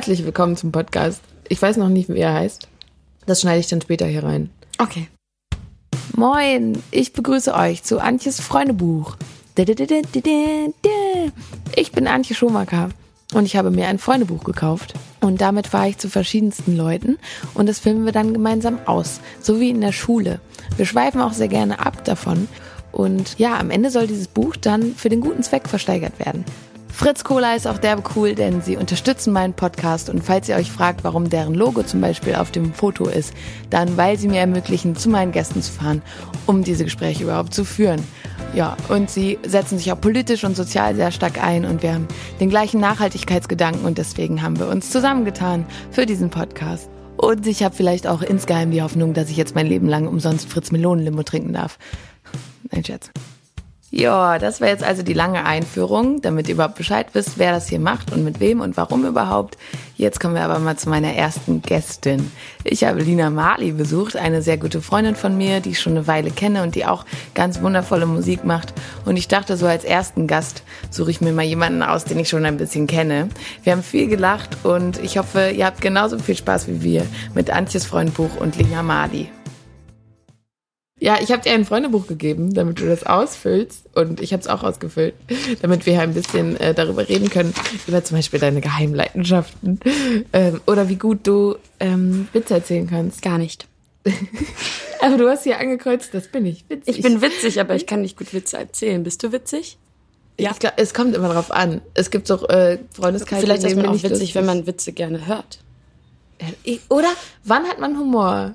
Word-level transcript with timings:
Herzlich 0.00 0.24
willkommen 0.24 0.56
zum 0.56 0.72
Podcast. 0.72 1.20
Ich 1.46 1.60
weiß 1.60 1.76
noch 1.76 1.90
nicht, 1.90 2.08
wie 2.08 2.20
er 2.20 2.32
heißt. 2.32 2.68
Das 3.26 3.42
schneide 3.42 3.60
ich 3.60 3.66
dann 3.66 3.82
später 3.82 4.06
hier 4.06 4.24
rein. 4.24 4.48
Okay. 4.78 5.08
Moin, 6.16 6.82
ich 6.90 7.12
begrüße 7.12 7.52
euch 7.52 7.82
zu 7.82 8.00
Antjes 8.00 8.40
Freundebuch. 8.40 9.16
Ich 11.76 11.92
bin 11.92 12.06
Antje 12.06 12.34
Schumacher 12.34 12.88
und 13.34 13.44
ich 13.44 13.56
habe 13.56 13.70
mir 13.70 13.88
ein 13.88 13.98
Freundebuch 13.98 14.42
gekauft. 14.42 14.94
Und 15.20 15.42
damit 15.42 15.66
fahre 15.66 15.90
ich 15.90 15.98
zu 15.98 16.08
verschiedensten 16.08 16.78
Leuten 16.78 17.18
und 17.52 17.68
das 17.68 17.78
filmen 17.78 18.06
wir 18.06 18.12
dann 18.12 18.32
gemeinsam 18.32 18.78
aus, 18.86 19.20
so 19.42 19.60
wie 19.60 19.68
in 19.68 19.82
der 19.82 19.92
Schule. 19.92 20.40
Wir 20.78 20.86
schweifen 20.86 21.20
auch 21.20 21.34
sehr 21.34 21.48
gerne 21.48 21.78
ab 21.78 22.06
davon. 22.06 22.48
Und 22.90 23.38
ja, 23.38 23.58
am 23.58 23.70
Ende 23.70 23.90
soll 23.90 24.06
dieses 24.06 24.28
Buch 24.28 24.56
dann 24.56 24.94
für 24.94 25.10
den 25.10 25.20
guten 25.20 25.42
Zweck 25.42 25.68
versteigert 25.68 26.18
werden. 26.18 26.46
Fritz 27.00 27.24
Cola 27.24 27.54
ist 27.54 27.66
auch 27.66 27.78
derbe 27.78 28.02
cool, 28.14 28.34
denn 28.34 28.60
sie 28.60 28.76
unterstützen 28.76 29.32
meinen 29.32 29.54
Podcast 29.54 30.10
und 30.10 30.22
falls 30.22 30.50
ihr 30.50 30.56
euch 30.56 30.70
fragt, 30.70 31.02
warum 31.02 31.30
deren 31.30 31.54
Logo 31.54 31.82
zum 31.82 32.02
Beispiel 32.02 32.34
auf 32.34 32.50
dem 32.50 32.74
Foto 32.74 33.08
ist, 33.08 33.32
dann 33.70 33.96
weil 33.96 34.18
sie 34.18 34.28
mir 34.28 34.40
ermöglichen, 34.40 34.94
zu 34.94 35.08
meinen 35.08 35.32
Gästen 35.32 35.62
zu 35.62 35.72
fahren, 35.72 36.02
um 36.44 36.62
diese 36.62 36.84
Gespräche 36.84 37.22
überhaupt 37.22 37.54
zu 37.54 37.64
führen. 37.64 38.04
Ja, 38.52 38.76
und 38.90 39.08
sie 39.08 39.38
setzen 39.46 39.78
sich 39.78 39.90
auch 39.90 39.98
politisch 39.98 40.44
und 40.44 40.54
sozial 40.54 40.94
sehr 40.94 41.10
stark 41.10 41.42
ein 41.42 41.64
und 41.64 41.82
wir 41.82 41.94
haben 41.94 42.06
den 42.38 42.50
gleichen 42.50 42.82
Nachhaltigkeitsgedanken 42.82 43.86
und 43.86 43.96
deswegen 43.96 44.42
haben 44.42 44.58
wir 44.58 44.68
uns 44.68 44.90
zusammengetan 44.90 45.64
für 45.90 46.04
diesen 46.04 46.28
Podcast. 46.28 46.90
Und 47.16 47.46
ich 47.46 47.62
habe 47.62 47.74
vielleicht 47.74 48.06
auch 48.06 48.20
insgeheim 48.20 48.72
die 48.72 48.82
Hoffnung, 48.82 49.14
dass 49.14 49.30
ich 49.30 49.38
jetzt 49.38 49.54
mein 49.54 49.66
Leben 49.66 49.88
lang 49.88 50.06
umsonst 50.06 50.50
Fritz 50.50 50.70
Melonenlimo 50.70 51.22
trinken 51.22 51.54
darf. 51.54 51.78
Ein 52.70 52.84
Scherz. 52.84 53.10
Ja, 53.92 54.38
das 54.38 54.60
war 54.60 54.68
jetzt 54.68 54.84
also 54.84 55.02
die 55.02 55.14
lange 55.14 55.44
Einführung, 55.44 56.22
damit 56.22 56.46
ihr 56.46 56.54
überhaupt 56.54 56.76
Bescheid 56.76 57.08
wisst, 57.12 57.38
wer 57.40 57.50
das 57.50 57.68
hier 57.68 57.80
macht 57.80 58.12
und 58.12 58.22
mit 58.22 58.38
wem 58.38 58.60
und 58.60 58.76
warum 58.76 59.04
überhaupt. 59.04 59.58
Jetzt 59.96 60.20
kommen 60.20 60.36
wir 60.36 60.42
aber 60.42 60.60
mal 60.60 60.78
zu 60.78 60.88
meiner 60.88 61.12
ersten 61.12 61.60
Gästin. 61.60 62.30
Ich 62.62 62.84
habe 62.84 63.00
Lina 63.02 63.30
Marley 63.30 63.72
besucht, 63.72 64.14
eine 64.14 64.42
sehr 64.42 64.58
gute 64.58 64.80
Freundin 64.80 65.16
von 65.16 65.36
mir, 65.36 65.58
die 65.58 65.70
ich 65.70 65.80
schon 65.80 65.96
eine 65.96 66.06
Weile 66.06 66.30
kenne 66.30 66.62
und 66.62 66.76
die 66.76 66.86
auch 66.86 67.04
ganz 67.34 67.62
wundervolle 67.62 68.06
Musik 68.06 68.44
macht. 68.44 68.72
Und 69.06 69.16
ich 69.16 69.26
dachte, 69.26 69.56
so 69.56 69.66
als 69.66 69.82
ersten 69.82 70.28
Gast 70.28 70.62
suche 70.90 71.10
ich 71.10 71.20
mir 71.20 71.32
mal 71.32 71.42
jemanden 71.42 71.82
aus, 71.82 72.04
den 72.04 72.20
ich 72.20 72.28
schon 72.28 72.46
ein 72.46 72.58
bisschen 72.58 72.86
kenne. 72.86 73.28
Wir 73.64 73.72
haben 73.72 73.82
viel 73.82 74.06
gelacht 74.06 74.58
und 74.62 75.02
ich 75.02 75.18
hoffe, 75.18 75.50
ihr 75.50 75.66
habt 75.66 75.80
genauso 75.80 76.16
viel 76.20 76.36
Spaß 76.36 76.68
wie 76.68 76.82
wir 76.82 77.06
mit 77.34 77.50
Antjes 77.50 77.86
Freundbuch 77.86 78.36
und 78.36 78.56
Lina 78.56 78.84
Marley. 78.84 79.28
Ja, 81.00 81.18
ich 81.20 81.32
habe 81.32 81.42
dir 81.42 81.52
ein 81.52 81.64
Freundebuch 81.64 82.06
gegeben, 82.06 82.52
damit 82.52 82.78
du 82.78 82.86
das 82.86 83.04
ausfüllst. 83.04 83.86
Und 83.94 84.20
ich 84.20 84.34
habe 84.34 84.42
es 84.42 84.46
auch 84.46 84.62
ausgefüllt, 84.62 85.14
damit 85.62 85.86
wir 85.86 85.98
ein 86.00 86.12
bisschen 86.12 86.60
äh, 86.60 86.74
darüber 86.74 87.08
reden 87.08 87.30
können, 87.30 87.54
über 87.86 88.04
zum 88.04 88.18
Beispiel 88.18 88.38
deine 88.38 88.60
Geheimleidenschaften 88.60 89.80
ähm, 90.34 90.60
oder 90.66 90.90
wie 90.90 90.96
gut 90.96 91.26
du 91.26 91.56
ähm, 91.80 92.28
Witze 92.34 92.54
erzählen 92.54 92.86
kannst. 92.86 93.22
Gar 93.22 93.38
nicht. 93.38 93.66
aber 95.00 95.16
du 95.16 95.28
hast 95.28 95.44
hier 95.44 95.58
angekreuzt, 95.58 96.12
das 96.12 96.28
bin 96.28 96.44
ich. 96.44 96.66
Witzig. 96.68 96.98
Ich 96.98 97.02
bin 97.02 97.22
witzig, 97.22 97.58
aber 97.60 97.74
ich 97.74 97.86
kann 97.86 98.02
nicht 98.02 98.18
gut 98.18 98.34
Witze 98.34 98.58
erzählen. 98.58 99.02
Bist 99.02 99.22
du 99.22 99.32
witzig? 99.32 99.78
Ja. 100.38 100.52
Glaub, 100.58 100.74
es 100.76 100.92
kommt 100.92 101.14
immer 101.16 101.32
drauf 101.32 101.50
an. 101.50 101.80
Es 101.94 102.10
gibt 102.10 102.28
doch 102.28 102.46
äh, 102.50 102.78
Freundeskreise. 102.92 103.42
Vielleicht 103.42 103.64
ist 103.64 103.76
man 103.76 103.86
auch 103.86 104.02
witzig, 104.02 104.34
wenn 104.34 104.44
man 104.44 104.66
Witze 104.66 104.92
gerne 104.92 105.26
hört. 105.26 105.60
Oder 106.88 107.08
wann 107.44 107.64
hat 107.64 107.78
man 107.78 107.98
Humor? 107.98 108.54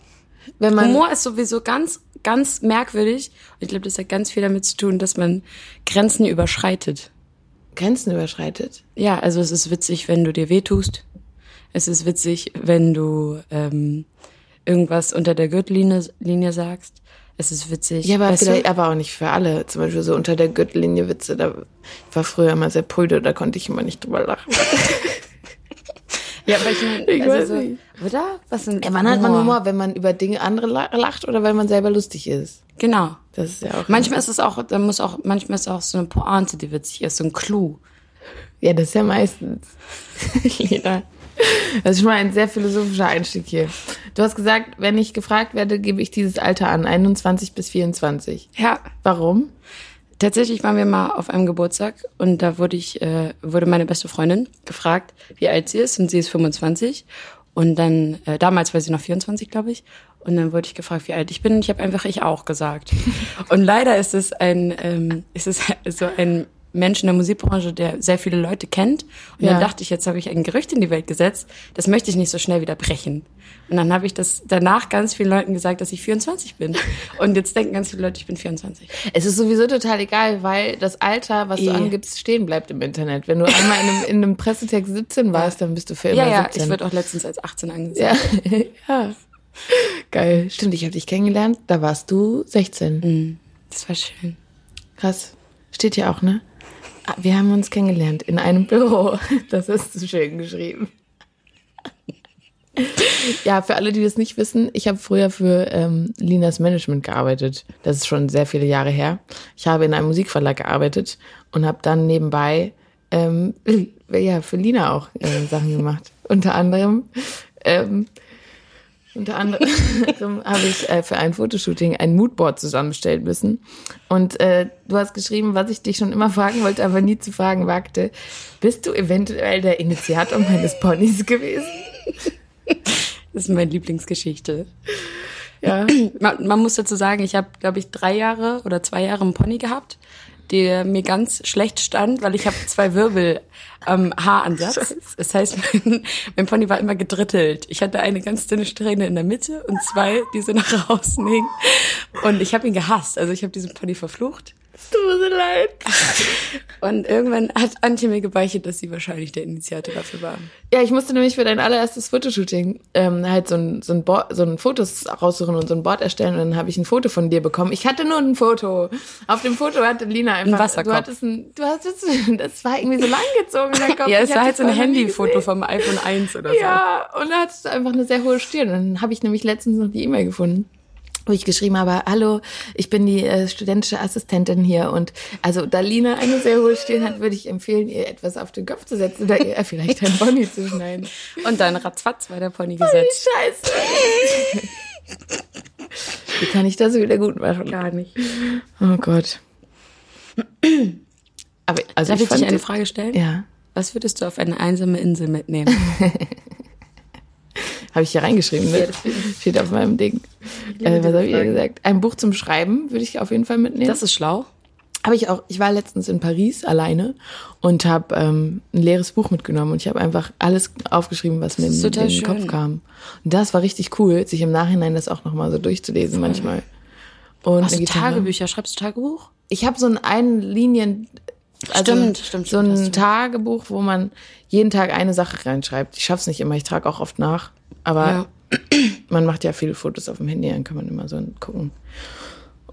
Man 0.60 0.80
Humor 0.80 1.12
ist 1.12 1.24
sowieso 1.24 1.62
ganz 1.62 2.02
ganz 2.26 2.62
merkwürdig. 2.62 3.32
Und 3.54 3.62
ich 3.62 3.70
glaube, 3.70 3.86
das 3.86 3.98
hat 3.98 4.10
ganz 4.10 4.32
viel 4.32 4.44
damit 4.44 4.66
zu 4.66 4.76
tun, 4.76 5.00
dass 5.00 5.16
man 5.16 5.44
Grenzen 5.86 6.26
überschreitet. 6.26 7.12
Grenzen 7.76 8.12
überschreitet? 8.12 8.84
Ja, 8.96 9.20
also 9.20 9.40
es 9.40 9.52
ist 9.52 9.70
witzig, 9.70 10.08
wenn 10.08 10.24
du 10.24 10.34
dir 10.34 10.50
wehtust. 10.50 11.06
Es 11.72 11.88
ist 11.88 12.06
witzig, 12.06 12.52
wenn 12.60 12.94
du 12.94 13.40
ähm, 13.52 14.06
irgendwas 14.66 15.14
unter 15.14 15.36
der 15.36 15.48
Gürtellinie 15.48 16.04
Linie 16.20 16.52
sagst. 16.52 17.02
Es 17.38 17.52
ist 17.52 17.70
witzig. 17.70 18.06
Ja, 18.06 18.16
aber 18.16 18.36
vielleicht, 18.38 18.66
aber 18.66 18.90
auch 18.90 18.96
nicht 18.96 19.12
für 19.12 19.30
alle. 19.30 19.66
Zum 19.68 19.82
Beispiel 19.82 20.02
so 20.02 20.16
unter 20.16 20.36
der 20.36 20.48
Gürtellinie 20.48 21.10
Witze. 21.10 21.36
Da 21.36 21.54
war 22.14 22.24
früher 22.24 22.52
immer 22.52 22.70
sehr 22.70 22.82
prüde, 22.82 23.22
da 23.22 23.34
konnte 23.34 23.58
ich 23.58 23.70
immer 23.70 23.84
nicht 23.84 24.04
drüber 24.04 24.26
lachen. 24.26 24.54
Ja, 26.48 26.58
aber 26.58 26.72
ich 26.72 27.08
ich 27.08 27.24
also 27.24 27.56
so, 27.56 27.78
oder? 28.04 28.40
Was 28.50 28.66
denn? 28.66 28.82
Ja, 28.82 28.94
wann 28.94 29.08
hat 29.08 29.22
man 29.22 29.32
Humor, 29.32 29.66
wenn 29.66 29.78
man 29.78 29.96
über 29.96 30.14
Dinge 30.14 30.42
andere 30.42 30.68
lacht 30.68 31.28
oder 31.28 31.44
wenn 31.44 31.56
man 31.56 31.68
selber 31.68 31.90
lustig 31.90 32.28
ist? 32.28 32.64
Genau. 32.78 33.16
Das 33.34 33.50
ist 33.50 33.62
ja 33.64 33.74
auch. 33.74 33.88
Manchmal 33.88 34.20
ist 34.20 34.28
es 34.28 34.40
auch, 34.40 34.62
da 34.64 34.80
muss 34.80 35.00
auch, 35.00 35.20
manchmal 35.24 35.56
ist 35.56 35.62
es 35.62 35.68
auch 35.68 35.82
so 35.82 35.98
eine 35.98 36.08
Pointe, 36.08 36.58
die 36.58 36.72
witzig 36.72 37.04
ist, 37.04 37.18
so 37.18 37.24
ein 37.24 37.34
Clou. 37.34 37.78
Ja, 38.62 38.74
das 38.74 38.90
ist 38.90 38.96
ja 38.96 39.04
meistens. 39.04 39.68
Lena. 40.58 41.04
Das 41.84 41.94
ist 41.94 42.00
schon 42.00 42.08
mal 42.08 42.16
ein 42.16 42.32
sehr 42.32 42.48
philosophischer 42.48 43.08
Einstieg 43.08 43.44
hier. 43.46 43.70
Du 44.14 44.24
hast 44.24 44.36
gesagt, 44.36 44.72
wenn 44.78 44.98
ich 44.98 45.14
gefragt 45.14 45.54
werde, 45.54 45.80
gebe 45.80 46.02
ich 46.02 46.10
dieses 46.10 46.40
Alter 46.40 46.70
an, 46.70 46.86
21 46.86 47.54
bis 47.54 47.70
24. 47.70 48.50
Ja. 48.56 48.80
Warum? 49.04 49.50
Tatsächlich 50.18 50.64
waren 50.64 50.78
wir 50.78 50.86
mal 50.86 51.10
auf 51.10 51.30
einem 51.30 51.46
Geburtstag 51.46 51.96
und 52.18 52.42
da 52.42 52.58
wurde 52.58 52.78
ich, 52.78 53.02
äh, 53.02 53.34
wurde 53.42 53.66
meine 53.66 53.86
beste 53.86 54.08
Freundin 54.08 54.48
gefragt, 54.64 55.14
wie 55.36 55.50
alt 55.50 55.68
sie 55.68 55.80
ist 55.80 56.00
und 56.00 56.10
sie 56.10 56.20
ist 56.20 56.30
25 56.30 57.06
und 57.56 57.76
dann, 57.76 58.20
äh, 58.26 58.38
damals 58.38 58.74
war 58.74 58.82
sie 58.82 58.92
noch 58.92 59.00
24, 59.00 59.50
glaube 59.50 59.72
ich. 59.72 59.84
Und 60.20 60.36
dann 60.36 60.52
wurde 60.52 60.68
ich 60.68 60.76
gefragt, 60.76 61.08
wie 61.08 61.14
alt 61.14 61.32
ich 61.32 61.42
bin. 61.42 61.54
Und 61.54 61.60
ich 61.60 61.70
habe 61.70 61.82
einfach 61.82 62.04
ich 62.04 62.22
auch 62.22 62.46
gesagt. 62.46 62.92
Und 63.50 63.64
leider 63.64 63.98
ist 63.98 64.14
es 64.14 64.34
ein, 64.34 64.76
ähm, 64.82 65.24
ist 65.34 65.48
es 65.48 65.62
so 65.88 66.08
ein 66.18 66.48
Mensch 66.76 67.02
in 67.02 67.08
der 67.08 67.14
Musikbranche, 67.14 67.74
der 67.74 68.02
sehr 68.02 68.18
viele 68.18 68.38
Leute 68.38 68.68
kennt. 68.68 69.04
Und 69.40 69.46
ja. 69.46 69.52
dann 69.52 69.62
dachte 69.62 69.84
ich, 69.84 69.90
jetzt 69.90 70.08
habe 70.08 70.20
ich 70.20 70.30
ein 70.30 70.44
Gerücht 70.44 70.74
in 70.74 70.82
die 70.82 70.90
Welt 70.90 71.08
gesetzt. 71.08 71.48
Das 71.74 71.88
möchte 71.88 72.10
ich 72.10 72.16
nicht 72.16 72.30
so 72.30 72.38
schnell 72.38 72.62
wieder 72.62 72.76
brechen. 72.76 73.24
Und 73.70 73.78
dann 73.78 73.92
habe 73.92 74.06
ich 74.06 74.14
das 74.14 74.44
danach 74.46 74.90
ganz 74.90 75.16
vielen 75.16 75.30
Leuten 75.30 75.54
gesagt, 75.54 75.82
dass 75.82 75.92
ich 75.92 76.02
24 76.02 76.56
bin. 76.56 76.76
Und 77.20 77.36
jetzt 77.36 77.56
denken 77.56 77.74
ganz 77.74 77.90
viele 77.90 78.04
Leute, 78.04 78.20
ich 78.20 78.28
bin 78.28 78.38
24. 78.38 78.88
Es 79.14 79.26
ist 79.26 79.38
sowieso 79.38 79.66
total 79.68 80.00
egal, 80.00 80.44
weil 80.44 80.78
das 80.78 81.02
Alter, 81.02 81.50
was 81.50 81.60
du 81.60 81.68
e. 81.68 81.70
angibst, 81.72 82.20
stehen 82.20 82.46
bleibt 82.46 82.70
im 82.70 82.82
Internet. 82.82 83.28
Wenn 83.28 83.40
du 83.40 83.46
einmal 83.46 83.80
in 83.82 83.90
einem, 83.90 84.04
in 84.04 84.24
einem 84.24 84.38
Pressetext 84.38 84.94
17 84.94 85.34
warst, 85.34 85.62
dann 85.62 85.74
bist 85.74 85.90
du 85.90 85.96
für 85.96 86.10
immer 86.10 86.24
ja, 86.24 86.30
ja, 86.30 86.44
17. 86.44 86.64
ich 86.64 86.70
wurde 86.70 86.86
auch 86.86 86.94
letztens 86.94 87.26
als 87.26 87.44
18 87.44 87.72
angesagt. 87.72 88.20
Ja. 88.46 88.58
ja. 88.88 89.16
Geil. 90.12 90.50
Stimmt, 90.50 90.74
ich 90.74 90.84
habe 90.84 90.92
dich 90.92 91.08
kennengelernt, 91.08 91.60
da 91.68 91.82
warst 91.82 92.12
du 92.12 92.44
16. 92.46 93.00
Mhm. 93.00 93.40
Das 93.70 93.88
war 93.90 93.96
schön. 93.96 94.38
Krass. 94.98 95.34
Steht 95.72 95.96
hier 95.96 96.10
auch, 96.10 96.22
ne? 96.22 96.42
Ah, 97.06 97.16
wir 97.18 97.38
haben 97.38 97.52
uns 97.52 97.70
kennengelernt 97.70 98.24
in 98.24 98.40
einem 98.40 98.66
Büro. 98.66 99.18
Das 99.50 99.70
ist 99.70 99.94
so 99.94 100.08
schön 100.08 100.38
geschrieben. 100.38 100.90
Ja, 103.46 103.62
für 103.62 103.76
alle, 103.76 103.92
die 103.92 104.04
das 104.04 104.18
nicht 104.18 104.38
wissen, 104.38 104.70
ich 104.74 104.88
habe 104.88 104.98
früher 104.98 105.30
für 105.30 105.72
ähm, 105.72 106.14
Linas 106.18 106.60
Management 106.60 107.04
gearbeitet. 107.04 107.66
Das 107.84 107.98
ist 107.98 108.08
schon 108.08 108.28
sehr 108.28 108.46
viele 108.46 108.66
Jahre 108.66 108.90
her. 108.90 109.20
Ich 109.56 109.68
habe 109.68 109.86
in 109.86 109.94
einem 109.94 110.08
Musikverlag 110.08 110.58
gearbeitet 110.58 111.18
und 111.52 111.66
habe 111.66 111.78
dann 111.82 112.06
nebenbei 112.06 112.74
ähm, 113.12 113.54
ja 114.12 114.42
für 114.42 114.58
Lina 114.58 114.94
auch 114.94 115.10
äh, 115.20 115.46
Sachen 115.50 115.78
gemacht. 115.78 116.12
Unter 116.24 116.56
anderem 116.56 117.04
ähm, 117.64 118.08
unter 119.16 119.38
anderem 119.38 119.68
habe 120.46 120.68
ich 120.68 120.90
äh, 120.90 121.04
für 121.04 121.18
ein 121.18 121.34
Fotoshooting 121.34 121.96
ein 121.96 122.16
Moodboard 122.16 122.60
zusammenstellen 122.60 123.24
müssen. 123.24 123.64
Und 124.10 124.40
äh, 124.40 124.68
du 124.88 124.98
hast 124.98 125.14
geschrieben, 125.14 125.54
was 125.54 125.70
ich 125.70 125.82
dich 125.82 125.98
schon 125.98 126.12
immer 126.12 126.30
fragen 126.30 126.64
wollte, 126.64 126.84
aber 126.84 127.02
nie 127.02 127.18
zu 127.18 127.32
fragen 127.32 127.68
wagte. 127.68 128.12
Bist 128.60 128.86
du 128.86 128.94
eventuell 128.94 129.62
der 129.62 129.80
Initiator 129.80 130.40
meines 130.40 130.80
Ponys 130.80 131.26
gewesen? 131.26 131.66
Das 133.34 133.44
ist 133.44 133.50
meine 133.50 133.72
Lieblingsgeschichte. 133.72 134.66
Ja. 135.62 135.86
Man, 136.20 136.48
man 136.48 136.60
muss 136.60 136.76
dazu 136.76 136.96
sagen, 136.96 137.24
ich 137.24 137.36
habe, 137.36 137.48
glaube 137.60 137.80
ich, 137.80 137.90
drei 137.90 138.16
Jahre 138.16 138.62
oder 138.66 138.84
zwei 138.84 139.04
Jahre 139.04 139.22
einen 139.22 139.34
Pony 139.34 139.58
gehabt 139.58 139.98
der 140.52 140.86
mir 140.86 141.02
ganz 141.02 141.48
schlecht 141.48 141.80
stand, 141.80 142.22
weil 142.22 142.36
ich 142.36 142.46
habe 142.48 142.56
zwei 142.68 142.94
Wirbel 142.94 143.42
am 143.86 144.14
Haaransatz. 144.18 145.16
Das 145.18 145.34
heißt, 145.34 145.58
mein, 145.86 146.04
mein 146.36 146.46
Pony 146.46 146.70
war 146.70 146.80
immer 146.80 146.96
gedrittelt. 146.96 147.66
Ich 147.70 147.82
hatte 147.82 148.00
eine 148.00 148.22
ganz 148.22 148.48
dünne 148.48 148.66
Strähne 148.66 149.06
in 149.08 149.16
der 149.16 149.24
Mitte 149.24 149.64
und 149.64 149.82
zwei, 149.84 150.22
die 150.34 150.42
so 150.42 150.52
nach 150.52 150.90
außen 150.90 151.26
hingen. 151.28 151.50
Und 152.24 152.42
ich 152.42 152.54
habe 152.54 152.68
ihn 152.68 152.74
gehasst. 152.74 153.18
Also 153.18 153.32
ich 153.34 153.44
habe 153.44 153.52
diesen 153.52 153.74
Pony 153.74 153.96
verflucht. 153.96 154.54
Es 154.76 154.90
tut 154.90 155.06
mir 155.06 155.18
so 155.18 155.36
leid. 155.36 155.70
Und 156.82 157.08
irgendwann 157.08 157.50
hat 157.58 157.72
Antje 157.82 158.10
mir 158.10 158.20
gebeichtet, 158.20 158.66
dass 158.66 158.80
sie 158.80 158.92
wahrscheinlich 158.92 159.32
der 159.32 159.44
Initiator 159.44 159.94
dafür 159.94 160.22
war. 160.22 160.38
Ja, 160.74 160.82
ich 160.82 160.92
musste 160.92 161.14
nämlich 161.14 161.36
für 161.36 161.46
dein 161.46 161.60
allererstes 161.60 162.10
Fotoshooting 162.10 162.82
ähm, 162.94 163.30
halt 163.30 163.48
so 163.48 163.56
ein, 163.56 163.82
so, 163.82 163.94
ein 163.94 164.04
Board, 164.04 164.36
so 164.36 164.44
ein 164.44 164.58
Fotos 164.58 165.06
raussuchen 165.22 165.56
und 165.56 165.70
so 165.70 165.76
ein 165.76 165.84
Board 165.84 166.02
erstellen 166.02 166.34
und 166.34 166.40
dann 166.40 166.56
habe 166.58 166.70
ich 166.70 166.78
ein 166.78 166.84
Foto 166.84 167.08
von 167.08 167.30
dir 167.30 167.42
bekommen. 167.42 167.72
Ich 167.72 167.88
hatte 167.88 168.04
nur 168.04 168.18
ein 168.18 168.36
Foto. 168.36 168.90
Auf 169.28 169.42
dem 169.44 169.54
Foto 169.54 169.80
hatte 169.80 170.06
Lina 170.06 170.34
einfach... 170.34 170.60
Ein 170.60 170.60
Wasserkopf. 170.60 170.92
Du 170.92 170.98
hattest 170.98 171.24
ein... 171.24 171.52
Du 171.56 171.64
hattest, 171.64 172.06
das 172.38 172.66
war 172.66 172.78
irgendwie 172.78 173.02
so 173.02 173.08
langgezogen, 173.08 173.88
der 173.88 173.96
Kopf. 173.96 174.08
ja, 174.10 174.20
es 174.20 174.30
war 174.32 174.44
halt 174.44 174.58
so 174.58 174.64
ein 174.64 174.74
Handyfoto 174.74 175.40
vom 175.40 175.64
iPhone 175.64 176.00
1 176.04 176.36
oder 176.36 176.50
so. 176.54 176.60
Ja, 176.60 177.10
und 177.20 177.30
da 177.30 177.42
hattest 177.42 177.64
du 177.64 177.70
einfach 177.70 177.94
eine 177.94 178.04
sehr 178.04 178.24
hohe 178.24 178.42
Stirn. 178.42 178.68
Und 178.68 178.74
dann 178.74 179.02
habe 179.02 179.14
ich 179.14 179.24
nämlich 179.24 179.46
letztens 179.46 179.78
noch 179.78 179.88
die 179.88 180.04
E-Mail 180.04 180.26
gefunden 180.26 180.70
wo 181.26 181.34
ich 181.34 181.46
geschrieben 181.46 181.78
habe, 181.78 182.04
hallo, 182.06 182.42
ich 182.74 182.90
bin 182.90 183.06
die 183.06 183.26
äh, 183.26 183.48
studentische 183.48 184.00
Assistentin 184.00 184.64
hier 184.64 184.92
und 184.92 185.14
also 185.42 185.66
da 185.66 185.80
Lina 185.80 186.16
eine 186.16 186.40
sehr 186.40 186.58
hohe 186.60 186.76
Stirn 186.76 187.04
hat, 187.04 187.20
würde 187.20 187.36
ich 187.36 187.50
empfehlen, 187.50 187.88
ihr 187.88 188.08
etwas 188.08 188.38
auf 188.38 188.52
den 188.52 188.66
Kopf 188.66 188.86
zu 188.86 188.98
setzen 188.98 189.24
oder 189.24 189.44
ihr 189.44 189.64
vielleicht 189.66 190.04
ein 190.04 190.18
Pony 190.18 190.50
zu 190.52 190.68
schneiden. 190.68 191.08
Und 191.46 191.60
dann 191.60 191.76
ratzfatz 191.76 192.30
war 192.30 192.40
der 192.40 192.50
Pony 192.50 192.76
gesetzt. 192.76 193.28
Scheiße. 193.34 193.76
Wie 196.40 196.46
kann 196.48 196.66
ich 196.66 196.76
das 196.76 196.94
wieder 196.94 197.18
gut 197.18 197.40
machen? 197.40 197.70
Gar 197.70 197.92
nicht. 197.92 198.16
Oh 198.80 198.98
Gott. 198.98 199.40
Aber 201.66 201.82
also 201.96 202.14
Darf 202.14 202.22
ich, 202.22 202.28
fand 202.28 202.42
dich 202.42 202.48
eine 202.48 202.60
Frage 202.60 202.86
stellen? 202.86 203.14
Ja, 203.14 203.44
Was 203.74 203.96
würdest 203.96 204.22
du 204.22 204.26
auf 204.26 204.38
eine 204.38 204.60
einsame 204.60 205.00
Insel 205.00 205.28
mitnehmen? 205.28 205.76
habe 207.94 208.04
ich 208.04 208.12
hier 208.12 208.24
reingeschrieben, 208.24 208.72
ne? 208.72 208.88
Steht 209.40 209.60
auf 209.60 209.72
meinem 209.72 209.98
Ding. 209.98 210.22
Äh, 210.80 211.04
was 211.04 211.14
habe 211.14 211.26
ich 211.26 211.32
ihr 211.32 211.46
gesagt? 211.46 211.80
Ein 211.84 212.02
Buch 212.02 212.16
zum 212.16 212.34
Schreiben 212.34 212.92
würde 212.92 213.04
ich 213.04 213.20
auf 213.20 213.32
jeden 213.32 213.46
Fall 213.46 213.58
mitnehmen. 213.58 213.88
Das 213.88 214.04
ist 214.04 214.14
schlau. 214.14 214.46
Habe 215.06 215.16
ich 215.16 215.30
auch. 215.30 215.44
Ich 215.48 215.60
war 215.60 215.72
letztens 215.72 216.10
in 216.10 216.20
Paris 216.20 216.66
alleine 216.66 217.14
und 217.62 217.86
habe 217.86 218.16
ähm, 218.16 218.62
ein 218.74 218.82
leeres 218.82 219.12
Buch 219.12 219.30
mitgenommen 219.30 219.72
und 219.72 219.82
ich 219.82 219.88
habe 219.88 220.00
einfach 220.00 220.32
alles 220.40 220.72
aufgeschrieben, 220.90 221.42
was 221.42 221.60
mir 221.60 221.68
in, 221.68 221.80
den 221.80 222.10
schön. 222.10 222.24
Kopf 222.24 222.48
kam. 222.48 222.82
Und 223.24 223.34
das 223.34 223.54
war 223.54 223.62
richtig 223.62 224.00
cool, 224.00 224.26
sich 224.26 224.42
im 224.42 224.52
Nachhinein 224.52 224.96
das 224.96 225.08
auch 225.08 225.24
nochmal 225.24 225.52
so 225.52 225.60
durchzulesen 225.60 226.20
manchmal. 226.20 226.64
Und 227.44 227.66
Hast 227.66 227.80
du. 227.80 227.86
Tagebücher? 227.86 228.48
Schreibst 228.48 228.76
du 228.76 228.84
Tagebuch? 228.84 229.30
Ich 229.48 229.66
habe 229.66 229.78
so 229.78 229.86
ein 229.86 230.00
Einlinien, 230.00 231.08
also 231.74 231.92
Stimmt, 231.96 232.18
stimmt, 232.18 232.48
so 232.48 232.60
stimmt, 232.62 232.78
ein 232.78 232.86
du. 232.86 232.92
Tagebuch, 232.92 233.66
wo 233.70 233.82
man 233.82 234.12
jeden 234.48 234.70
Tag 234.70 234.94
eine 234.94 235.14
Sache 235.14 235.46
reinschreibt. 235.46 235.98
Ich 235.98 236.04
schaff's 236.06 236.28
nicht 236.28 236.40
immer, 236.40 236.56
ich 236.56 236.64
trage 236.64 236.88
auch 236.88 237.00
oft 237.00 237.20
nach, 237.20 237.52
aber 237.84 238.06
Ja. 238.06 238.26
man 239.10 239.26
macht 239.26 239.44
ja 239.44 239.54
viele 239.54 239.74
Fotos 239.74 240.08
auf 240.10 240.18
dem 240.18 240.28
Handy, 240.28 240.50
dann 240.50 240.64
kann 240.64 240.78
man 240.78 240.88
immer 240.88 241.08
so 241.10 241.22
gucken. 241.40 241.72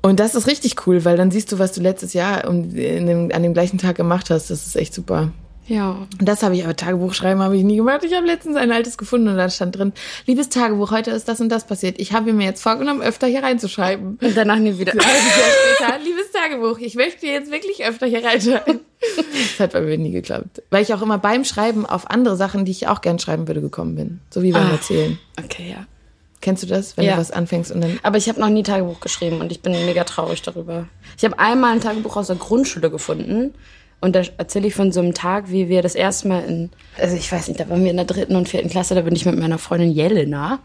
Und 0.02 0.18
das 0.20 0.34
ist 0.34 0.46
richtig 0.48 0.86
cool, 0.86 1.04
weil 1.04 1.16
dann 1.16 1.30
siehst 1.30 1.52
du, 1.52 1.58
was 1.60 1.72
du 1.72 1.80
letztes 1.80 2.12
Jahr 2.12 2.44
an 2.44 2.70
dem 2.72 3.54
gleichen 3.54 3.78
Tag 3.78 3.96
gemacht 3.96 4.30
hast. 4.30 4.50
Das 4.50 4.66
ist 4.66 4.74
echt 4.76 4.92
super. 4.94 5.30
Ja. 5.72 6.06
Und 6.20 6.28
das 6.28 6.42
habe 6.42 6.54
ich 6.54 6.64
aber 6.64 6.76
Tagebuch 6.76 7.14
schreiben 7.14 7.40
habe 7.40 7.56
ich 7.56 7.62
nie 7.64 7.76
gemacht. 7.76 8.04
Ich 8.04 8.12
habe 8.14 8.26
letztens 8.26 8.56
ein 8.56 8.70
altes 8.72 8.98
gefunden 8.98 9.28
und 9.28 9.38
da 9.38 9.48
stand 9.48 9.74
drin: 9.78 9.94
Liebes 10.26 10.50
Tagebuch, 10.50 10.90
heute 10.90 11.12
ist 11.12 11.28
das 11.28 11.40
und 11.40 11.48
das 11.48 11.66
passiert. 11.66 11.98
Ich 11.98 12.12
habe 12.12 12.34
mir 12.34 12.44
jetzt 12.44 12.62
vorgenommen, 12.62 13.00
öfter 13.00 13.26
hier 13.26 13.42
reinzuschreiben. 13.42 14.18
Und 14.20 14.36
danach 14.36 14.58
nie 14.58 14.78
wieder. 14.78 14.92
Später, 15.00 15.98
liebes 16.04 16.30
Tagebuch, 16.30 16.78
ich 16.78 16.94
möchte 16.94 17.26
jetzt 17.26 17.50
wirklich 17.50 17.82
öfter 17.86 18.06
hier 18.06 18.22
reinschreiben. 18.22 18.80
Das 19.32 19.60
hat 19.60 19.72
bei 19.72 19.80
mir 19.80 19.96
nie 19.96 20.10
geklappt. 20.12 20.60
Weil 20.68 20.82
ich 20.82 20.92
auch 20.92 21.00
immer 21.00 21.16
beim 21.16 21.42
Schreiben 21.46 21.86
auf 21.86 22.10
andere 22.10 22.36
Sachen, 22.36 22.66
die 22.66 22.72
ich 22.72 22.86
auch 22.88 23.00
gern 23.00 23.18
schreiben 23.18 23.48
würde, 23.48 23.62
gekommen 23.62 23.94
bin. 23.94 24.20
So 24.28 24.42
wie 24.42 24.52
beim 24.52 24.66
Ah. 24.66 24.72
Erzählen. 24.72 25.18
Okay, 25.42 25.70
ja. 25.70 25.86
Kennst 26.42 26.64
du 26.64 26.66
das, 26.66 26.98
wenn 26.98 27.06
Ja. 27.06 27.14
du 27.14 27.20
was 27.20 27.30
anfängst 27.30 27.72
und 27.72 27.80
dann. 27.80 27.98
Aber 28.02 28.18
ich 28.18 28.28
habe 28.28 28.38
noch 28.40 28.50
nie 28.50 28.62
Tagebuch 28.62 29.00
geschrieben 29.00 29.40
und 29.40 29.50
ich 29.50 29.62
bin 29.62 29.72
mega 29.86 30.04
traurig 30.04 30.42
darüber. 30.42 30.86
Ich 31.16 31.24
habe 31.24 31.38
einmal 31.38 31.72
ein 31.72 31.80
Tagebuch 31.80 32.16
aus 32.16 32.26
der 32.26 32.36
Grundschule 32.36 32.90
gefunden 32.90 33.54
und 34.02 34.16
da 34.16 34.22
erzähle 34.36 34.66
ich 34.66 34.74
von 34.74 34.92
so 34.92 35.00
einem 35.00 35.14
Tag, 35.14 35.50
wie 35.50 35.68
wir 35.68 35.80
das 35.80 35.94
erste 35.94 36.28
Mal 36.28 36.44
in, 36.44 36.70
also 36.98 37.16
ich 37.16 37.30
weiß 37.30 37.48
nicht, 37.48 37.60
da 37.60 37.68
waren 37.70 37.82
wir 37.82 37.90
in 37.90 37.96
der 37.96 38.04
dritten 38.04 38.36
und 38.36 38.48
vierten 38.48 38.68
Klasse, 38.68 38.94
da 38.94 39.00
bin 39.00 39.14
ich 39.14 39.24
mit 39.24 39.38
meiner 39.38 39.58
Freundin 39.58 39.92
Jelena 39.92 40.58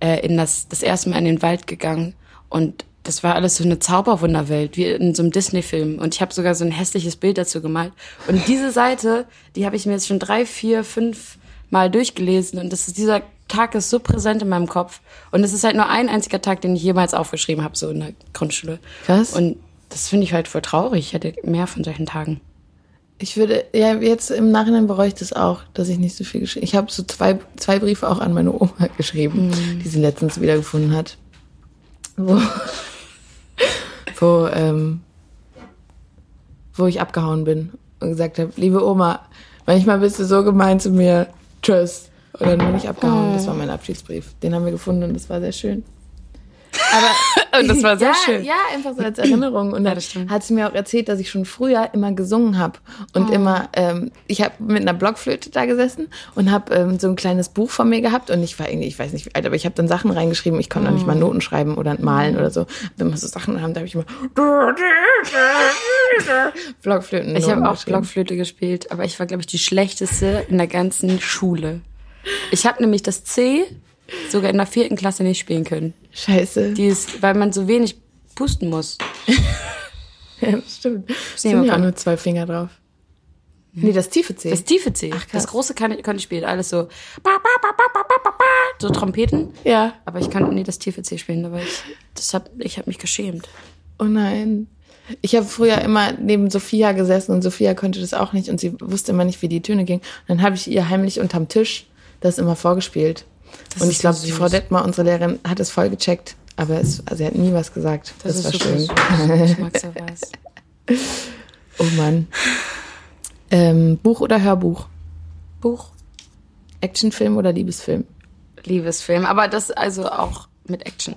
äh, 0.00 0.26
in 0.26 0.36
das, 0.36 0.68
das 0.68 0.82
erste 0.82 1.08
Mal 1.08 1.18
in 1.18 1.24
den 1.24 1.40
Wald 1.40 1.68
gegangen 1.68 2.14
und 2.48 2.84
das 3.04 3.22
war 3.22 3.34
alles 3.34 3.56
so 3.56 3.64
eine 3.64 3.78
Zauberwunderwelt, 3.78 4.76
wie 4.76 4.84
in 4.84 5.14
so 5.14 5.22
einem 5.22 5.32
Disney-Film. 5.32 5.98
Und 5.98 6.14
ich 6.14 6.20
habe 6.20 6.34
sogar 6.34 6.54
so 6.54 6.64
ein 6.64 6.70
hässliches 6.70 7.16
Bild 7.16 7.38
dazu 7.38 7.62
gemalt. 7.62 7.92
Und 8.28 8.46
diese 8.46 8.70
Seite, 8.70 9.24
die 9.56 9.64
habe 9.64 9.74
ich 9.74 9.86
mir 9.86 9.92
jetzt 9.92 10.06
schon 10.06 10.18
drei, 10.18 10.44
vier, 10.44 10.84
fünf 10.84 11.38
Mal 11.70 11.90
durchgelesen. 11.90 12.58
Und 12.58 12.72
das 12.72 12.88
ist, 12.88 12.98
dieser 12.98 13.22
Tag 13.48 13.74
ist 13.74 13.88
so 13.88 14.00
präsent 14.00 14.42
in 14.42 14.48
meinem 14.48 14.66
Kopf. 14.66 15.00
Und 15.30 15.42
es 15.44 15.54
ist 15.54 15.64
halt 15.64 15.76
nur 15.76 15.88
ein 15.88 16.10
einziger 16.10 16.42
Tag, 16.42 16.60
den 16.60 16.76
ich 16.76 16.82
jemals 16.82 17.14
aufgeschrieben 17.14 17.64
habe, 17.64 17.76
so 17.76 17.88
in 17.88 18.00
der 18.00 18.12
Grundschule. 18.34 18.78
Krass. 19.06 19.32
Und 19.32 19.56
das 19.88 20.08
finde 20.08 20.24
ich 20.24 20.34
halt 20.34 20.46
voll 20.46 20.62
traurig. 20.62 21.06
Ich 21.06 21.12
hätte 21.14 21.34
mehr 21.42 21.66
von 21.66 21.84
solchen 21.84 22.06
Tagen. 22.06 22.40
Ich 23.22 23.36
würde, 23.36 23.66
ja, 23.74 23.94
jetzt 23.96 24.30
im 24.30 24.50
Nachhinein 24.50 24.86
bereue 24.86 25.08
ich 25.08 25.14
das 25.14 25.34
auch, 25.34 25.60
dass 25.74 25.90
ich 25.90 25.98
nicht 25.98 26.16
so 26.16 26.24
viel 26.24 26.40
geschrieben 26.40 26.64
Ich 26.64 26.74
habe 26.74 26.90
so 26.90 27.02
zwei, 27.02 27.38
zwei 27.56 27.78
Briefe 27.78 28.08
auch 28.08 28.18
an 28.18 28.32
meine 28.32 28.50
Oma 28.50 28.88
geschrieben, 28.96 29.52
die 29.84 29.88
sie 29.88 30.00
letztens 30.00 30.40
wiedergefunden 30.40 30.96
hat. 30.96 31.18
Wo, 32.16 32.40
wo, 34.20 34.48
ähm, 34.48 35.02
wo 36.72 36.86
ich 36.86 37.02
abgehauen 37.02 37.44
bin 37.44 37.72
und 38.00 38.08
gesagt 38.08 38.38
habe, 38.38 38.52
liebe 38.56 38.82
Oma, 38.84 39.20
manchmal 39.66 39.98
bist 39.98 40.18
du 40.18 40.24
so 40.24 40.42
gemein 40.42 40.80
zu 40.80 40.90
mir. 40.90 41.26
Tschüss. 41.62 42.08
Und 42.32 42.46
dann 42.46 42.58
bin 42.58 42.76
ich 42.76 42.88
abgehauen. 42.88 43.34
Das 43.34 43.46
war 43.46 43.54
mein 43.54 43.68
Abschiedsbrief. 43.68 44.34
Den 44.42 44.54
haben 44.54 44.64
wir 44.64 44.72
gefunden 44.72 45.02
und 45.02 45.12
das 45.12 45.28
war 45.28 45.40
sehr 45.40 45.52
schön. 45.52 45.84
Aber 46.92 47.58
Und 47.60 47.68
das 47.68 47.82
war 47.82 47.96
sehr 47.96 48.08
ja, 48.08 48.14
schön. 48.14 48.44
Ja, 48.44 48.54
einfach 48.72 48.94
so 48.96 49.02
als 49.02 49.18
Erinnerung. 49.18 49.72
Und 49.72 49.82
dann 49.84 49.94
das 49.96 50.06
stimmt. 50.06 50.30
hat 50.30 50.44
sie 50.44 50.54
mir 50.54 50.68
auch 50.68 50.74
erzählt, 50.74 51.08
dass 51.08 51.18
ich 51.18 51.30
schon 51.30 51.44
früher 51.44 51.90
immer 51.92 52.12
gesungen 52.12 52.58
habe. 52.58 52.78
Und 53.12 53.30
Oh. 53.30 53.32
immer, 53.32 53.68
ähm, 53.74 54.12
ich 54.28 54.40
habe 54.42 54.54
mit 54.60 54.82
einer 54.82 54.94
Blockflöte 54.94 55.50
da 55.50 55.66
gesessen 55.66 56.08
und 56.36 56.50
habe 56.50 56.72
ähm, 56.74 56.98
so 57.00 57.08
ein 57.08 57.16
kleines 57.16 57.48
Buch 57.48 57.70
von 57.70 57.88
mir 57.88 58.00
gehabt. 58.00 58.30
Und 58.30 58.42
ich 58.42 58.58
war 58.58 58.68
irgendwie, 58.68 58.86
ich 58.88 58.98
weiß 58.98 59.12
nicht 59.12 59.26
wie 59.26 59.34
alt, 59.34 59.44
aber 59.46 59.56
ich 59.56 59.64
habe 59.64 59.74
dann 59.74 59.88
Sachen 59.88 60.10
reingeschrieben. 60.10 60.58
Ich 60.60 60.70
konnte 60.70 60.88
noch 60.88 60.94
nicht 60.94 61.06
mal 61.06 61.16
Oh. 61.16 61.20
Noten 61.20 61.40
schreiben 61.40 61.76
oder 61.76 61.96
malen 62.00 62.36
oder 62.36 62.50
so. 62.50 62.66
Wenn 62.96 63.10
wir 63.10 63.16
so 63.16 63.26
Sachen 63.26 63.60
haben, 63.60 63.74
da 63.74 63.80
habe 63.80 63.88
ich 63.88 63.94
immer 63.94 64.04
Blockflöten. 66.82 67.36
Ich 67.36 67.48
habe 67.50 67.68
auch. 67.68 67.84
Blockflöte 67.84 68.36
gespielt, 68.36 68.90
aber 68.92 69.04
ich 69.04 69.18
war, 69.18 69.26
glaube 69.26 69.40
ich, 69.42 69.46
die 69.46 69.58
schlechteste 69.58 70.46
in 70.48 70.58
der 70.58 70.66
ganzen 70.66 71.20
Schule. 71.20 71.80
Ich 72.50 72.66
habe 72.66 72.82
nämlich 72.82 73.02
das 73.02 73.24
C 73.24 73.64
sogar 74.30 74.50
in 74.50 74.56
der 74.56 74.66
vierten 74.66 74.96
Klasse 74.96 75.22
nicht 75.22 75.38
spielen 75.38 75.64
können. 75.64 75.94
Scheiße. 76.12 76.72
Die 76.72 76.86
ist, 76.86 77.22
weil 77.22 77.34
man 77.34 77.52
so 77.52 77.68
wenig 77.68 78.00
pusten 78.34 78.70
muss. 78.70 78.98
ja, 80.40 80.52
das 80.52 80.76
stimmt. 80.76 81.08
nehmen 81.08 81.16
Sind 81.36 81.64
ja 81.64 81.74
auch 81.74 81.78
nur 81.78 81.94
zwei 81.94 82.16
Finger 82.16 82.46
drauf. 82.46 82.70
Nee, 83.72 83.92
das 83.92 84.08
tiefe 84.08 84.34
C. 84.34 84.50
Das 84.50 84.64
tiefe 84.64 84.92
C. 84.92 85.10
Ach, 85.14 85.20
krass. 85.20 85.44
das 85.44 85.46
große 85.46 85.74
kann 85.74 85.92
ich, 85.92 86.02
konnte 86.02 86.18
ich 86.18 86.24
spielen. 86.24 86.44
Alles 86.44 86.70
so, 86.70 86.88
so 88.80 88.88
Trompeten. 88.90 89.50
ja. 89.64 89.94
Aber 90.04 90.18
ich 90.18 90.28
kann 90.28 90.52
nie 90.52 90.64
das 90.64 90.78
tiefe 90.78 91.02
C 91.02 91.18
spielen. 91.18 91.44
Aber 91.44 91.62
ich, 91.62 91.82
das 92.14 92.34
hab, 92.34 92.50
ich 92.58 92.78
habe 92.78 92.90
mich 92.90 92.98
geschämt. 92.98 93.48
Oh 93.98 94.04
nein. 94.04 94.66
Ich 95.22 95.36
habe 95.36 95.46
früher 95.46 95.80
immer 95.82 96.12
neben 96.12 96.50
Sophia 96.50 96.92
gesessen 96.92 97.32
und 97.32 97.42
Sophia 97.42 97.74
konnte 97.74 98.00
das 98.00 98.14
auch 98.14 98.32
nicht 98.32 98.48
und 98.48 98.60
sie 98.60 98.80
wusste 98.80 99.12
immer 99.12 99.24
nicht, 99.24 99.42
wie 99.42 99.48
die 99.48 99.62
Töne 99.62 99.84
gingen. 99.84 100.00
Und 100.00 100.28
dann 100.28 100.42
habe 100.42 100.56
ich 100.56 100.68
ihr 100.68 100.88
heimlich 100.88 101.20
unterm 101.20 101.48
Tisch 101.48 101.86
das 102.20 102.38
immer 102.38 102.56
vorgespielt. 102.56 103.24
Das 103.72 103.82
und 103.82 103.90
ich 103.90 103.98
glaube, 103.98 104.16
so 104.16 104.26
die. 104.26 104.32
Frau 104.32 104.48
Detmar, 104.48 104.84
unsere 104.84 105.04
Lehrerin, 105.06 105.38
hat 105.46 105.60
es 105.60 105.70
voll 105.70 105.90
gecheckt. 105.90 106.36
Aber 106.56 106.80
es, 106.80 107.02
also 107.06 107.16
sie 107.16 107.26
hat 107.26 107.34
nie 107.34 107.52
was 107.52 107.72
gesagt. 107.72 108.12
Das, 108.22 108.44
war 108.44 108.52
super 108.52 108.64
schön. 108.64 108.78
süß. 108.80 109.50
Ich 109.50 109.58
mag 109.58 109.78
sowas. 109.78 110.32
Oh 111.78 111.96
Mann. 111.96 112.28
Ähm, 113.50 113.98
Buch 114.02 114.20
oder 114.20 114.42
Hörbuch? 114.42 114.86
Buch, 115.62 115.86
Actionfilm 116.82 117.38
oder 117.38 117.52
Liebesfilm? 117.52 118.04
Liebesfilm. 118.64 119.24
Aber 119.24 119.48
das 119.48 119.70
also 119.70 120.10
auch 120.10 120.48
mit 120.66 120.86
Action. 120.86 121.14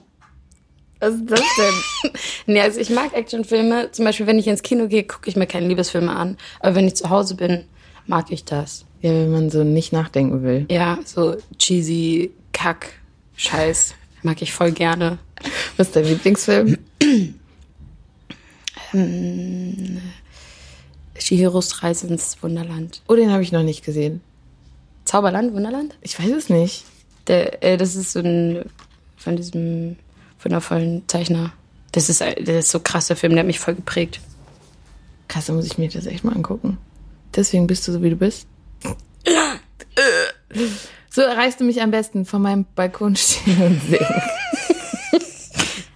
Was 0.99 1.15
ist 1.15 1.29
das 1.29 1.41
denn? 1.57 2.11
Nee, 2.45 2.61
also 2.61 2.79
ich 2.79 2.89
mag 2.89 3.13
Actionfilme. 3.13 3.91
Zum 3.91 4.05
Beispiel, 4.05 4.25
wenn 4.25 4.39
ich 4.39 4.47
ins 4.47 4.63
Kino 4.63 4.87
gehe, 4.87 5.03
gucke 5.03 5.29
ich 5.29 5.35
mir 5.35 5.47
keine 5.47 5.67
Liebesfilme 5.67 6.15
an. 6.15 6.37
Aber 6.61 6.75
wenn 6.75 6.87
ich 6.87 6.95
zu 6.95 7.09
Hause 7.09 7.35
bin, 7.35 7.65
mag 8.05 8.31
ich 8.31 8.45
das. 8.45 8.85
Ja, 9.03 9.11
wenn 9.11 9.31
man 9.31 9.49
so 9.49 9.63
nicht 9.65 9.91
nachdenken 9.91 10.43
will. 10.43 10.65
Ja, 10.71 10.97
so 11.03 11.35
cheesy, 11.59 12.31
Kack, 12.53 12.93
Scheiß. 13.35 13.95
Mag 14.21 14.41
ich 14.41 14.53
voll 14.53 14.71
gerne. 14.71 15.19
Was 15.75 15.87
ist 15.87 15.95
dein 15.97 16.05
Lieblingsfilm? 16.05 16.77
Shihiros 21.19 21.83
Reise 21.83 22.07
ins 22.07 22.41
Wunderland. 22.41 23.01
Oh, 23.09 23.15
den 23.15 23.29
habe 23.31 23.43
ich 23.43 23.51
noch 23.51 23.63
nicht 23.63 23.83
gesehen. 23.83 24.21
Zauberland, 25.03 25.53
Wunderland? 25.53 25.97
Ich 26.01 26.17
weiß 26.17 26.31
es 26.31 26.49
nicht. 26.49 26.85
Der, 27.27 27.61
äh, 27.61 27.75
das 27.75 27.95
ist 27.95 28.13
so 28.13 28.19
ein 28.19 28.63
von 29.17 29.35
diesem 29.35 29.97
wundervollen 30.41 31.03
Zeichner. 31.07 31.51
Das 31.91 32.07
ist, 32.07 32.21
äh, 32.21 32.41
das 32.41 32.65
ist 32.65 32.71
so 32.71 32.79
krass, 32.79 33.07
der 33.07 33.17
Film, 33.17 33.33
der 33.33 33.41
hat 33.41 33.47
mich 33.47 33.59
voll 33.59 33.75
geprägt. 33.75 34.21
Krass, 35.27 35.47
da 35.47 35.53
muss 35.53 35.65
ich 35.65 35.77
mir 35.77 35.89
das 35.89 36.05
echt 36.05 36.23
mal 36.23 36.33
angucken. 36.33 36.77
Deswegen 37.35 37.67
bist 37.67 37.85
du 37.87 37.91
so, 37.91 38.01
wie 38.01 38.09
du 38.09 38.15
bist? 38.15 38.47
So 41.09 41.21
erreichst 41.21 41.59
du 41.59 41.63
mich 41.63 41.81
am 41.81 41.91
besten 41.91 42.25
von 42.25 42.41
meinem 42.41 42.65
Balkon 42.75 43.15
stehen 43.15 43.61
und 43.61 43.81
singen. 43.81 44.21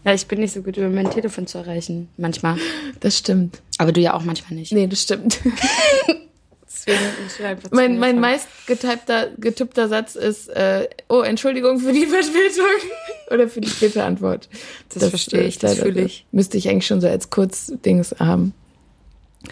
Ja, 0.05 0.13
ich 0.13 0.25
bin 0.27 0.39
nicht 0.39 0.53
so 0.53 0.61
gut 0.61 0.77
über 0.77 0.87
mein 0.87 1.11
Telefon 1.11 1.47
zu 1.47 1.57
erreichen, 1.57 2.07
manchmal. 2.15 2.57
Das 3.01 3.17
stimmt. 3.17 3.61
Aber 3.77 3.91
du 3.91 3.99
ja 3.99 4.13
auch 4.13 4.23
manchmal 4.23 4.57
nicht. 4.57 4.71
Nee, 4.71 4.87
das 4.87 5.01
stimmt. 5.01 5.39
Deswegen 6.65 6.99
du 7.37 7.43
einfach 7.45 7.71
mein 7.71 7.99
mein 7.99 8.23
getypter, 8.67 9.27
getippter 9.37 9.89
Satz 9.89 10.15
ist, 10.15 10.47
äh, 10.47 10.87
oh, 11.09 11.21
Entschuldigung 11.21 11.79
für 11.79 11.91
die 11.91 12.05
Verspätung. 12.05 12.65
Oder 13.31 13.49
für 13.49 13.59
die 13.59 13.67
späte 13.67 14.05
Antwort. 14.05 14.47
Das 14.93 15.09
verstehe 15.09 15.41
ich, 15.43 15.59
das 15.59 15.71
leider- 15.71 15.83
fühle 15.83 16.01
ich. 16.03 16.25
Müsste 16.31 16.57
ich 16.57 16.69
eigentlich 16.69 16.87
schon 16.87 17.01
so 17.01 17.09
als 17.09 17.29
Kurzdings 17.29 18.15
haben. 18.19 18.53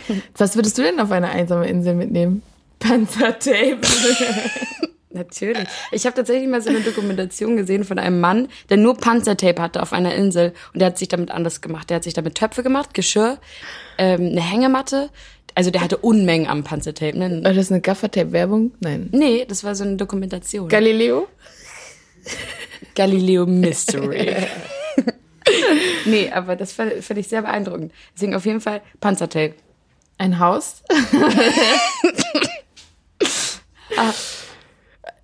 Was 0.37 0.55
würdest 0.55 0.77
du 0.77 0.83
denn 0.83 0.99
auf 1.01 1.11
eine 1.11 1.29
einsame 1.29 1.67
Insel 1.67 1.95
mitnehmen? 1.95 2.41
Panzertape. 2.79 3.81
Natürlich. 5.15 5.65
Ich 5.91 6.05
habe 6.05 6.15
tatsächlich 6.15 6.49
mal 6.49 6.61
so 6.61 6.69
eine 6.69 6.81
Dokumentation 6.81 7.55
gesehen 7.55 7.85
von 7.85 7.97
einem 7.99 8.19
Mann, 8.19 8.49
der 8.69 8.75
nur 8.75 8.97
Panzertape 8.97 9.61
hatte 9.61 9.81
auf 9.81 9.93
einer 9.93 10.13
Insel 10.13 10.53
und 10.73 10.81
der 10.81 10.87
hat 10.87 10.97
sich 10.97 11.07
damit 11.07 11.31
anders 11.31 11.61
gemacht. 11.61 11.89
Der 11.89 11.95
hat 11.95 12.03
sich 12.03 12.13
damit 12.13 12.35
Töpfe 12.35 12.63
gemacht, 12.63 12.93
Geschirr, 12.93 13.37
ähm, 13.97 14.31
eine 14.31 14.41
Hängematte. 14.41 15.09
Also 15.55 15.71
der 15.71 15.81
hatte 15.81 15.97
Unmengen 15.97 16.47
am 16.47 16.65
Panzertape. 16.65 17.17
Ne? 17.17 17.41
War 17.45 17.53
das 17.53 17.71
eine 17.71 17.79
Gaffertape-Werbung? 17.79 18.73
Nein. 18.81 19.09
Nee, 19.13 19.45
das 19.47 19.63
war 19.63 19.73
so 19.73 19.85
eine 19.85 19.95
Dokumentation. 19.95 20.67
Galileo? 20.67 21.29
Galileo 22.93 23.45
Mystery. 23.45 24.35
nee, 26.05 26.29
aber 26.29 26.57
das 26.57 26.73
fand, 26.73 26.91
fand 27.01 27.19
ich 27.19 27.29
sehr 27.29 27.41
beeindruckend. 27.41 27.93
Deswegen 28.15 28.35
auf 28.35 28.45
jeden 28.45 28.59
Fall 28.59 28.81
Panzertape. 28.99 29.53
Ein 30.17 30.39
Haus? 30.39 30.83
ah. 33.97 34.13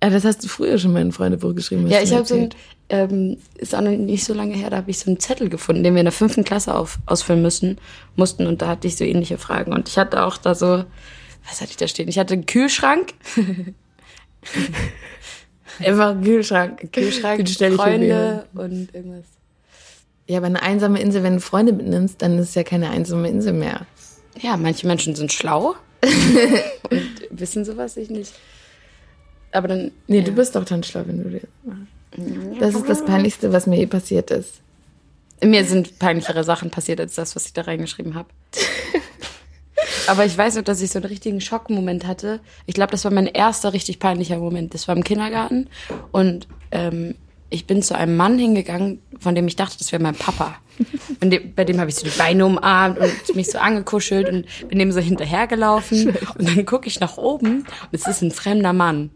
Ja, 0.02 0.10
das 0.10 0.24
hast 0.24 0.42
du 0.42 0.48
früher 0.48 0.78
schon 0.78 0.92
mal 0.92 1.02
in 1.02 1.12
Freundebuch 1.12 1.54
geschrieben. 1.54 1.86
Ja, 1.86 2.02
ich 2.02 2.12
habe 2.12 2.24
so 2.24 2.34
ein, 2.34 2.50
ähm, 2.88 3.36
ist 3.56 3.74
auch 3.74 3.80
noch 3.80 3.90
nicht 3.90 4.24
so 4.24 4.34
lange 4.34 4.54
her, 4.54 4.68
da 4.68 4.78
habe 4.78 4.90
ich 4.90 4.98
so 4.98 5.08
einen 5.08 5.20
Zettel 5.20 5.48
gefunden, 5.48 5.84
den 5.84 5.94
wir 5.94 6.00
in 6.00 6.06
der 6.06 6.12
fünften 6.12 6.42
Klasse 6.42 6.74
auf, 6.74 6.98
ausfüllen 7.06 7.40
müssen, 7.40 7.78
mussten 8.16 8.46
und 8.46 8.62
da 8.62 8.68
hatte 8.68 8.88
ich 8.88 8.96
so 8.96 9.04
ähnliche 9.04 9.38
Fragen. 9.38 9.72
Und 9.72 9.88
ich 9.88 9.98
hatte 9.98 10.24
auch 10.24 10.36
da 10.36 10.56
so, 10.56 10.84
was 11.48 11.60
hatte 11.60 11.70
ich 11.70 11.76
da 11.76 11.86
stehen? 11.86 12.08
Ich 12.08 12.18
hatte 12.18 12.34
einen 12.34 12.46
Kühlschrank. 12.46 13.14
Einfach 15.78 16.10
einen 16.10 16.24
Kühlschrank. 16.24 16.92
Kühlschrank, 16.92 17.48
Freunde 17.76 18.46
und 18.54 18.94
irgendwas. 18.94 19.24
Ja, 20.26 20.38
aber 20.38 20.46
eine 20.46 20.62
einsame 20.62 21.00
Insel, 21.00 21.22
wenn 21.22 21.34
du 21.34 21.40
Freunde 21.40 21.72
mitnimmst, 21.72 22.20
dann 22.22 22.38
ist 22.38 22.50
es 22.50 22.54
ja 22.54 22.62
keine 22.62 22.90
einsame 22.90 23.28
Insel 23.28 23.52
mehr. 23.52 23.86
Ja, 24.40 24.56
manche 24.56 24.86
Menschen 24.86 25.14
sind 25.14 25.32
schlau 25.32 25.74
und 26.90 27.28
wissen 27.30 27.64
sowas, 27.64 27.96
ich 27.96 28.10
nicht. 28.10 28.32
Aber 29.52 29.68
dann. 29.68 29.92
Nee, 30.06 30.18
ja. 30.18 30.24
du 30.24 30.32
bist 30.32 30.56
doch 30.56 30.64
dann 30.64 30.82
schlau, 30.82 31.02
wenn 31.06 31.22
du 31.22 31.30
das 31.30 31.42
machst. 31.64 32.60
Das 32.60 32.74
ist 32.74 32.88
das 32.88 33.04
Peinlichste, 33.04 33.52
was 33.52 33.66
mir 33.66 33.76
je 33.76 33.86
passiert 33.86 34.30
ist. 34.30 34.60
Mir 35.42 35.64
sind 35.64 35.98
peinlichere 35.98 36.44
Sachen 36.44 36.70
passiert 36.70 37.00
als 37.00 37.14
das, 37.14 37.34
was 37.34 37.46
ich 37.46 37.52
da 37.52 37.62
reingeschrieben 37.62 38.14
habe. 38.14 38.28
Aber 40.06 40.24
ich 40.24 40.36
weiß 40.36 40.56
noch, 40.56 40.62
dass 40.62 40.80
ich 40.80 40.90
so 40.90 40.98
einen 40.98 41.06
richtigen 41.06 41.40
Schockmoment 41.40 42.06
hatte. 42.06 42.40
Ich 42.66 42.74
glaube, 42.74 42.92
das 42.92 43.04
war 43.04 43.12
mein 43.12 43.26
erster 43.26 43.72
richtig 43.72 43.98
peinlicher 43.98 44.38
Moment. 44.38 44.74
Das 44.74 44.88
war 44.88 44.96
im 44.96 45.04
Kindergarten 45.04 45.68
und 46.12 46.48
ähm, 46.70 47.14
ich 47.50 47.66
bin 47.66 47.82
zu 47.82 47.96
einem 47.96 48.16
Mann 48.16 48.38
hingegangen, 48.38 49.00
von 49.18 49.34
dem 49.34 49.46
ich 49.46 49.56
dachte, 49.56 49.76
das 49.78 49.92
wäre 49.92 50.02
mein 50.02 50.14
Papa. 50.14 50.56
Und 51.20 51.30
dem, 51.30 51.54
bei 51.54 51.64
dem 51.64 51.78
habe 51.80 51.90
ich 51.90 51.96
so 51.96 52.04
die 52.04 52.16
Beine 52.16 52.46
umarmt 52.46 52.98
und 52.98 53.36
mich 53.36 53.50
so 53.50 53.58
angekuschelt 53.58 54.28
und 54.28 54.68
bin 54.68 54.78
dem 54.78 54.90
so 54.90 55.00
hinterhergelaufen. 55.00 56.16
Und 56.38 56.48
dann 56.48 56.64
gucke 56.64 56.88
ich 56.88 56.98
nach 56.98 57.18
oben 57.18 57.58
und 57.58 57.66
es 57.92 58.06
ist 58.06 58.22
ein 58.22 58.30
fremder 58.30 58.72
Mann. 58.72 59.10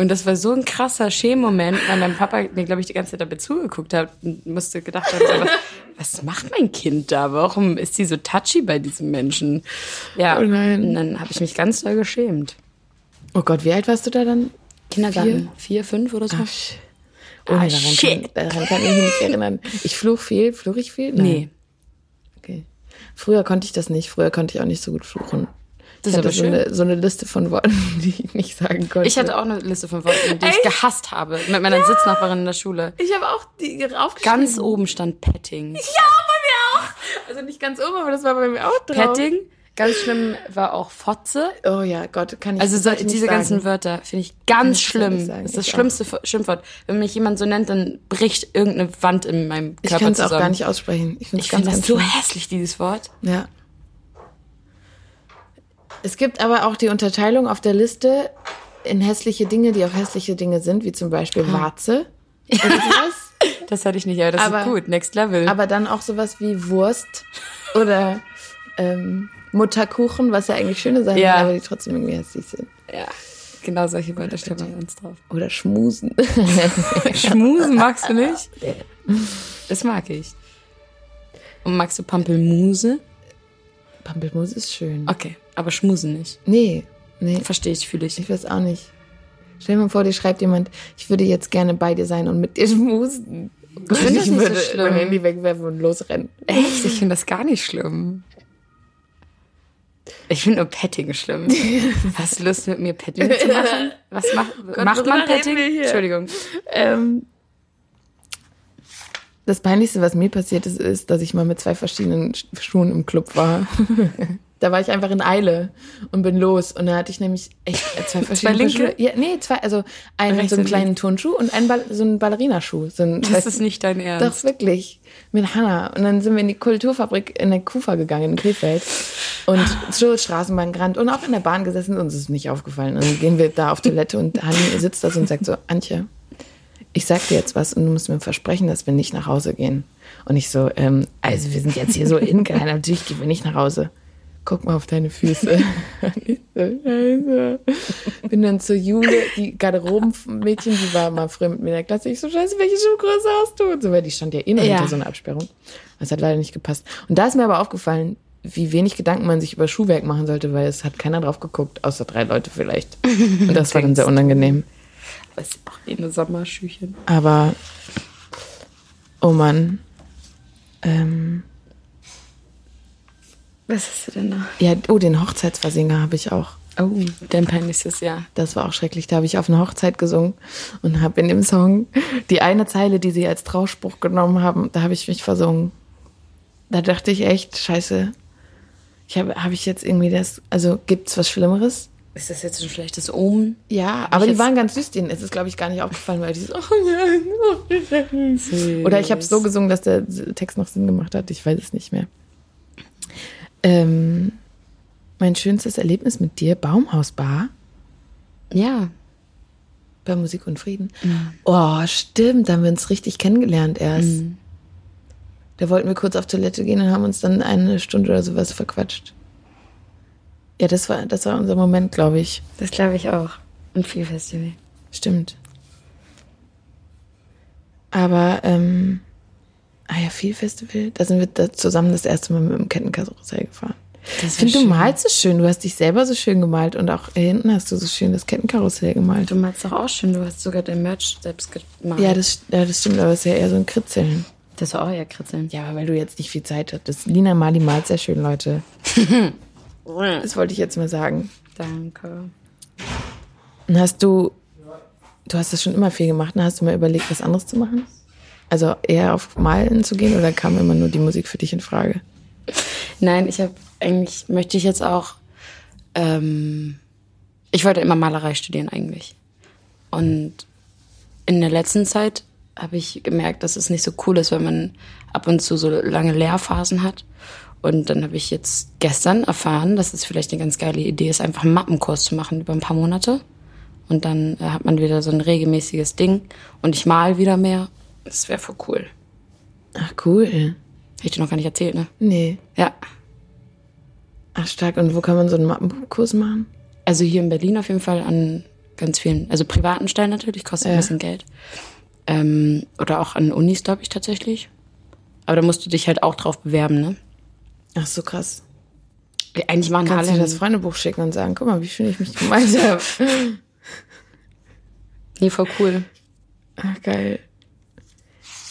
Und 0.00 0.08
das 0.08 0.24
war 0.24 0.34
so 0.34 0.52
ein 0.52 0.64
krasser 0.64 1.10
Schämmoment, 1.10 1.78
weil 1.86 1.98
mein 1.98 2.16
Papa 2.16 2.44
mir, 2.54 2.64
glaube 2.64 2.80
ich, 2.80 2.86
die 2.86 2.94
ganze 2.94 3.10
Zeit 3.10 3.20
dabei 3.20 3.36
zugeguckt 3.36 3.92
hat 3.92 4.10
und 4.22 4.46
musste 4.46 4.80
gedacht 4.80 5.12
haben, 5.12 5.20
so, 5.20 5.40
was, 5.44 5.50
was 5.98 6.22
macht 6.22 6.46
mein 6.50 6.72
Kind 6.72 7.12
da? 7.12 7.32
Warum 7.34 7.76
ist 7.76 7.96
sie 7.96 8.06
so 8.06 8.16
touchy 8.16 8.62
bei 8.62 8.78
diesem 8.78 9.10
Menschen? 9.10 9.62
Ja, 10.16 10.38
Oh 10.38 10.42
nein. 10.42 10.82
und 10.84 10.94
dann 10.94 11.20
habe 11.20 11.30
ich 11.30 11.40
mich 11.42 11.54
ganz 11.54 11.82
doll 11.82 11.96
geschämt. 11.96 12.56
Oh 13.34 13.42
Gott, 13.42 13.62
wie 13.66 13.74
alt 13.74 13.88
warst 13.88 14.06
du 14.06 14.10
da 14.10 14.24
dann? 14.24 14.50
Kindergarten, 14.90 15.50
vier, 15.58 15.84
fünf 15.84 16.14
oder 16.14 16.28
so? 16.28 16.36
Ach, 16.40 16.48
oh, 17.50 17.52
Ah, 17.52 17.66
daran, 17.66 17.70
shit. 17.70 18.34
Kann, 18.34 18.48
daran 18.48 18.66
kann 18.66 18.82
ich 18.82 18.88
mich 18.88 19.02
nicht 19.04 19.20
erinnern. 19.20 19.60
Ich 19.84 19.96
fluch 19.98 20.18
viel. 20.18 20.54
Fluch 20.54 20.76
ich 20.76 20.92
viel? 20.92 21.12
Nein. 21.12 21.22
nee. 21.22 21.48
Okay. 22.38 22.64
Früher 23.14 23.44
konnte 23.44 23.66
ich 23.66 23.72
das 23.72 23.90
nicht. 23.90 24.08
Früher 24.08 24.30
konnte 24.30 24.54
ich 24.56 24.62
auch 24.62 24.66
nicht 24.66 24.82
so 24.82 24.92
gut 24.92 25.04
fluchen. 25.04 25.46
Das 26.02 26.12
ich 26.14 26.18
ist 26.18 26.18
hatte 26.18 26.28
aber 26.28 26.32
so 26.36 26.44
eine, 26.44 26.74
so 26.74 26.82
eine 26.82 26.94
Liste 26.94 27.26
von 27.26 27.50
Worten, 27.50 27.70
die 28.02 28.14
ich 28.24 28.34
nicht 28.34 28.56
sagen 28.58 28.88
konnte. 28.88 29.06
Ich 29.08 29.18
hatte 29.18 29.36
auch 29.36 29.42
eine 29.42 29.58
Liste 29.58 29.86
von 29.88 30.04
Worten, 30.04 30.38
die 30.38 30.46
ich 30.46 30.62
gehasst 30.62 31.10
habe, 31.10 31.38
mit 31.48 31.60
meiner 31.62 31.84
Sitznachbarin 31.84 32.40
in 32.40 32.44
der 32.46 32.52
Schule. 32.52 32.92
Ich 32.98 33.14
habe 33.14 33.28
auch 33.28 33.44
die 33.60 33.84
aufgeschrieben. 33.94 34.40
Ganz 34.40 34.58
oben 34.58 34.86
stand 34.86 35.20
Petting. 35.20 35.76
Also 37.28 37.42
nicht 37.42 37.60
ganz 37.60 37.78
oben, 37.80 37.96
aber 38.00 38.10
das 38.10 38.24
war 38.24 38.34
bei 38.34 38.48
mir 38.48 38.66
auch 38.66 38.78
drauf. 38.86 39.12
Petting, 39.14 39.40
ganz 39.76 39.96
schlimm 39.96 40.34
war 40.52 40.74
auch 40.74 40.90
Fotze. 40.90 41.50
Oh 41.64 41.82
ja, 41.82 42.06
Gott, 42.06 42.40
kann 42.40 42.56
ich 42.56 42.62
Also 42.62 42.76
so, 42.76 42.82
sollte 42.84 43.02
ich 43.02 43.06
diese 43.12 43.26
sagen. 43.26 43.38
ganzen 43.38 43.64
Wörter 43.64 44.00
finde 44.02 44.22
ich 44.26 44.34
ganz 44.46 44.78
ich 44.78 44.86
schlimm. 44.86 45.26
Das 45.28 45.38
ist 45.44 45.56
das 45.56 45.66
ich 45.66 45.72
auch. 45.72 45.76
schlimmste 45.76 46.02
F- 46.04 46.20
Schimpfwort. 46.24 46.64
Wenn 46.86 46.98
mich 46.98 47.14
jemand 47.14 47.38
so 47.38 47.46
nennt, 47.46 47.68
dann 47.68 48.00
bricht 48.08 48.48
irgendeine 48.54 48.90
Wand 49.02 49.24
in 49.26 49.48
meinem 49.48 49.76
Ich 49.82 49.90
Körper 49.90 50.04
kann 50.06 50.12
es 50.12 50.20
auch 50.20 50.30
gar 50.30 50.48
nicht 50.48 50.64
aussprechen. 50.66 51.16
Ich 51.20 51.28
finde 51.30 51.40
Ich 51.44 51.46
es 51.46 51.50
finde 51.50 51.66
das 51.66 51.74
ganz 51.76 51.86
so 51.86 51.98
hässlich, 52.00 52.48
dieses 52.48 52.78
Wort. 52.80 53.10
Ja. 53.22 53.46
Es 56.02 56.16
gibt 56.16 56.40
aber 56.42 56.66
auch 56.66 56.76
die 56.76 56.88
Unterteilung 56.88 57.46
auf 57.48 57.60
der 57.60 57.74
Liste 57.74 58.30
in 58.84 59.00
hässliche 59.00 59.46
Dinge, 59.46 59.72
die 59.72 59.84
auch 59.84 59.92
hässliche 59.92 60.34
Dinge 60.36 60.60
sind, 60.60 60.84
wie 60.84 60.92
zum 60.92 61.10
Beispiel 61.10 61.50
Warze 61.52 62.06
oder 62.50 62.60
sowas. 62.62 63.14
Das 63.68 63.84
hatte 63.84 63.98
ich 63.98 64.06
nicht, 64.06 64.20
aber 64.20 64.32
das 64.32 64.40
Aber- 64.42 64.60
ist 64.60 64.66
gut. 64.66 64.88
Next 64.88 65.14
Level. 65.14 65.48
aber 65.48 65.66
dann 65.66 65.86
auch 65.86 66.00
sowas 66.02 66.40
wie 66.40 66.68
Wurst 66.68 67.24
oder 67.74 68.20
ähm, 68.78 69.28
Mutterkuchen, 69.52 70.32
was 70.32 70.48
ja 70.48 70.54
eigentlich 70.54 70.80
schöne 70.80 71.04
Sachen 71.04 71.18
Ja. 71.18 71.34
sind, 71.38 71.42
aber 71.44 71.52
die 71.54 71.60
trotzdem 71.60 71.94
irgendwie 71.96 72.14
hässlich 72.16 72.46
sind. 72.46 72.68
ja, 72.92 73.06
genau 73.62 73.86
solche 73.86 74.16
Wörter 74.16 74.38
stehen 74.38 74.56
bei 74.56 74.64
uns 74.80 74.94
drauf. 74.96 75.16
Oder 75.28 75.50
Schmusen. 75.50 76.14
Schmusen 77.14 77.74
magst 77.76 78.08
du 78.08 78.14
nicht? 78.14 78.50
Das 79.68 79.84
mag 79.84 80.08
ich. 80.10 80.28
Und 81.64 81.76
magst 81.76 81.98
du 81.98 82.02
Pampelmuse? 82.02 82.98
Pampelmuse 84.04 84.54
ist 84.56 84.72
schön. 84.72 85.06
Okay, 85.08 85.36
aber 85.54 85.70
Schmusen 85.70 86.18
nicht. 86.18 86.38
Nee, 86.46 86.84
nee, 87.20 87.40
Verstehe 87.40 87.72
ich, 87.72 87.88
fühle 87.88 88.06
ich. 88.06 88.18
ich 88.18 88.28
weiß 88.30 88.46
auch 88.46 88.60
nicht. 88.60 88.90
Stell 89.58 89.76
dir 89.76 89.82
mal 89.82 89.88
vor, 89.88 90.04
dir 90.04 90.12
schreibt 90.12 90.40
jemand, 90.40 90.70
ich 90.96 91.10
würde 91.10 91.24
jetzt 91.24 91.50
gerne 91.50 91.74
bei 91.74 91.94
dir 91.94 92.06
sein 92.06 92.28
und 92.28 92.40
mit 92.40 92.56
dir 92.56 92.66
schmusen. 92.68 93.50
Ich 93.90 93.98
finde 93.98 94.14
das 94.20 94.26
nicht 94.26 94.40
so 94.40 94.48
würde 94.48 94.56
schlimm. 94.56 94.84
mein 94.88 94.94
Handy 94.94 95.22
wegwerfen 95.22 95.64
und 95.64 95.78
losrennen. 95.80 96.28
Echt? 96.46 96.84
Ich 96.84 96.98
finde 96.98 97.14
das 97.14 97.26
gar 97.26 97.44
nicht 97.44 97.64
schlimm. 97.64 98.24
Ich 100.28 100.42
finde 100.42 100.58
nur 100.60 100.66
Petting 100.66 101.12
schlimm. 101.14 101.46
Hast 102.14 102.40
du 102.40 102.44
Lust, 102.44 102.66
mit 102.68 102.78
mir 102.80 102.94
Petting 102.94 103.30
zu 103.30 103.48
machen? 103.48 103.92
Was 104.10 104.24
macht, 104.34 104.76
macht 104.84 105.06
man 105.06 105.24
Petting? 105.24 105.56
Entschuldigung. 105.56 106.26
Ähm, 106.72 107.26
das 109.50 109.60
Peinlichste, 109.60 110.00
was 110.00 110.14
mir 110.14 110.28
passiert 110.30 110.64
ist, 110.66 110.78
ist, 110.80 111.10
dass 111.10 111.20
ich 111.20 111.34
mal 111.34 111.44
mit 111.44 111.60
zwei 111.60 111.74
verschiedenen 111.74 112.32
Sch- 112.32 112.44
Schuhen 112.60 112.90
im 112.90 113.04
Club 113.04 113.34
war. 113.36 113.66
da 114.60 114.70
war 114.70 114.80
ich 114.80 114.90
einfach 114.90 115.10
in 115.10 115.20
Eile 115.22 115.70
und 116.12 116.22
bin 116.22 116.36
los. 116.36 116.70
Und 116.72 116.86
da 116.86 116.96
hatte 116.96 117.10
ich 117.10 117.18
nämlich 117.20 117.50
echt 117.64 117.82
zwei 118.08 118.22
verschiedene 118.22 118.58
linke? 118.58 118.72
Schuhe. 118.76 118.94
Ja, 118.98 119.10
nee, 119.16 119.38
zwei, 119.40 119.56
also 119.56 119.82
einen 120.18 120.36
Rechts 120.36 120.50
so 120.50 120.56
einen 120.56 120.66
kleinen 120.66 120.96
Turnschuh 120.96 121.30
und 121.36 121.52
einen 121.52 121.66
Ball, 121.66 121.84
so 121.90 122.02
einen 122.04 122.18
Ballerinaschuh. 122.18 122.90
So 122.90 123.02
einen, 123.02 123.22
Das 123.22 123.46
ist 123.46 123.60
nicht 123.60 123.82
dein 123.82 123.98
Doch, 123.98 124.04
Ernst. 124.04 124.44
wirklich. 124.44 125.00
Mit 125.32 125.54
Hanna. 125.54 125.88
Und 125.96 126.02
dann 126.04 126.20
sind 126.20 126.34
wir 126.34 126.40
in 126.40 126.48
die 126.48 126.54
Kulturfabrik 126.54 127.40
in 127.40 127.50
der 127.50 127.60
Kufa 127.60 127.94
gegangen, 127.96 128.30
in 128.30 128.36
Krefeld. 128.36 128.82
Und 129.46 129.64
zur 129.90 130.16
Straßenbahn 130.18 130.72
gerannt 130.72 130.96
und 130.98 131.08
auch 131.08 131.22
in 131.24 131.32
der 131.32 131.40
Bahn 131.40 131.64
gesessen. 131.64 131.98
Uns 131.98 132.14
ist 132.14 132.28
nicht 132.30 132.50
aufgefallen. 132.50 132.94
Und 132.96 133.04
dann 133.04 133.18
gehen 133.18 133.38
wir 133.38 133.48
da 133.48 133.72
auf 133.72 133.80
Toilette 133.80 134.18
und 134.18 134.42
Hanni 134.42 134.78
sitzt 134.78 135.02
da 135.02 135.10
so 135.10 135.18
und 135.20 135.28
sagt 135.28 135.44
so, 135.46 135.56
Antje, 135.66 136.06
ich 136.92 137.06
sag 137.06 137.26
dir 137.28 137.36
jetzt 137.36 137.54
was 137.54 137.72
und 137.72 137.86
du 137.86 137.92
musst 137.92 138.08
mir 138.08 138.20
versprechen, 138.20 138.66
dass 138.66 138.86
wir 138.86 138.92
nicht 138.94 139.12
nach 139.14 139.26
Hause 139.26 139.54
gehen. 139.54 139.84
Und 140.24 140.36
ich 140.36 140.50
so, 140.50 140.70
ähm, 140.76 141.06
also 141.20 141.52
wir 141.52 141.60
sind 141.60 141.76
jetzt 141.76 141.94
hier 141.94 142.06
so 142.06 142.16
in 142.16 142.44
Klein, 142.44 142.66
natürlich 142.66 143.04
gehen 143.06 143.20
wir 143.20 143.26
nicht 143.26 143.44
nach 143.44 143.54
Hause. 143.54 143.90
Guck 144.44 144.64
mal 144.64 144.74
auf 144.74 144.86
deine 144.86 145.10
Füße. 145.10 145.58
Scheiße. 146.56 147.60
Bin 148.28 148.42
dann 148.42 148.58
zur 148.60 148.76
Jule, 148.76 149.12
die 149.36 149.56
Garderobenmädchen, 149.56 150.72
die 150.72 150.94
war 150.94 151.10
mal 151.10 151.28
früher 151.28 151.50
mit 151.50 151.60
mir 151.60 151.68
in 151.68 151.74
der 151.74 151.84
Klasse. 151.84 152.08
Ich 152.08 152.20
so, 152.20 152.28
scheiße, 152.28 152.56
welche 152.58 152.76
Schuhgröße 152.76 153.28
hast 153.42 153.60
du? 153.60 153.64
Und 153.72 153.82
so, 153.82 153.90
weil 153.90 154.02
die 154.02 154.10
stand 154.10 154.34
ja 154.34 154.40
eh 154.44 154.54
noch 154.54 154.62
Ja. 154.64 154.76
hinter 154.76 154.88
so 154.88 154.94
einer 154.96 155.06
Absperrung. 155.06 155.46
Das 155.98 156.10
hat 156.10 156.20
leider 156.20 156.38
nicht 156.38 156.52
gepasst. 156.52 156.86
Und 157.08 157.18
da 157.18 157.26
ist 157.26 157.36
mir 157.36 157.44
aber 157.44 157.60
aufgefallen, 157.60 158.16
wie 158.42 158.72
wenig 158.72 158.96
Gedanken 158.96 159.26
man 159.26 159.40
sich 159.40 159.52
über 159.52 159.68
Schuhwerk 159.68 160.04
machen 160.04 160.26
sollte, 160.26 160.52
weil 160.54 160.66
es 160.66 160.84
hat 160.84 160.98
keiner 160.98 161.20
drauf 161.20 161.40
geguckt, 161.40 161.84
außer 161.84 162.06
drei 162.06 162.24
Leute 162.24 162.50
vielleicht. 162.50 162.96
Und 163.04 163.54
das 163.54 163.74
war 163.74 163.82
dann 163.82 163.94
sehr 163.94 164.06
unangenehm. 164.06 164.64
Das 165.36 165.48
ist 165.48 165.58
auch 165.66 165.78
eine 165.86 166.10
Sommerschüchen. 166.10 166.94
Aber, 167.06 167.54
oh 169.20 169.30
Mann. 169.30 169.78
Ähm, 170.82 171.42
Was 173.66 173.88
hast 173.88 174.08
du 174.08 174.12
denn 174.12 174.30
da? 174.30 174.46
ja, 174.58 174.74
oh, 174.88 174.98
den 174.98 175.20
Hochzeitsversinger 175.20 176.00
habe 176.00 176.16
ich 176.16 176.32
auch. 176.32 176.52
Oh, 176.78 176.88
dein 177.28 177.46
peinlichstes 177.46 178.00
Jahr. 178.00 178.24
Das 178.34 178.56
war 178.56 178.66
auch 178.66 178.72
schrecklich. 178.72 179.06
Da 179.06 179.16
habe 179.16 179.26
ich 179.26 179.36
auf 179.36 179.48
einer 179.48 179.58
Hochzeit 179.58 179.98
gesungen 179.98 180.34
und 180.82 181.00
habe 181.00 181.20
in 181.20 181.28
dem 181.28 181.42
Song 181.42 181.86
die 182.30 182.40
eine 182.40 182.66
Zeile, 182.66 183.00
die 183.00 183.10
sie 183.10 183.26
als 183.26 183.44
Trauspruch 183.44 184.00
genommen 184.00 184.42
haben, 184.42 184.70
da 184.72 184.82
habe 184.82 184.94
ich 184.94 185.06
mich 185.08 185.22
versungen. 185.22 185.72
Da 186.70 186.80
dachte 186.80 187.10
ich 187.10 187.26
echt, 187.26 187.58
scheiße. 187.58 188.12
Ich 189.08 189.18
habe, 189.18 189.34
habe 189.34 189.52
ich 189.52 189.66
jetzt 189.66 189.84
irgendwie 189.84 190.08
das, 190.08 190.40
also 190.50 190.78
gibt's 190.86 191.18
was 191.18 191.28
Schlimmeres? 191.28 191.89
Ist 192.12 192.28
das 192.28 192.42
jetzt 192.42 192.60
ein 192.60 192.68
schlechtes 192.68 193.12
Omen? 193.12 193.54
Ja, 193.68 194.08
aber 194.10 194.26
die 194.26 194.36
waren 194.36 194.56
ganz 194.56 194.74
süß, 194.74 194.90
denen 194.90 195.10
ist 195.10 195.22
es, 195.22 195.30
glaube 195.30 195.48
ich, 195.48 195.56
gar 195.56 195.68
nicht 195.68 195.80
aufgefallen, 195.80 196.20
weil 196.20 196.32
die 196.32 196.40
so, 196.40 196.54
oh 196.54 196.58
nein. 196.84 198.84
Oder 198.84 198.98
ich 198.98 199.12
habe 199.12 199.22
so 199.22 199.40
gesungen, 199.40 199.68
dass 199.68 199.82
der 199.82 200.04
Text 200.34 200.58
noch 200.58 200.66
Sinn 200.66 200.86
gemacht 200.86 201.14
hat. 201.14 201.30
Ich 201.30 201.46
weiß 201.46 201.58
es 201.58 201.72
nicht 201.72 201.92
mehr. 201.92 202.08
Ähm, 203.62 204.32
mein 205.20 205.36
schönstes 205.36 205.78
Erlebnis 205.78 206.18
mit 206.18 206.40
dir, 206.40 206.56
Baumhausbar. 206.56 207.48
Ja. 208.52 208.90
Bei 210.04 210.16
Musik 210.16 210.48
und 210.48 210.58
Frieden. 210.58 210.90
Oh, 211.44 211.86
stimmt, 211.86 212.48
da 212.48 212.54
haben 212.54 212.64
wir 212.64 212.70
uns 212.70 212.90
richtig 212.90 213.18
kennengelernt 213.18 213.80
erst. 213.80 214.22
Da 215.58 215.68
wollten 215.68 215.86
wir 215.86 215.94
kurz 215.94 216.16
auf 216.16 216.26
Toilette 216.26 216.64
gehen 216.64 216.80
und 216.80 216.90
haben 216.90 217.04
uns 217.04 217.20
dann 217.20 217.42
eine 217.42 217.78
Stunde 217.78 218.10
oder 218.10 218.24
sowas 218.24 218.52
verquatscht. 218.52 219.12
Ja, 220.60 220.68
das 220.68 220.90
war, 220.90 221.06
das 221.06 221.24
war 221.24 221.38
unser 221.38 221.56
Moment, 221.56 221.90
glaube 221.90 222.20
ich. 222.20 222.42
Das 222.58 222.70
glaube 222.70 222.94
ich 222.94 223.08
auch. 223.08 223.30
Und 223.72 223.86
viel 223.86 224.04
Festival. 224.04 224.52
Stimmt. 224.92 225.36
Aber, 227.90 228.40
ähm, 228.42 229.00
ah 229.88 229.98
ja, 230.02 230.10
viel 230.10 230.34
Festival. 230.34 230.90
Da 230.92 231.06
sind 231.06 231.18
wir 231.18 231.28
da 231.28 231.50
zusammen 231.50 231.92
das 231.92 232.04
erste 232.04 232.34
Mal 232.34 232.42
mit 232.42 232.58
dem 232.58 232.68
Kettenkarussell 232.68 233.46
gefahren. 233.46 233.74
Das 234.20 234.34
Ich 234.34 234.52
finde, 234.52 234.52
du 234.52 234.64
malst 234.66 235.04
so 235.04 235.08
schön. 235.08 235.38
Du 235.38 235.48
hast 235.48 235.64
dich 235.64 235.74
selber 235.76 236.04
so 236.04 236.14
schön 236.14 236.42
gemalt 236.42 236.76
und 236.76 236.90
auch 236.90 237.08
hinten 237.14 237.54
hast 237.54 237.72
du 237.72 237.76
so 237.76 237.86
schön 237.86 238.12
das 238.12 238.26
Kettenkarussell 238.26 238.92
gemalt. 238.92 239.30
Du 239.30 239.36
malst 239.36 239.64
doch 239.64 239.72
auch 239.72 239.88
schön. 239.88 240.12
Du 240.12 240.22
hast 240.26 240.42
sogar 240.42 240.60
dein 240.62 240.82
Merch 240.82 241.16
selbst 241.22 241.50
gemalt. 241.80 242.02
Ja, 242.02 242.12
das, 242.12 242.42
ja, 242.52 242.66
das 242.66 242.80
stimmt, 242.80 242.98
aber 242.98 243.12
es 243.12 243.20
ist 243.20 243.24
ja 243.24 243.34
eher 243.34 243.48
so 243.48 243.56
ein 243.56 243.64
Kritzeln. 243.64 244.26
das 244.56 244.74
war 244.74 244.82
auch 244.86 244.92
ja 244.92 245.06
kritzeln. 245.06 245.48
Ja, 245.50 245.64
aber 245.64 245.76
weil 245.76 245.86
du 245.86 245.96
jetzt 245.96 246.18
nicht 246.18 246.30
viel 246.30 246.42
Zeit 246.42 246.74
hattest. 246.74 247.06
Lina 247.06 247.32
Mali 247.32 247.60
malt 247.60 247.86
sehr 247.86 247.98
schön, 247.98 248.22
Leute. 248.22 248.62
Das 250.22 250.36
wollte 250.36 250.52
ich 250.52 250.58
jetzt 250.58 250.76
mal 250.76 250.88
sagen. 250.88 251.30
Danke. 251.56 252.30
Und 253.68 253.78
hast 253.78 254.02
du, 254.02 254.32
du 255.28 255.38
hast 255.38 255.52
das 255.52 255.62
schon 255.62 255.74
immer 255.74 255.90
viel 255.90 256.06
gemacht, 256.06 256.36
ne? 256.36 256.44
hast 256.44 256.60
du 256.60 256.64
mal 256.64 256.74
überlegt, 256.74 257.10
was 257.10 257.22
anderes 257.22 257.46
zu 257.46 257.56
machen? 257.56 257.86
Also 258.48 258.74
eher 258.82 259.14
auf 259.14 259.36
Malen 259.36 259.84
zu 259.84 259.94
gehen 259.94 260.18
oder 260.18 260.32
kam 260.32 260.58
immer 260.58 260.74
nur 260.74 260.88
die 260.88 260.98
Musik 260.98 261.28
für 261.28 261.38
dich 261.38 261.52
in 261.52 261.60
Frage? 261.60 262.00
Nein, 262.98 263.28
ich 263.28 263.40
habe 263.40 263.54
eigentlich 263.78 264.28
möchte 264.28 264.56
ich 264.56 264.64
jetzt 264.64 264.82
auch. 264.82 265.14
Ähm, 265.94 266.78
ich 267.52 267.64
wollte 267.64 267.80
immer 267.80 267.96
Malerei 267.96 268.34
studieren 268.34 268.68
eigentlich. 268.68 269.14
Und 269.90 270.34
in 271.26 271.40
der 271.40 271.50
letzten 271.50 271.86
Zeit 271.86 272.24
habe 272.56 272.76
ich 272.76 273.02
gemerkt, 273.02 273.42
dass 273.42 273.56
es 273.56 273.70
nicht 273.70 273.82
so 273.82 273.92
cool 274.06 274.18
ist, 274.18 274.30
wenn 274.30 274.44
man 274.44 274.74
ab 275.12 275.26
und 275.26 275.40
zu 275.40 275.56
so 275.56 275.70
lange 275.70 276.12
Lehrphasen 276.12 276.82
hat. 276.82 277.04
Und 277.62 277.90
dann 277.90 278.02
habe 278.04 278.16
ich 278.16 278.30
jetzt 278.30 278.70
gestern 278.78 279.24
erfahren, 279.24 279.76
dass 279.76 279.92
es 279.92 280.04
vielleicht 280.04 280.32
eine 280.32 280.40
ganz 280.40 280.56
geile 280.58 280.80
Idee 280.80 281.10
ist, 281.10 281.20
einfach 281.20 281.44
einen 281.44 281.52
Mappenkurs 281.52 282.04
zu 282.04 282.14
machen 282.14 282.40
über 282.40 282.52
ein 282.54 282.60
paar 282.60 282.76
Monate. 282.76 283.20
Und 283.88 284.04
dann 284.04 284.36
äh, 284.40 284.44
hat 284.44 284.64
man 284.64 284.78
wieder 284.78 285.02
so 285.02 285.10
ein 285.10 285.20
regelmäßiges 285.20 285.96
Ding. 285.96 286.22
Und 286.62 286.74
ich 286.74 286.86
mal 286.86 287.18
wieder 287.18 287.36
mehr. 287.36 287.68
Das 288.04 288.28
wäre 288.28 288.38
voll 288.38 288.54
cool. 288.68 288.86
Ach, 289.74 289.92
cool. 290.06 290.26
Hätte 290.26 290.54
ich 291.02 291.10
dir 291.10 291.20
noch 291.20 291.28
gar 291.30 291.36
nicht 291.36 291.44
erzählt, 291.46 291.74
ne? 291.74 291.86
Nee. 291.98 292.38
Ja. 292.56 292.72
Ach, 294.34 294.46
stark. 294.46 294.76
Und 294.76 294.94
wo 294.94 295.00
kann 295.00 295.16
man 295.16 295.28
so 295.28 295.36
einen 295.36 295.46
Mappenkurs 295.46 296.14
machen? 296.14 296.46
Also 296.84 297.04
hier 297.04 297.20
in 297.20 297.28
Berlin 297.28 297.58
auf 297.58 297.68
jeden 297.68 297.80
Fall 297.80 298.00
an 298.00 298.44
ganz 298.76 298.98
vielen, 298.98 299.30
also 299.30 299.44
privaten 299.44 299.86
Stellen 299.88 300.10
natürlich, 300.10 300.44
kostet 300.44 300.68
Ja. 300.68 300.74
ein 300.74 300.78
bisschen 300.80 300.98
Geld. 300.98 301.24
Ähm, 302.06 302.64
oder 302.78 303.00
auch 303.00 303.14
an 303.16 303.32
Unis, 303.32 303.62
glaube 303.62 303.82
ich, 303.82 303.88
tatsächlich. 303.90 304.48
Aber 305.26 305.36
da 305.36 305.42
musst 305.42 305.64
du 305.66 305.70
dich 305.70 305.86
halt 305.86 306.02
auch 306.02 306.14
drauf 306.14 306.38
bewerben, 306.40 306.80
ne? 306.80 306.96
Ach, 307.76 307.86
so 307.86 308.02
krass. 308.02 308.42
Eigentlich 309.46 309.70
machen 309.70 309.86
Kannst 309.86 310.10
alle 310.10 310.18
das 310.18 310.34
Freundebuch 310.34 310.74
schicken 310.74 311.02
und 311.02 311.12
sagen, 311.14 311.34
guck 311.36 311.46
mal, 311.46 311.62
wie 311.62 311.68
schön 311.68 311.88
ich 311.90 312.00
mich 312.00 312.14
gemalt 312.14 312.58
habe. 312.62 312.80
Nee, 315.20 315.30
voll 315.30 315.46
cool. 315.58 315.82
Ach, 316.56 316.80
geil. 316.82 317.18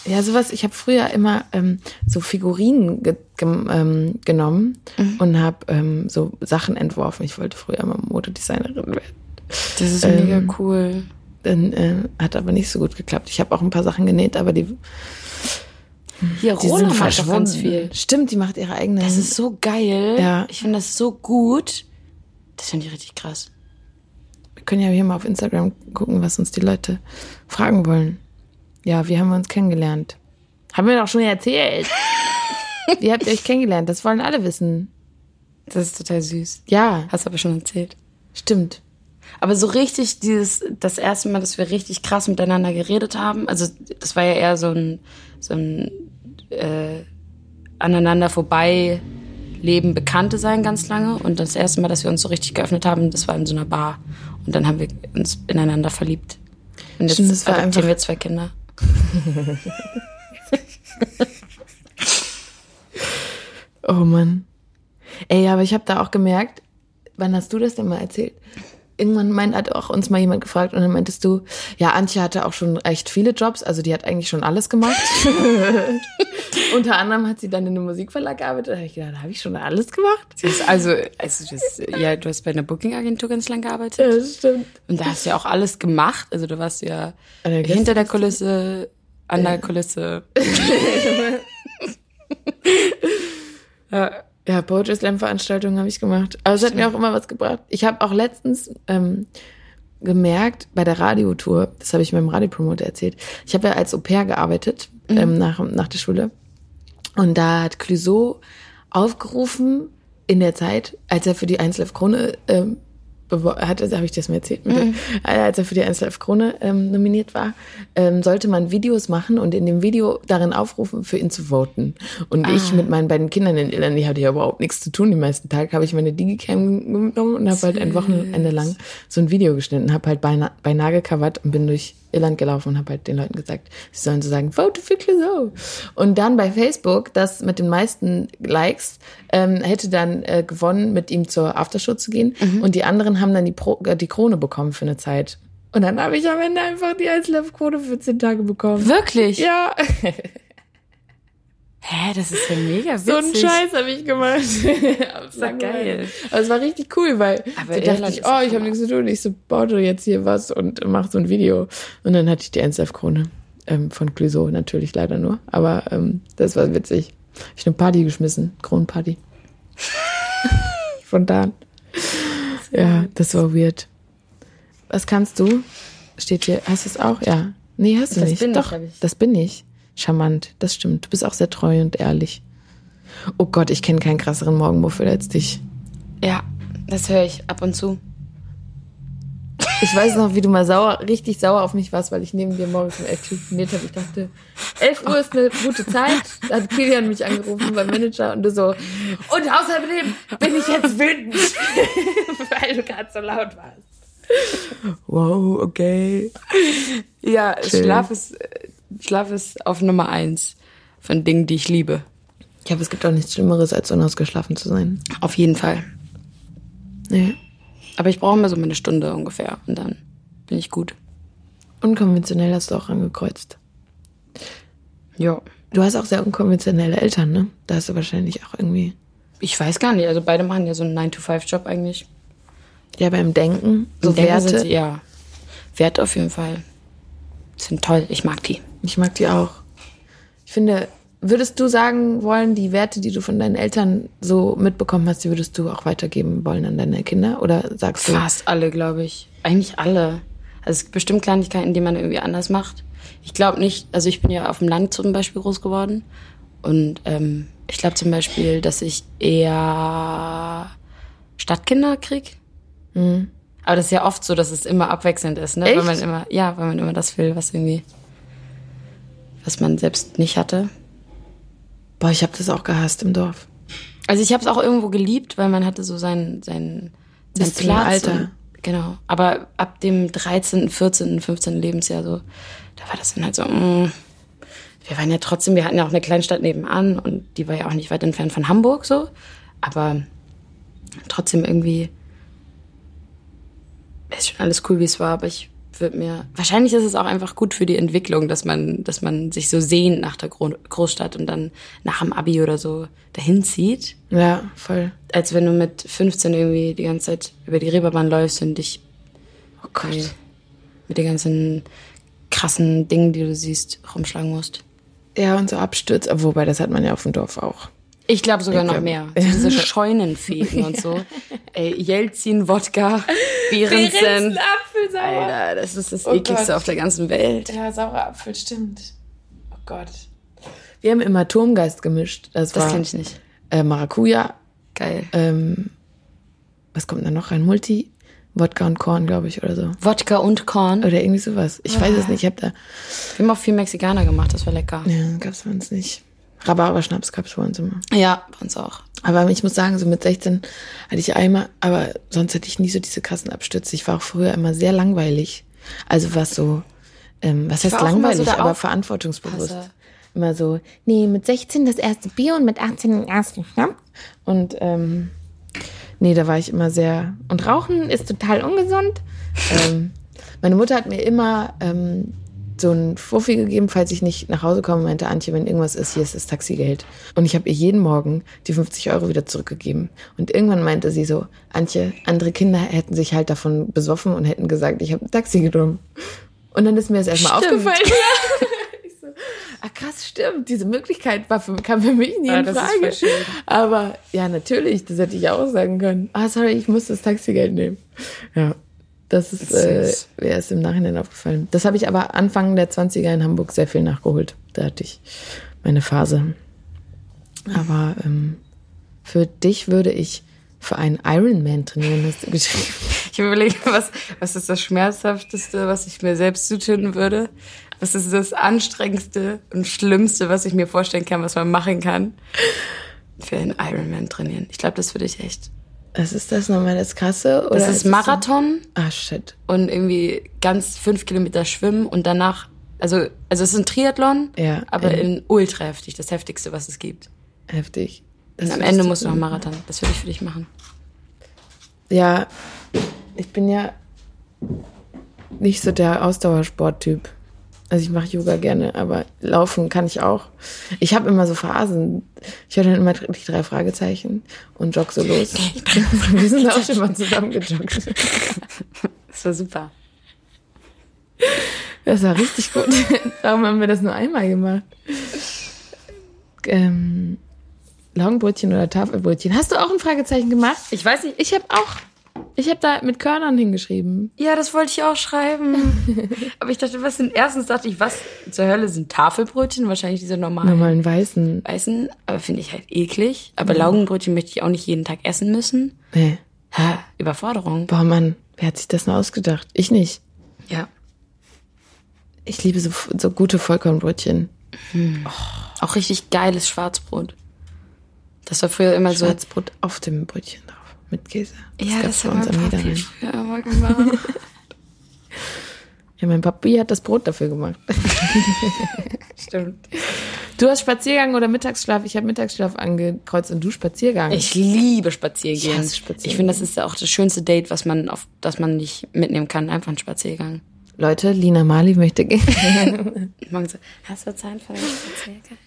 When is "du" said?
37.26-37.30, 67.52-67.58, 71.24-71.42, 82.16-82.30, 85.26-85.30, 86.48-86.60, 175.40-175.64, 176.86-176.90, 178.16-178.20, 181.06-181.10, 190.42-190.50, 198.44-198.52, 202.76-202.84, 222.72-222.76, 225.72-225.84, 227.90-227.96, 241.60-241.68, 243.12-243.22, 245.58-245.70, 248.08-248.14, 305.46-305.52, 313.22-313.36, 412.28-412.32, 439.02-439.06, 469.52-469.58, 510.38-510.48, 513.44-513.52, 524.08-524.16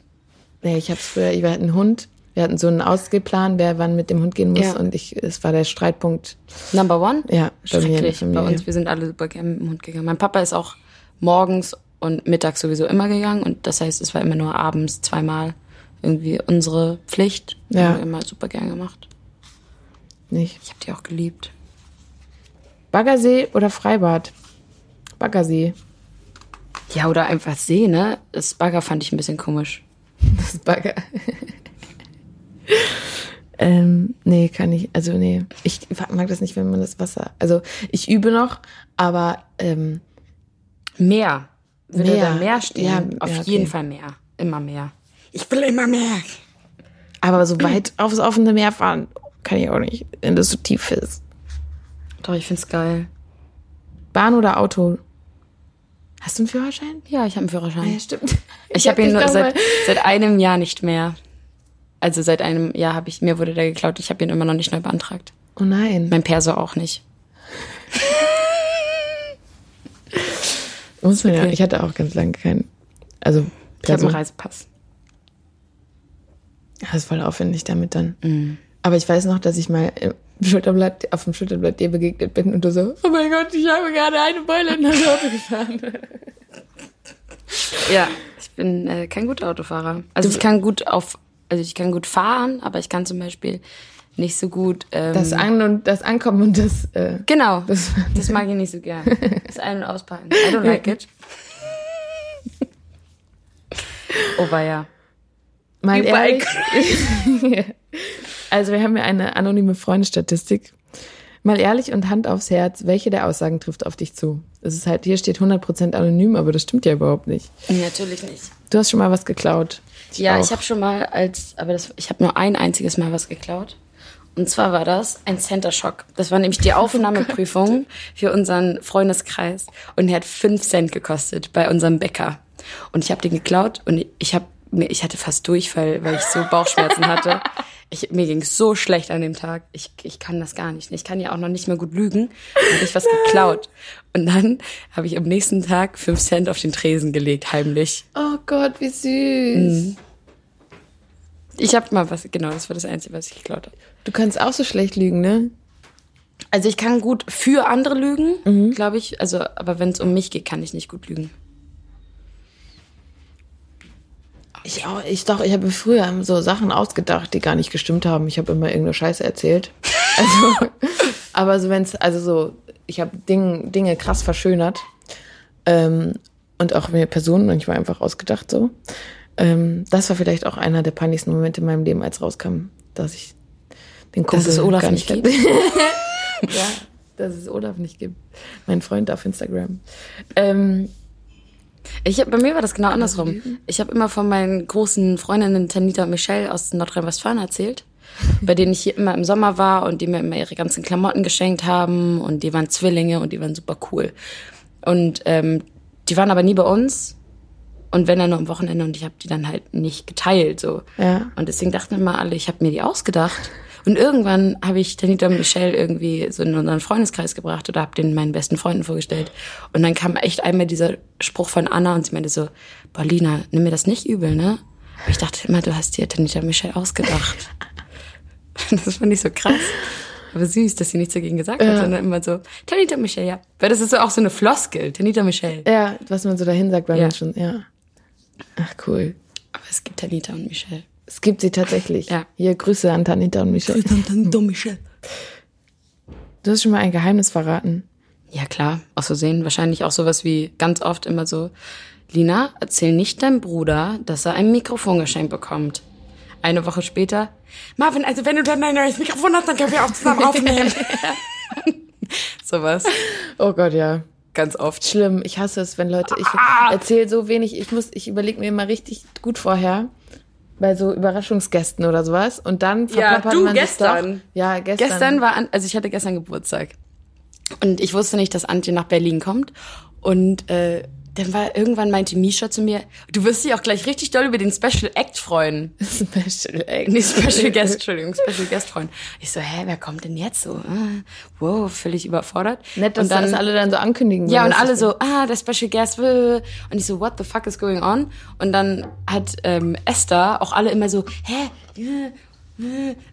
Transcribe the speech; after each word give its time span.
nee, 0.62 0.76
ich 0.76 0.90
habe 0.90 1.00
früher, 1.00 1.32
wir 1.32 1.50
hatten 1.50 1.62
einen 1.62 1.74
Hund. 1.74 2.08
Wir 2.34 2.44
hatten 2.44 2.56
so 2.56 2.66
einen 2.68 2.80
Ausgehplan, 2.80 3.58
wer 3.58 3.78
wann 3.78 3.94
mit 3.94 4.08
dem 4.08 4.20
Hund 4.22 4.34
gehen 4.34 4.52
muss. 4.52 4.60
Ja. 4.60 4.76
Und 4.76 4.94
ich, 4.94 5.22
es 5.22 5.44
war 5.44 5.52
der 5.52 5.64
Streitpunkt. 5.64 6.38
Number 6.72 7.00
one? 7.00 7.24
Ja, 7.28 7.48
bei 7.48 7.52
Schrecklich. 7.64 8.20
Bei 8.20 8.26
Familie. 8.26 8.42
uns, 8.44 8.66
wir 8.66 8.72
sind 8.72 8.88
alle 8.88 9.06
super 9.06 9.28
gerne 9.28 9.50
mit 9.50 9.60
dem 9.60 9.70
Hund 9.70 9.82
gegangen. 9.82 10.06
Mein 10.06 10.16
Papa 10.16 10.40
ist 10.40 10.54
auch 10.54 10.76
morgens 11.20 11.76
und 12.00 12.26
mittags 12.26 12.60
sowieso 12.60 12.86
immer 12.86 13.08
gegangen. 13.08 13.42
Und 13.42 13.66
das 13.66 13.80
heißt, 13.80 14.00
es 14.00 14.14
war 14.14 14.22
immer 14.22 14.34
nur 14.34 14.54
abends 14.54 15.02
zweimal 15.02 15.54
irgendwie 16.00 16.40
unsere 16.46 16.98
Pflicht. 17.06 17.58
Ja. 17.68 17.90
Haben 17.90 17.96
wir 17.96 18.02
immer 18.02 18.22
super 18.22 18.48
gern 18.48 18.68
gemacht. 18.68 19.08
Nicht. 20.30 20.58
Ich 20.62 20.70
habe 20.70 20.80
die 20.84 20.92
auch 20.92 21.02
geliebt. 21.02 21.50
Baggersee 22.90 23.48
oder 23.52 23.68
Freibad? 23.68 24.32
Baggersee. 25.18 25.74
Ja, 26.94 27.08
oder 27.08 27.26
einfach 27.26 27.56
See, 27.56 27.88
ne? 27.88 28.18
Das 28.32 28.54
Bagger 28.54 28.82
fand 28.82 29.02
ich 29.02 29.12
ein 29.12 29.16
bisschen 29.16 29.36
komisch. 29.36 29.84
Das 30.36 30.58
Bagger. 30.58 30.94
ähm, 33.58 34.14
nee, 34.24 34.48
kann 34.48 34.72
ich. 34.72 34.90
Also 34.92 35.12
nee. 35.12 35.44
Ich 35.62 35.80
mag 36.10 36.28
das 36.28 36.40
nicht, 36.40 36.56
wenn 36.56 36.70
man 36.70 36.80
das 36.80 36.98
Wasser. 36.98 37.32
Also 37.38 37.62
ich 37.90 38.10
übe 38.10 38.30
noch, 38.30 38.60
aber 38.96 39.42
ähm, 39.58 40.00
Meer. 40.98 41.48
Würde 41.88 42.12
Meer. 42.12 42.30
da 42.30 42.34
Meer 42.36 42.60
stehen? 42.62 42.84
Ja, 42.84 43.02
Auf 43.20 43.30
ja, 43.30 43.40
okay. 43.40 43.50
jeden 43.50 43.66
Fall 43.66 43.84
mehr. 43.84 44.06
Immer 44.36 44.60
mehr. 44.60 44.92
Ich 45.32 45.50
will 45.50 45.62
immer 45.62 45.86
mehr. 45.86 46.20
aber 47.20 47.46
so 47.46 47.60
weit 47.60 47.92
aufs 47.96 48.18
offene 48.18 48.52
Meer 48.52 48.72
fahren 48.72 49.08
kann 49.42 49.58
ich 49.58 49.68
auch 49.70 49.78
nicht, 49.78 50.06
wenn 50.20 50.36
das 50.36 50.50
so 50.50 50.56
tief 50.56 50.90
ist. 50.90 51.22
Doch, 52.22 52.34
ich 52.34 52.46
find's 52.46 52.68
geil. 52.68 53.06
Bahn 54.12 54.34
oder 54.34 54.58
Auto? 54.58 54.98
Hast 56.20 56.38
du 56.38 56.42
einen 56.42 56.48
Führerschein? 56.48 57.02
Ja, 57.08 57.26
ich 57.26 57.34
habe 57.34 57.40
einen 57.40 57.48
Führerschein. 57.48 57.98
stimmt. 57.98 58.36
Ich, 58.68 58.86
habe 58.88 59.02
ihn 59.02 59.12
nur 59.12 59.26
seit, 59.26 59.56
seit 59.86 60.04
einem 60.04 60.38
Jahr 60.38 60.56
nicht 60.56 60.82
mehr. 60.82 61.14
Also 62.02 62.20
seit 62.20 62.42
einem 62.42 62.74
Jahr 62.74 62.94
habe 62.94 63.08
ich, 63.08 63.22
mir 63.22 63.38
wurde 63.38 63.54
der 63.54 63.68
geklaut. 63.68 64.00
Ich 64.00 64.10
habe 64.10 64.24
ihn 64.24 64.30
immer 64.30 64.44
noch 64.44 64.54
nicht 64.54 64.72
neu 64.72 64.80
beantragt. 64.80 65.32
Oh 65.54 65.62
nein. 65.62 66.08
Mein 66.10 66.24
Perso 66.24 66.52
auch 66.54 66.74
nicht. 66.74 67.04
Muss 71.00 71.22
man 71.22 71.34
ja. 71.34 71.44
Ich 71.46 71.62
hatte 71.62 71.80
auch 71.84 71.94
ganz 71.94 72.14
lange 72.14 72.32
keinen. 72.32 72.68
Also, 73.20 73.40
Ich 73.40 73.44
habe 73.46 73.52
Perso. 73.82 74.06
einen 74.06 74.16
Reisepass. 74.16 74.66
Das 76.80 76.94
ist 76.94 77.04
voll 77.04 77.20
aufwendig 77.20 77.62
damit 77.62 77.94
dann. 77.94 78.16
Mhm. 78.24 78.58
Aber 78.82 78.96
ich 78.96 79.08
weiß 79.08 79.26
noch, 79.26 79.38
dass 79.38 79.56
ich 79.56 79.68
mal 79.68 79.92
Schulterblatt, 80.42 81.12
auf 81.12 81.22
dem 81.22 81.34
Schulterblatt 81.34 81.78
dir 81.78 81.88
begegnet 81.88 82.34
bin 82.34 82.52
und 82.52 82.64
du 82.64 82.72
so, 82.72 82.94
oh 83.04 83.08
mein 83.10 83.30
Gott, 83.30 83.54
ich 83.54 83.64
habe 83.68 83.92
gerade 83.92 84.20
eine 84.20 84.40
Beule 84.40 84.74
in 84.74 84.82
das 84.82 85.06
Auto 85.06 85.30
gefahren. 85.30 85.80
Ja, 87.92 88.08
ich 88.40 88.50
bin 88.50 88.88
äh, 88.88 89.06
kein 89.06 89.28
guter 89.28 89.50
Autofahrer. 89.50 90.02
Also 90.14 90.28
ich 90.30 90.40
kann 90.40 90.60
gut 90.62 90.88
auf, 90.88 91.16
also 91.52 91.60
ich 91.62 91.74
kann 91.74 91.92
gut 91.92 92.06
fahren, 92.06 92.60
aber 92.62 92.78
ich 92.78 92.88
kann 92.88 93.04
zum 93.04 93.18
Beispiel 93.18 93.60
nicht 94.16 94.36
so 94.38 94.48
gut. 94.48 94.86
Ähm, 94.90 95.12
Das 95.12 95.34
An- 95.34 95.60
und 95.60 95.86
das 95.86 96.00
Ankommen 96.00 96.40
und 96.40 96.56
das, 96.58 96.88
äh, 96.94 97.18
genau, 97.26 97.60
das- 97.66 97.90
das, 98.14 98.28
mag 98.30 98.48
ich 98.48 98.54
nicht 98.54 98.70
so 98.72 98.80
gern. 98.80 99.04
Das 99.46 99.58
Ein- 99.58 99.78
und 99.78 99.84
Auspacken. 99.84 100.28
I 100.32 100.54
don't 100.54 100.62
like 100.64 100.86
it. 100.86 101.06
Oh, 104.38 104.46
ja. 104.56 104.86
mal 105.82 106.02
ehrlich. 106.04 106.44
also 108.50 108.72
wir 108.72 108.82
haben 108.82 108.96
ja 108.96 109.02
eine 109.04 109.36
anonyme 109.36 109.74
Freundestatistik. 109.74 110.72
Mal 111.42 111.58
ehrlich 111.60 111.92
und 111.92 112.08
Hand 112.08 112.26
aufs 112.28 112.50
Herz, 112.50 112.86
welche 112.86 113.10
der 113.10 113.26
Aussagen 113.26 113.58
trifft 113.60 113.84
auf 113.84 113.96
dich 113.96 114.14
zu? 114.14 114.40
Es 114.62 114.74
ist 114.74 114.86
halt, 114.86 115.04
hier 115.04 115.16
steht 115.18 115.38
100% 115.40 115.92
anonym, 115.94 116.36
aber 116.36 116.52
das 116.52 116.62
stimmt 116.62 116.86
ja 116.86 116.92
überhaupt 116.92 117.26
nicht. 117.26 117.50
Natürlich 117.68 118.22
nicht. 118.22 118.42
Du 118.70 118.78
hast 118.78 118.90
schon 118.90 118.98
mal 118.98 119.10
was 119.10 119.24
geklaut. 119.24 119.82
Ja, 120.18 120.36
auch. 120.36 120.44
ich 120.44 120.52
habe 120.52 120.62
schon 120.62 120.80
mal 120.80 121.06
als, 121.06 121.54
aber 121.56 121.72
das, 121.72 121.92
ich 121.96 122.10
habe 122.10 122.22
nur 122.22 122.36
ein 122.36 122.56
einziges 122.56 122.98
Mal 122.98 123.12
was 123.12 123.28
geklaut. 123.28 123.76
Und 124.34 124.48
zwar 124.48 124.72
war 124.72 124.84
das 124.84 125.20
ein 125.26 125.38
Center 125.38 125.72
Shock. 125.72 126.04
Das 126.16 126.30
war 126.30 126.38
nämlich 126.38 126.58
die 126.58 126.72
Aufnahmeprüfung 126.72 127.86
für 128.14 128.32
unseren 128.32 128.82
Freundeskreis 128.82 129.66
und 129.96 130.06
der 130.06 130.16
hat 130.16 130.24
fünf 130.24 130.62
Cent 130.62 130.90
gekostet 130.90 131.52
bei 131.52 131.68
unserem 131.68 131.98
Bäcker. 131.98 132.38
Und 132.92 133.04
ich 133.04 133.10
habe 133.10 133.20
den 133.20 133.32
geklaut 133.32 133.82
und 133.84 134.06
ich 134.18 134.34
habe 134.34 134.46
ich 134.72 135.04
hatte 135.04 135.16
fast 135.16 135.46
Durchfall, 135.48 136.02
weil 136.04 136.14
ich 136.14 136.22
so 136.22 136.44
Bauchschmerzen 136.50 137.06
hatte. 137.06 137.40
Ich, 137.90 138.10
mir 138.10 138.26
ging 138.26 138.42
so 138.42 138.74
schlecht 138.74 139.10
an 139.10 139.20
dem 139.20 139.34
Tag. 139.34 139.64
Ich, 139.72 139.90
ich 140.02 140.18
kann 140.18 140.40
das 140.40 140.54
gar 140.54 140.72
nicht. 140.72 140.90
Ich 140.92 141.04
kann 141.04 141.20
ja 141.20 141.32
auch 141.32 141.36
noch 141.36 141.48
nicht 141.48 141.68
mehr 141.68 141.76
gut 141.76 141.92
lügen. 141.92 142.30
Habe 142.54 142.84
ich 142.84 142.94
was 142.94 143.04
geklaut. 143.26 143.68
Und 144.14 144.24
dann 144.26 144.58
habe 144.92 145.06
ich 145.06 145.18
am 145.18 145.24
nächsten 145.24 145.62
Tag 145.62 145.98
fünf 145.98 146.18
Cent 146.20 146.48
auf 146.48 146.58
den 146.58 146.72
Tresen 146.72 147.12
gelegt, 147.12 147.52
heimlich. 147.52 148.04
Oh 148.14 148.38
Gott, 148.46 148.74
wie 148.80 148.88
süß. 148.88 149.96
Ich 151.58 151.74
habe 151.74 151.94
mal 151.94 152.10
was, 152.10 152.26
genau, 152.30 152.50
das 152.50 152.70
war 152.70 152.74
das 152.74 152.86
Einzige, 152.86 153.14
was 153.14 153.28
ich 153.28 153.34
geklaut 153.36 153.66
habe. 153.66 153.76
Du 154.04 154.12
kannst 154.12 154.40
auch 154.40 154.52
so 154.54 154.64
schlecht 154.64 154.96
lügen, 154.96 155.20
ne? 155.20 155.50
Also 156.50 156.68
ich 156.68 156.76
kann 156.78 157.00
gut 157.00 157.24
für 157.28 157.66
andere 157.68 157.94
lügen, 157.94 158.34
Mhm. 158.44 158.70
glaube 158.72 158.96
ich. 158.96 159.20
Also, 159.20 159.40
aber 159.40 159.78
wenn 159.78 159.90
es 159.90 160.00
um 160.00 160.14
mich 160.14 160.30
geht, 160.30 160.44
kann 160.46 160.62
ich 160.62 160.72
nicht 160.74 160.88
gut 160.88 161.08
lügen. 161.08 161.30
Ich 164.64 164.86
auch, 164.86 165.02
ich 165.04 165.24
doch, 165.24 165.40
ich 165.40 165.52
habe 165.52 165.70
früher 165.70 166.12
so 166.22 166.40
Sachen 166.40 166.70
ausgedacht, 166.72 167.34
die 167.34 167.40
gar 167.40 167.54
nicht 167.54 167.70
gestimmt 167.70 168.06
haben. 168.06 168.28
Ich 168.28 168.38
habe 168.38 168.52
immer 168.52 168.68
irgendeine 168.68 168.94
Scheiße 168.94 169.24
erzählt. 169.24 169.70
Also, 170.14 170.70
aber 171.32 171.58
so 171.58 171.70
wenn's, 171.70 171.94
also 171.94 172.20
so, 172.20 172.52
ich 172.86 173.00
habe 173.00 173.16
Ding, 173.16 173.72
Dinge 173.72 173.96
krass 173.96 174.20
verschönert. 174.20 174.78
Ähm, 175.64 176.12
und 176.58 176.74
auch 176.74 176.90
mir 176.90 177.06
Personen 177.06 177.46
manchmal 177.46 177.78
einfach 177.78 178.02
ausgedacht 178.02 178.50
so. 178.50 178.68
Ähm, 179.36 179.84
das 179.90 180.08
war 180.10 180.16
vielleicht 180.16 180.46
auch 180.46 180.56
einer 180.56 180.82
der 180.82 180.90
peinlichsten 180.90 181.32
Momente 181.32 181.60
in 181.60 181.66
meinem 181.66 181.84
Leben, 181.84 182.02
als 182.02 182.20
rauskam, 182.20 182.68
dass 182.94 183.14
ich 183.14 183.34
den 184.14 184.26
Kumpel 184.26 184.48
es 184.48 184.58
Olaf 184.58 184.82
gar 184.82 184.90
nicht 184.90 185.08
nicht 185.10 185.24
gibt. 185.24 185.34
ja, 186.42 186.66
dass 187.16 187.34
es 187.34 187.48
Olaf 187.48 187.78
nicht 187.78 187.98
gibt. 187.98 188.16
Mein 188.66 188.82
Freund 188.82 189.10
auf 189.10 189.24
Instagram. 189.24 189.80
Ähm, 190.36 190.90
Ich 192.04 192.20
hab, 192.20 192.30
bei 192.30 192.38
mir 192.38 192.54
war 192.54 192.62
das 192.62 192.74
genau 192.74 192.88
andersrum. 192.88 193.42
Ich 193.66 193.80
habe 193.80 193.92
immer 193.92 194.08
von 194.08 194.28
meinen 194.28 194.66
großen 194.66 195.18
Freundinnen 195.18 195.68
Tanita 195.68 196.04
und 196.04 196.10
Michelle 196.10 196.52
aus 196.52 196.72
Nordrhein-Westfalen 196.72 197.38
erzählt, 197.38 197.84
bei 198.40 198.54
denen 198.54 198.72
ich 198.72 198.82
hier 198.82 198.96
immer 198.96 199.14
im 199.14 199.24
Sommer 199.24 199.58
war 199.58 199.84
und 199.84 200.00
die 200.00 200.06
mir 200.06 200.20
immer 200.20 200.36
ihre 200.36 200.54
ganzen 200.54 200.82
Klamotten 200.82 201.22
geschenkt 201.22 201.64
haben 201.64 202.20
und 202.20 202.42
die 202.42 202.52
waren 202.52 202.68
Zwillinge 202.68 203.20
und 203.20 203.32
die 203.32 203.40
waren 203.40 203.54
super 203.54 203.76
cool. 203.90 204.12
Und 204.84 205.22
ähm, 205.24 205.62
die 206.08 206.16
waren 206.16 206.30
aber 206.30 206.42
nie 206.42 206.54
bei 206.54 206.64
uns 206.64 207.16
und 207.92 208.06
wenn 208.06 208.18
dann 208.18 208.30
nur 208.30 208.38
am 208.38 208.48
Wochenende 208.48 208.84
und 208.84 208.96
ich 208.96 209.04
habe 209.04 209.14
die 209.22 209.28
dann 209.28 209.46
halt 209.46 209.74
nicht 209.74 210.06
geteilt 210.06 210.60
so. 210.60 210.82
Ja. 210.96 211.30
Und 211.36 211.46
deswegen 211.48 211.70
dachten 211.70 211.94
immer 211.94 212.18
alle, 212.18 212.34
ich 212.34 212.48
habe 212.48 212.64
mir 212.64 212.70
die 212.70 212.82
ausgedacht. 212.82 213.50
Und 213.84 213.96
irgendwann 213.96 214.56
habe 214.64 214.78
ich 214.80 214.96
Tanita 214.96 215.26
und 215.26 215.38
Michelle 215.38 215.74
irgendwie 215.76 216.28
so 216.30 216.42
in 216.42 216.54
unseren 216.54 216.80
Freundeskreis 216.80 217.34
gebracht 217.34 217.68
oder 217.68 217.80
habe 217.80 217.94
den 217.94 218.14
meinen 218.14 218.32
besten 218.32 218.56
Freunden 218.56 218.84
vorgestellt. 218.84 219.32
Und 219.72 219.82
dann 219.82 219.94
kam 219.94 220.16
echt 220.16 220.44
einmal 220.44 220.66
dieser 220.66 220.98
Spruch 221.20 221.48
von 221.48 221.66
Anna 221.66 221.94
und 221.94 222.06
sie 222.06 222.12
meinte 222.12 222.28
so, 222.28 222.48
Paulina, 222.92 223.40
nimm 223.50 223.64
mir 223.64 223.70
das 223.70 223.86
nicht 223.86 224.06
übel, 224.06 224.34
ne? 224.36 224.58
Und 225.04 225.10
ich 225.10 225.18
dachte 225.18 225.48
immer, 225.48 225.62
du 225.62 225.74
hast 225.74 225.96
dir 225.96 226.08
Tanita 226.08 226.38
und 226.40 226.46
Michelle 226.46 226.76
ausgedacht. 226.76 227.36
Das 228.84 228.98
fand 228.98 229.10
ich 229.12 229.20
so 229.20 229.30
krass. 229.34 229.54
Aber 230.34 230.44
süß, 230.46 230.74
dass 230.74 230.90
sie 230.90 230.98
nichts 230.98 231.14
dagegen 231.14 231.36
gesagt 231.38 231.62
hat, 231.62 231.66
Ja. 231.68 231.80
sondern 231.80 232.04
immer 232.04 232.22
so, 232.22 232.40
Tanita 232.66 232.96
und 232.96 233.02
Michelle, 233.02 233.26
ja. 233.26 233.40
Weil 233.58 233.70
das 233.70 233.80
ist 233.80 233.90
so 233.90 233.96
auch 233.98 234.10
so 234.10 234.20
eine 234.20 234.28
Floskel, 234.30 234.92
Tanita 234.92 235.20
und 235.20 235.26
Michelle. 235.26 235.62
ja, 235.66 235.96
was 236.08 236.24
man 236.24 236.36
so 236.38 236.44
dahin 236.44 236.70
sagt, 236.70 236.88
weil 236.88 236.96
Ja. 236.98 237.04
man 237.04 237.12
schon, 237.12 237.32
ja. 237.34 237.62
Ach, 238.56 238.74
cool. 238.86 239.14
Aber 239.52 239.64
es 239.70 239.82
gibt 239.84 240.00
Tanita 240.00 240.32
und 240.34 240.46
Michelle. 240.48 240.82
Es 241.12 241.20
gibt 241.20 241.42
sie 241.42 241.50
tatsächlich. 241.50 242.08
Ja. 242.08 242.24
Hier 242.36 242.54
Grüße 242.54 242.90
an 242.90 243.04
Tanita 243.04 243.42
und 243.42 243.52
Michelle. 243.52 243.84
Tanita 243.84 244.38
und 244.38 244.46
Michelle. 244.46 244.78
Du 246.42 246.50
hast 246.50 246.62
schon 246.62 246.72
mal 246.72 246.78
ein 246.78 246.90
Geheimnis 246.90 247.28
verraten. 247.28 247.86
Ja, 248.30 248.46
klar, 248.46 248.80
aus 248.94 249.08
Versehen. 249.08 249.44
Wahrscheinlich 249.44 249.84
auch 249.84 249.90
sowas 249.90 250.24
wie 250.24 250.54
ganz 250.56 250.80
oft 250.80 251.04
immer 251.04 251.26
so, 251.26 251.50
Lina, 252.10 252.54
erzähl 252.60 252.94
nicht 252.94 253.22
deinem 253.22 253.42
Bruder, 253.42 253.98
dass 254.06 254.24
er 254.24 254.32
ein 254.32 254.52
Mikrofon 254.52 255.00
geschenkt 255.00 255.28
bekommt. 255.28 255.82
Eine 256.40 256.64
Woche 256.64 256.80
später, 256.80 257.28
Marvin, 257.76 258.06
also 258.06 258.24
wenn 258.24 258.36
du 258.36 258.42
dann 258.42 258.64
ein 258.64 258.74
neues 258.74 258.96
Mikrofon 258.96 259.34
hast, 259.34 259.46
dann 259.46 259.56
können 259.58 259.70
wir 259.70 259.84
auch 259.84 259.92
zusammen 259.92 260.22
aufnehmen. 260.24 260.72
Sowas. 262.42 262.84
Oh 263.38 263.52
Gott, 263.52 263.74
ja. 263.74 264.02
Ganz 264.32 264.56
oft. 264.56 264.82
Schlimm. 264.82 265.20
Ich 265.24 265.36
hasse 265.36 265.60
es, 265.60 265.76
wenn 265.76 265.90
Leute, 265.90 266.14
ich 266.18 266.26
erzähle 266.70 267.06
so 267.06 267.28
wenig, 267.28 267.58
ich 267.58 267.70
muss, 267.70 267.90
ich 267.92 268.08
überlege 268.08 268.40
mir 268.40 268.48
immer 268.48 268.66
richtig 268.66 269.04
gut 269.20 269.36
vorher. 269.36 269.90
Bei 270.62 270.76
so 270.76 270.94
Überraschungsgästen 270.94 271.84
oder 271.84 272.04
sowas. 272.04 272.38
Und 272.38 272.62
dann 272.62 272.86
Ja, 272.86 272.94
verplappert 272.94 273.32
du 273.34 273.44
man 273.44 273.52
sich 273.52 273.62
gestern. 273.62 274.12
Doch. 274.12 274.20
Ja, 274.34 274.60
gestern. 274.60 274.88
Gestern 274.88 275.20
war, 275.20 275.34
an, 275.34 275.48
also 275.50 275.66
ich 275.66 275.74
hatte 275.74 275.90
gestern 275.90 276.14
Geburtstag. 276.14 276.68
Und 277.60 277.80
ich 277.80 277.92
wusste 277.94 278.16
nicht, 278.16 278.32
dass 278.32 278.44
Antje 278.44 278.72
nach 278.72 278.84
Berlin 278.84 279.18
kommt. 279.18 279.52
Und 280.00 280.48
äh, 280.48 280.84
dann 281.14 281.32
war 281.32 281.56
irgendwann 281.56 281.90
meinte 281.90 282.16
Misha 282.16 282.50
zu 282.50 282.62
mir, 282.62 282.82
du 283.12 283.24
wirst 283.24 283.44
dich 283.44 283.52
auch 283.54 283.62
gleich 283.62 283.86
richtig 283.86 284.10
doll 284.12 284.24
über 284.24 284.38
den 284.38 284.50
Special 284.50 284.90
Act 284.94 285.18
freuen. 285.18 285.74
Special 285.82 286.64
Act. 286.66 286.88
Nee, 286.88 287.02
Special 287.02 287.50
Guest, 287.50 287.74
Entschuldigung, 287.74 288.14
Special 288.14 288.46
Guest 288.46 288.68
freuen. 288.70 288.88
Ich 289.20 289.30
so, 289.30 289.40
hä, 289.40 289.62
wer 289.66 289.76
kommt 289.76 290.04
denn 290.04 290.16
jetzt 290.16 290.42
so? 290.42 290.54
Ah, 290.54 291.02
Wow, 291.38 291.70
völlig 291.70 292.06
überfordert. 292.06 292.60
Nett, 292.76 292.96
dass 292.96 293.04
und 293.04 293.12
dann, 293.12 293.24
das 293.24 293.34
alle 293.34 293.52
dann 293.52 293.70
so 293.70 293.76
ankündigen. 293.76 294.28
ja, 294.28 294.44
und 294.46 294.52
alle 294.52 294.76
so, 294.76 294.98
ah, 295.00 295.26
der 295.26 295.36
Special 295.36 295.68
Guest. 295.68 295.98
Und 295.98 296.42
ich 296.78 296.86
so, 296.86 297.00
what 297.00 297.14
the 297.18 297.24
fuck 297.24 297.46
is 297.46 297.58
going 297.58 297.82
on? 297.82 298.10
Und 298.38 298.52
dann 298.52 298.86
hat 299.06 299.36
ähm, 299.44 299.76
Esther 299.84 300.40
auch 300.40 300.52
alle 300.52 300.70
immer 300.70 300.88
so, 300.88 301.04
hä, 301.24 301.50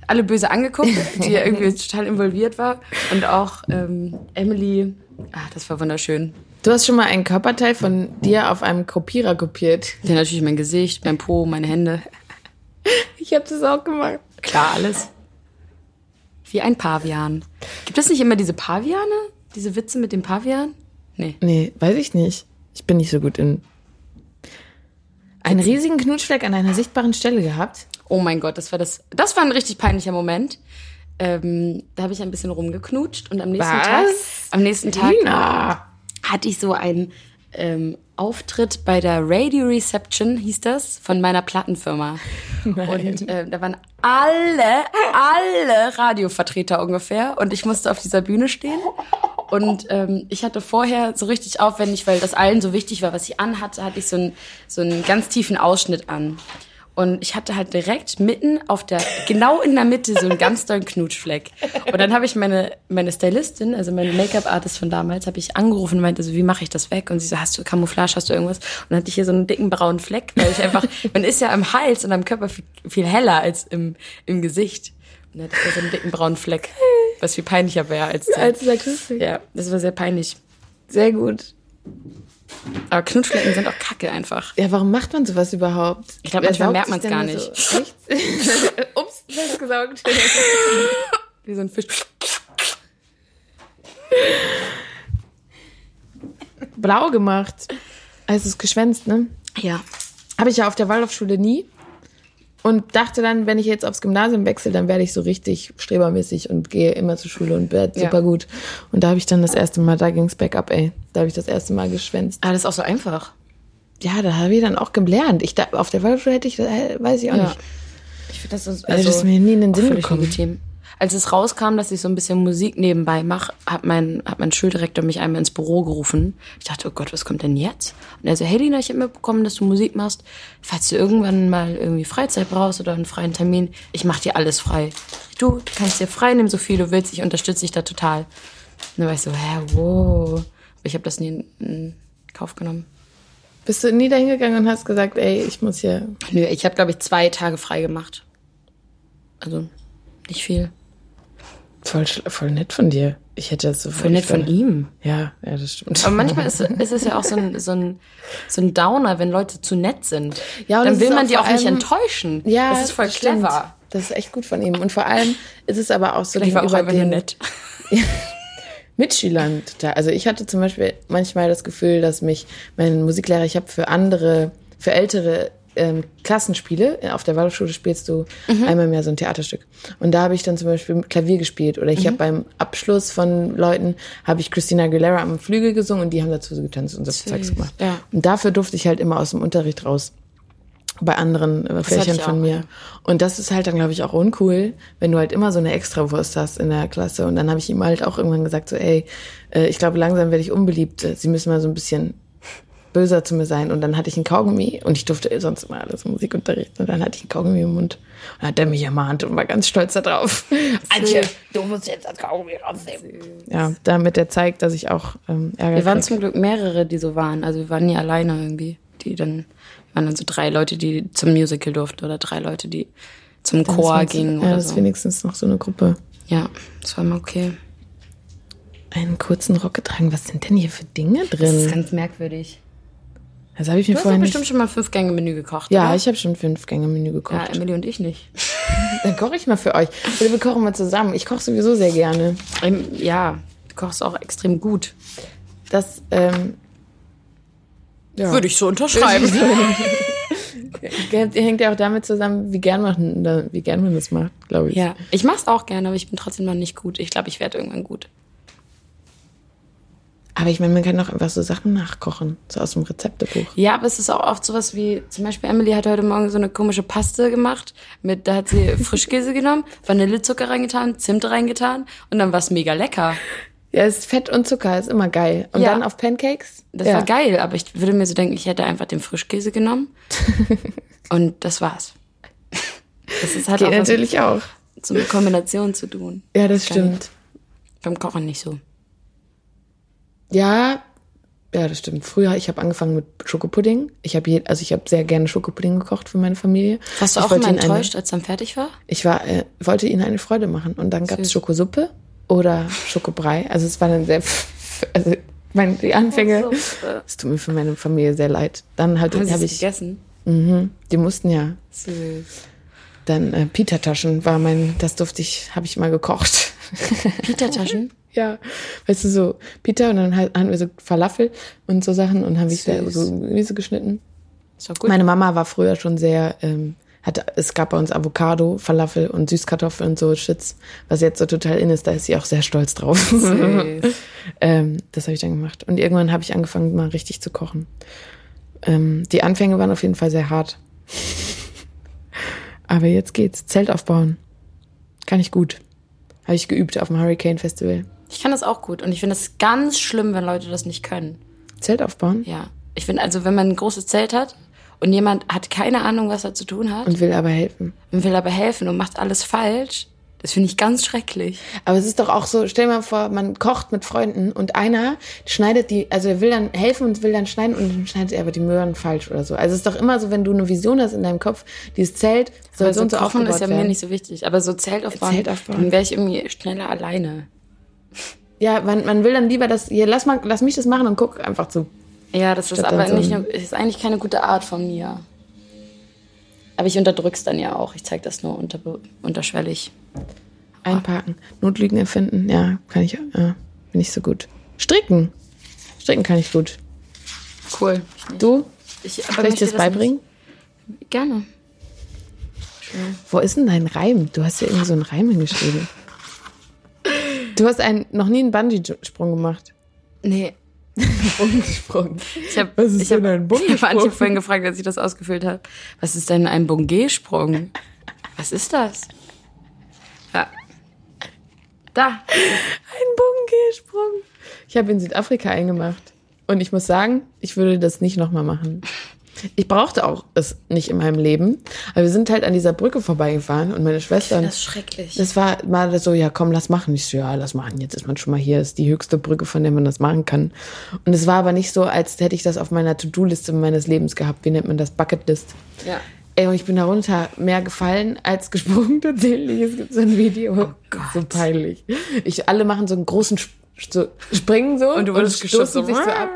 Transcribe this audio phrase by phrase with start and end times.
[0.07, 0.89] alle böse angeguckt,
[1.23, 2.79] die ja irgendwie total involviert war.
[3.11, 4.93] Und auch ähm, Emily,
[5.31, 6.33] ah, das war wunderschön.
[6.61, 9.93] Du hast schon mal einen Körperteil von dir auf einem Kopierer kopiert.
[10.03, 12.01] Ja, natürlich mein Gesicht, mein Po, meine Hände.
[13.17, 14.19] Ich habe das auch gemacht.
[14.41, 15.09] Klar, alles.
[16.51, 17.45] Wie ein Pavian.
[17.85, 19.13] Gibt es nicht immer diese Paviane?
[19.55, 20.73] Diese Witze mit dem Pavian?
[21.15, 21.35] Nee.
[21.41, 22.45] Nee, weiß ich nicht.
[22.73, 23.61] Ich bin nicht so gut in.
[25.43, 27.87] Einen riesigen Knutschfleck an einer sichtbaren Stelle gehabt.
[28.09, 29.03] Oh mein Gott, das war das.
[29.11, 30.59] Das war ein richtig peinlicher Moment.
[31.19, 33.85] Ähm, da habe ich ein bisschen rumgeknutscht und am nächsten Was?
[33.85, 34.05] Tag,
[34.51, 35.88] am nächsten Tag Lina.
[36.31, 37.11] Hatte ich so einen
[37.53, 42.19] ähm, Auftritt bei der Radio Reception, hieß das, von meiner Plattenfirma.
[42.65, 47.37] Und äh, da waren alle, alle Radiovertreter ungefähr.
[47.39, 48.79] Und ich musste auf dieser Bühne stehen.
[49.49, 53.27] Und ähm, ich hatte vorher so richtig aufwendig, weil das allen so wichtig war, was
[53.29, 54.35] ich anhatte, hatte ich so einen,
[54.67, 56.37] so einen ganz tiefen Ausschnitt an.
[56.99, 60.65] Und ich hatte halt direkt mitten auf der, genau in der Mitte so einen ganz
[60.65, 61.49] dollen Knutschfleck.
[61.89, 65.95] Und dann habe ich meine, meine Stylistin, also meine Make-up-Artist von damals, habe ich angerufen
[65.95, 67.09] und meinte so, wie mache ich das weg?
[67.09, 68.57] Und sie so, hast du Camouflage, hast du irgendwas?
[68.57, 70.83] Und dann hatte ich hier so einen dicken braunen Fleck, weil ich einfach,
[71.13, 74.91] man ist ja am Hals und am Körper viel, viel heller als im, im Gesicht.
[75.33, 76.67] Und dann hatte ich hier so einen dicken braunen Fleck,
[77.21, 78.39] was viel peinlicher wäre als der.
[78.39, 79.21] Als dieser Knutschfleck.
[79.21, 80.35] ja, das war sehr peinlich.
[80.89, 81.53] Sehr gut.
[82.89, 84.55] Aber Knutschflecken sind auch kacke einfach.
[84.57, 86.15] Ja, warum macht man sowas überhaupt?
[86.23, 87.55] Ich glaub, Wer manchmal merkt man's denn gar nicht.
[87.55, 87.77] So?
[88.95, 90.03] Ups, festgesaugt.
[91.45, 91.87] Wie so ein Fisch.
[96.75, 97.67] Blau gemacht.
[98.27, 99.27] Also es ist geschwänzt, ne?
[99.57, 99.81] Ja.
[100.37, 101.65] Habe ich ja auf der Waldorfschule nie.
[102.61, 106.49] Und dachte dann, wenn ich jetzt aufs Gymnasium wechsle, dann werde ich so richtig strebermäßig
[106.49, 108.05] und gehe immer zur Schule und werde Ja.
[108.07, 108.47] super gut.
[108.91, 110.91] Und da habe ich dann das erste Mal, da ging's back up, ey.
[111.13, 112.39] Da habe ich das erste Mal geschwänzt.
[112.43, 113.31] Aber das ist auch so einfach.
[114.01, 115.41] Ja, da habe ich dann auch gelernt.
[115.43, 117.43] Ich, da, auf der Waldorfschule hätte ich, äh, weiß ich auch Ja.
[117.45, 117.57] nicht.
[118.31, 120.21] Ich finde das ist Also, das ist mir nie in den Sinn gekommen.
[120.21, 120.59] legitim.
[121.01, 124.51] Als es rauskam, dass ich so ein bisschen Musik nebenbei mache, hat mein, hat mein
[124.51, 126.37] Schuldirektor mich einmal ins Büro gerufen.
[126.59, 127.95] Ich dachte, oh Gott, was kommt denn jetzt?
[128.21, 130.25] Und er so, hey Lina, ich habe mitbekommen, dass du Musik machst.
[130.61, 134.59] Falls du irgendwann mal irgendwie Freizeit brauchst oder einen freien Termin, ich mache dir alles
[134.59, 134.89] frei.
[135.37, 137.13] Du, du kannst dir frei nehmen, so viel du willst.
[137.13, 138.19] Ich unterstütze dich da total.
[138.19, 140.43] Und dann war ich so, hä, wow.
[140.83, 141.95] Ich habe das nie in, in
[142.33, 142.85] Kauf genommen.
[143.63, 146.09] Bist du nie dahin gegangen und hast gesagt, ey, ich muss hier.
[146.31, 148.25] Nö, ich habe, glaube ich, zwei Tage frei gemacht.
[149.39, 149.67] Also
[150.27, 150.71] nicht viel.
[151.81, 153.15] Voll, voll nett von dir.
[153.35, 154.89] Ich hätte das so Voll nett von ihm.
[155.01, 156.05] Ja, ja, das stimmt.
[156.05, 157.99] Aber manchmal ist, ist es ja auch so ein, so, ein,
[158.49, 160.41] so ein Downer, wenn Leute zu nett sind.
[160.67, 162.43] Ja, und Dann will man die auch nicht enttäuschen.
[162.45, 163.39] Ja, das ist voll stimmt.
[163.39, 163.73] clever.
[163.91, 164.75] Das ist echt gut von ihm.
[164.75, 165.35] Und vor allem
[165.67, 167.37] ist es aber auch so Ich war auch einfach nur nett.
[168.97, 169.93] Mitschülern total.
[169.93, 173.87] Also ich hatte zum Beispiel manchmal das Gefühl, dass mich mein Musiklehrer, ich habe für
[173.87, 178.63] andere, für ältere ähm, Klassenspiele, auf der Waldorfschule spielst du Mhm.
[178.65, 179.65] einmal im Jahr so ein Theaterstück.
[179.99, 181.77] Und da habe ich dann zum Beispiel Klavier gespielt.
[181.77, 181.97] Oder Mhm.
[181.97, 186.21] ich habe beim Abschluss von Leuten, habe ich Christina Aguilera am Flügel gesungen und die
[186.21, 187.73] haben dazu so getanzt und so Zeugs gemacht.
[187.79, 187.99] ja.
[188.11, 190.11] Und dafür durfte ich halt immer aus dem Unterricht raus.
[191.01, 192.49] Bei anderen äh, Fächern von mir.
[192.49, 192.63] ja.
[193.03, 195.71] Und das ist halt dann, glaube ich, auch uncool, wenn du halt immer so eine
[195.71, 197.25] Extrawurst hast in der Klasse.
[197.25, 199.05] Und dann habe ich ihm halt auch irgendwann gesagt, so, ey,
[199.51, 201.05] äh, ich glaube, langsam werde ich unbeliebt.
[201.05, 202.15] Äh, Sie müssen mal so ein bisschen
[202.93, 203.71] böser zu mir sein.
[203.71, 206.79] Und dann hatte ich ein Kaugummi und ich durfte sonst immer alles Musikunterricht.
[206.79, 207.95] Und dann hatte ich ein Kaugummi im Mund.
[207.95, 210.45] Und dann hat er mich ermahnt und war ganz stolz darauf.
[210.89, 211.21] Antje,
[211.53, 213.19] du musst jetzt das Kaugummi rausnehmen.
[213.47, 216.05] Ja, damit er zeigt, dass ich auch ähm, Ärger Wir waren krieg.
[216.07, 217.43] zum Glück mehrere, die so waren.
[217.43, 218.77] Also wir waren nie alleine irgendwie.
[219.01, 219.45] Die dann,
[219.93, 222.87] waren dann so drei Leute, die zum Musical durften oder drei Leute, die
[223.43, 224.75] zum Das Chor gingen Ja, oder das ist so.
[224.75, 225.95] wenigstens noch so eine Gruppe.
[226.27, 226.49] Ja,
[226.81, 227.53] das war immer okay.
[228.91, 230.11] Einen kurzen Rock getragen.
[230.11, 231.71] Was sind denn hier für Dinge Das ist drin?
[231.75, 232.59] ganz merkwürdig.
[233.59, 234.27] Das habe ich mir Du hast vorher nicht.
[234.29, 235.95] bestimmt schon mal fünf Gänge Menü gekocht, Ja, oder?
[235.95, 237.55] ich habe schon fünf Gänge Menü Ja, gekocht.
[237.55, 238.29] Emily und ich nicht.
[239.03, 239.89] Dann koche ich mal für euch.
[240.21, 241.13] Oder wir kochen mal zusammen.
[241.13, 242.35] Ich koche sowieso sehr gerne.
[242.63, 243.37] Ähm, Ja,
[243.67, 244.93] du kochst auch extrem gut.
[245.69, 246.53] Das ähm,
[248.17, 248.31] ja.
[248.31, 249.29] Würde ich so unterschreiben.
[251.11, 254.75] hängt ja auch damit zusammen, wie gern man, wie gern man das macht, glaube ich.
[254.75, 256.99] ja, ich mach's auch gerne, aber ich bin trotzdem noch nicht gut.
[256.99, 258.07] Ich glaube, ich werde irgendwann gut.
[260.39, 263.45] Aber ich meine, man kann doch einfach so Sachen nachkochen, so aus dem Rezeptebuch.
[263.55, 266.37] Ja, aber es ist auch oft sowas wie, zum Beispiel Emily hat heute Morgen so
[266.37, 267.73] eine komische Paste gemacht.
[268.03, 272.71] Mit, da hat sie Frischkäse genommen, Vanillezucker reingetan, Zimt reingetan und dann war es mega
[272.71, 273.15] lecker.
[273.73, 275.49] Ja, es ist Fett und Zucker, ist immer geil.
[275.51, 275.71] Und Ja.
[275.71, 276.63] dann auf Pancakes?
[276.71, 276.93] Das ja.
[276.93, 279.89] war geil, aber ich würde mir so denken, ich hätte einfach den Frischkäse genommen
[281.09, 281.93] und das war's.
[283.21, 284.41] Das ist halt Geht auch natürlich auch.
[284.89, 286.23] einer Kombination zu tun.
[286.35, 286.77] Ja, das Geil.
[286.77, 287.09] stimmt.
[287.81, 288.57] Beim Kochen nicht so.
[290.31, 290.81] Ja,
[291.53, 292.05] ja, das stimmt.
[292.05, 293.91] Früher, ich habe angefangen mit Schokopudding.
[294.03, 296.79] Ich habe also ich habe sehr gerne Schokopudding gekocht für meine Familie.
[296.99, 298.69] Warst du ich auch immer ihnen eine- enttäuscht, als dann fertig war?
[298.85, 301.31] Ich war, äh, wollte ihnen eine Freude machen und dann gab's Süß.
[301.31, 301.89] Schokosuppe
[302.27, 303.49] oder Schokobrei.
[303.49, 304.21] Also es war dann sehr,
[304.93, 305.15] also
[305.53, 306.51] meine, die Anfänge.
[307.07, 308.63] Es tut mir für meine Familie sehr leid.
[308.75, 309.99] Dann halt habe es ich, gegessen?
[310.25, 311.53] mhm, die mussten ja.
[311.71, 311.93] Süß.
[313.05, 316.51] Dann äh, Pita-Taschen war mein, das durfte ich, habe ich mal gekocht.
[317.23, 317.91] Pita-Taschen?
[318.11, 318.37] ja,
[318.87, 321.31] weißt du so Pita und dann halt, hatten wir so Falafel
[321.67, 322.93] und so Sachen und haben ich Süß.
[322.93, 324.01] so Gemüse geschnitten.
[324.57, 324.89] Ist gut.
[324.89, 329.29] Meine Mama war früher schon sehr, ähm, hatte, es gab bei uns Avocado, Falafel und
[329.29, 330.57] Süßkartoffeln und so Shits,
[330.89, 333.13] was jetzt so total in ist, da ist sie auch sehr stolz drauf.
[334.41, 335.63] Ähm, das habe ich dann gemacht.
[335.63, 337.65] Und irgendwann habe ich angefangen, mal richtig zu kochen.
[338.61, 340.59] Ähm, die Anfänge waren auf jeden Fall sehr hart.
[342.67, 343.47] Aber jetzt geht's.
[343.47, 344.17] Zelt aufbauen.
[345.07, 345.59] Kann ich gut.
[346.25, 347.85] Habe ich geübt auf dem Hurricane Festival.
[348.09, 350.83] Ich kann das auch gut und ich finde es ganz schlimm, wenn Leute das nicht
[350.83, 351.21] können.
[351.59, 352.47] Zelt aufbauen Ja.
[352.75, 354.35] Ich finde also, wenn man ein großes Zelt hat
[354.79, 357.73] und jemand hat keine Ahnung, was er zu tun hat und will aber helfen.
[357.91, 359.87] und will aber helfen und macht alles falsch,
[360.21, 361.39] das finde ich ganz schrecklich.
[361.65, 364.55] Aber es ist doch auch so, stell dir mal vor, man kocht mit Freunden und
[364.55, 368.11] einer schneidet die, also er will dann helfen und will dann schneiden und dann schneidet
[368.11, 369.35] er aber die Möhren falsch oder so.
[369.35, 371.45] Also es ist doch immer so, wenn du eine Vision hast in deinem Kopf,
[371.77, 373.61] dieses Zelt soll Aber so und so Kochen ist ja werden.
[373.61, 374.27] mir nicht so wichtig.
[374.27, 375.55] Aber so Zelt aufbauen, Zelt aufbauen.
[375.61, 377.27] dann wäre ich irgendwie schneller alleine.
[378.39, 380.95] Ja, man, man will dann lieber das, hier, lass mal, lass mich das machen und
[380.95, 381.67] guck einfach zu.
[382.13, 384.99] Ja, das ist aber so nicht eine, ist eigentlich keine gute Art von mir.
[386.57, 387.75] Aber ich unterdrück's dann ja auch.
[387.75, 388.59] Ich zeige das nur unter,
[389.01, 389.71] unterschwellig.
[390.63, 393.35] Einparken, Notlügen erfinden, ja, kann ich, ja,
[393.71, 394.27] bin ich so gut.
[394.57, 395.11] Stricken.
[395.79, 396.57] Stricken kann ich gut.
[397.59, 397.81] Cool.
[398.17, 398.45] Du?
[398.83, 399.99] Ich, aber Soll ich möchte das beibringen?
[400.67, 400.91] Nicht.
[400.91, 401.23] Gerne.
[402.61, 402.95] Schön.
[403.09, 404.11] Wo ist denn dein Reim?
[404.11, 405.67] Du hast ja irgendwie so einen Reim hingeschrieben.
[407.39, 409.53] Du hast einen, noch nie einen Bungee-Sprung gemacht.
[410.03, 410.33] Nee,
[411.17, 411.95] Bungee-Sprung.
[412.29, 413.69] ich habe Was ist ich hab, denn ein Ich habe Bungee-Sprung?
[413.69, 415.39] Antje vorhin gefragt, als ich das ausgefüllt habe.
[415.79, 417.51] Was ist denn ein Bungee-Sprung?
[418.17, 418.89] Was ist das?
[420.13, 420.27] Ja.
[421.73, 421.87] Da.
[421.87, 424.01] Ein Bungee-Sprung.
[424.49, 425.93] Ich habe in Südafrika eingemacht.
[426.27, 428.61] Und ich muss sagen, ich würde das nicht nochmal machen.
[429.35, 431.37] Ich brauchte auch es nicht in meinem Leben.
[431.73, 434.21] Aber wir sind halt an dieser Brücke vorbeigefahren und meine Schwester.
[434.21, 434.95] Das ist schrecklich.
[434.95, 436.73] Das war mal so, ja, komm, lass machen.
[436.73, 437.59] Ich so, ja, lass machen.
[437.61, 438.39] Jetzt ist man schon mal hier.
[438.39, 440.31] Das ist die höchste Brücke, von der man das machen kann.
[440.85, 443.95] Und es war aber nicht so, als hätte ich das auf meiner To-Do-Liste meines Lebens
[443.95, 444.25] gehabt.
[444.25, 444.71] Wie nennt man das?
[444.71, 445.35] Bucketlist.
[445.65, 445.79] ja.
[446.19, 449.39] Ey, und ich bin darunter mehr gefallen als gesprungen tatsächlich.
[449.39, 450.33] Es gibt so ein Video.
[450.33, 450.81] Oh Gott.
[450.93, 451.63] So peinlich.
[452.03, 453.39] Ich, alle machen so einen großen Sp
[453.71, 454.73] so, Springen so.
[454.73, 456.09] Und du wurdest stoßen geschubst, so, sich so ab.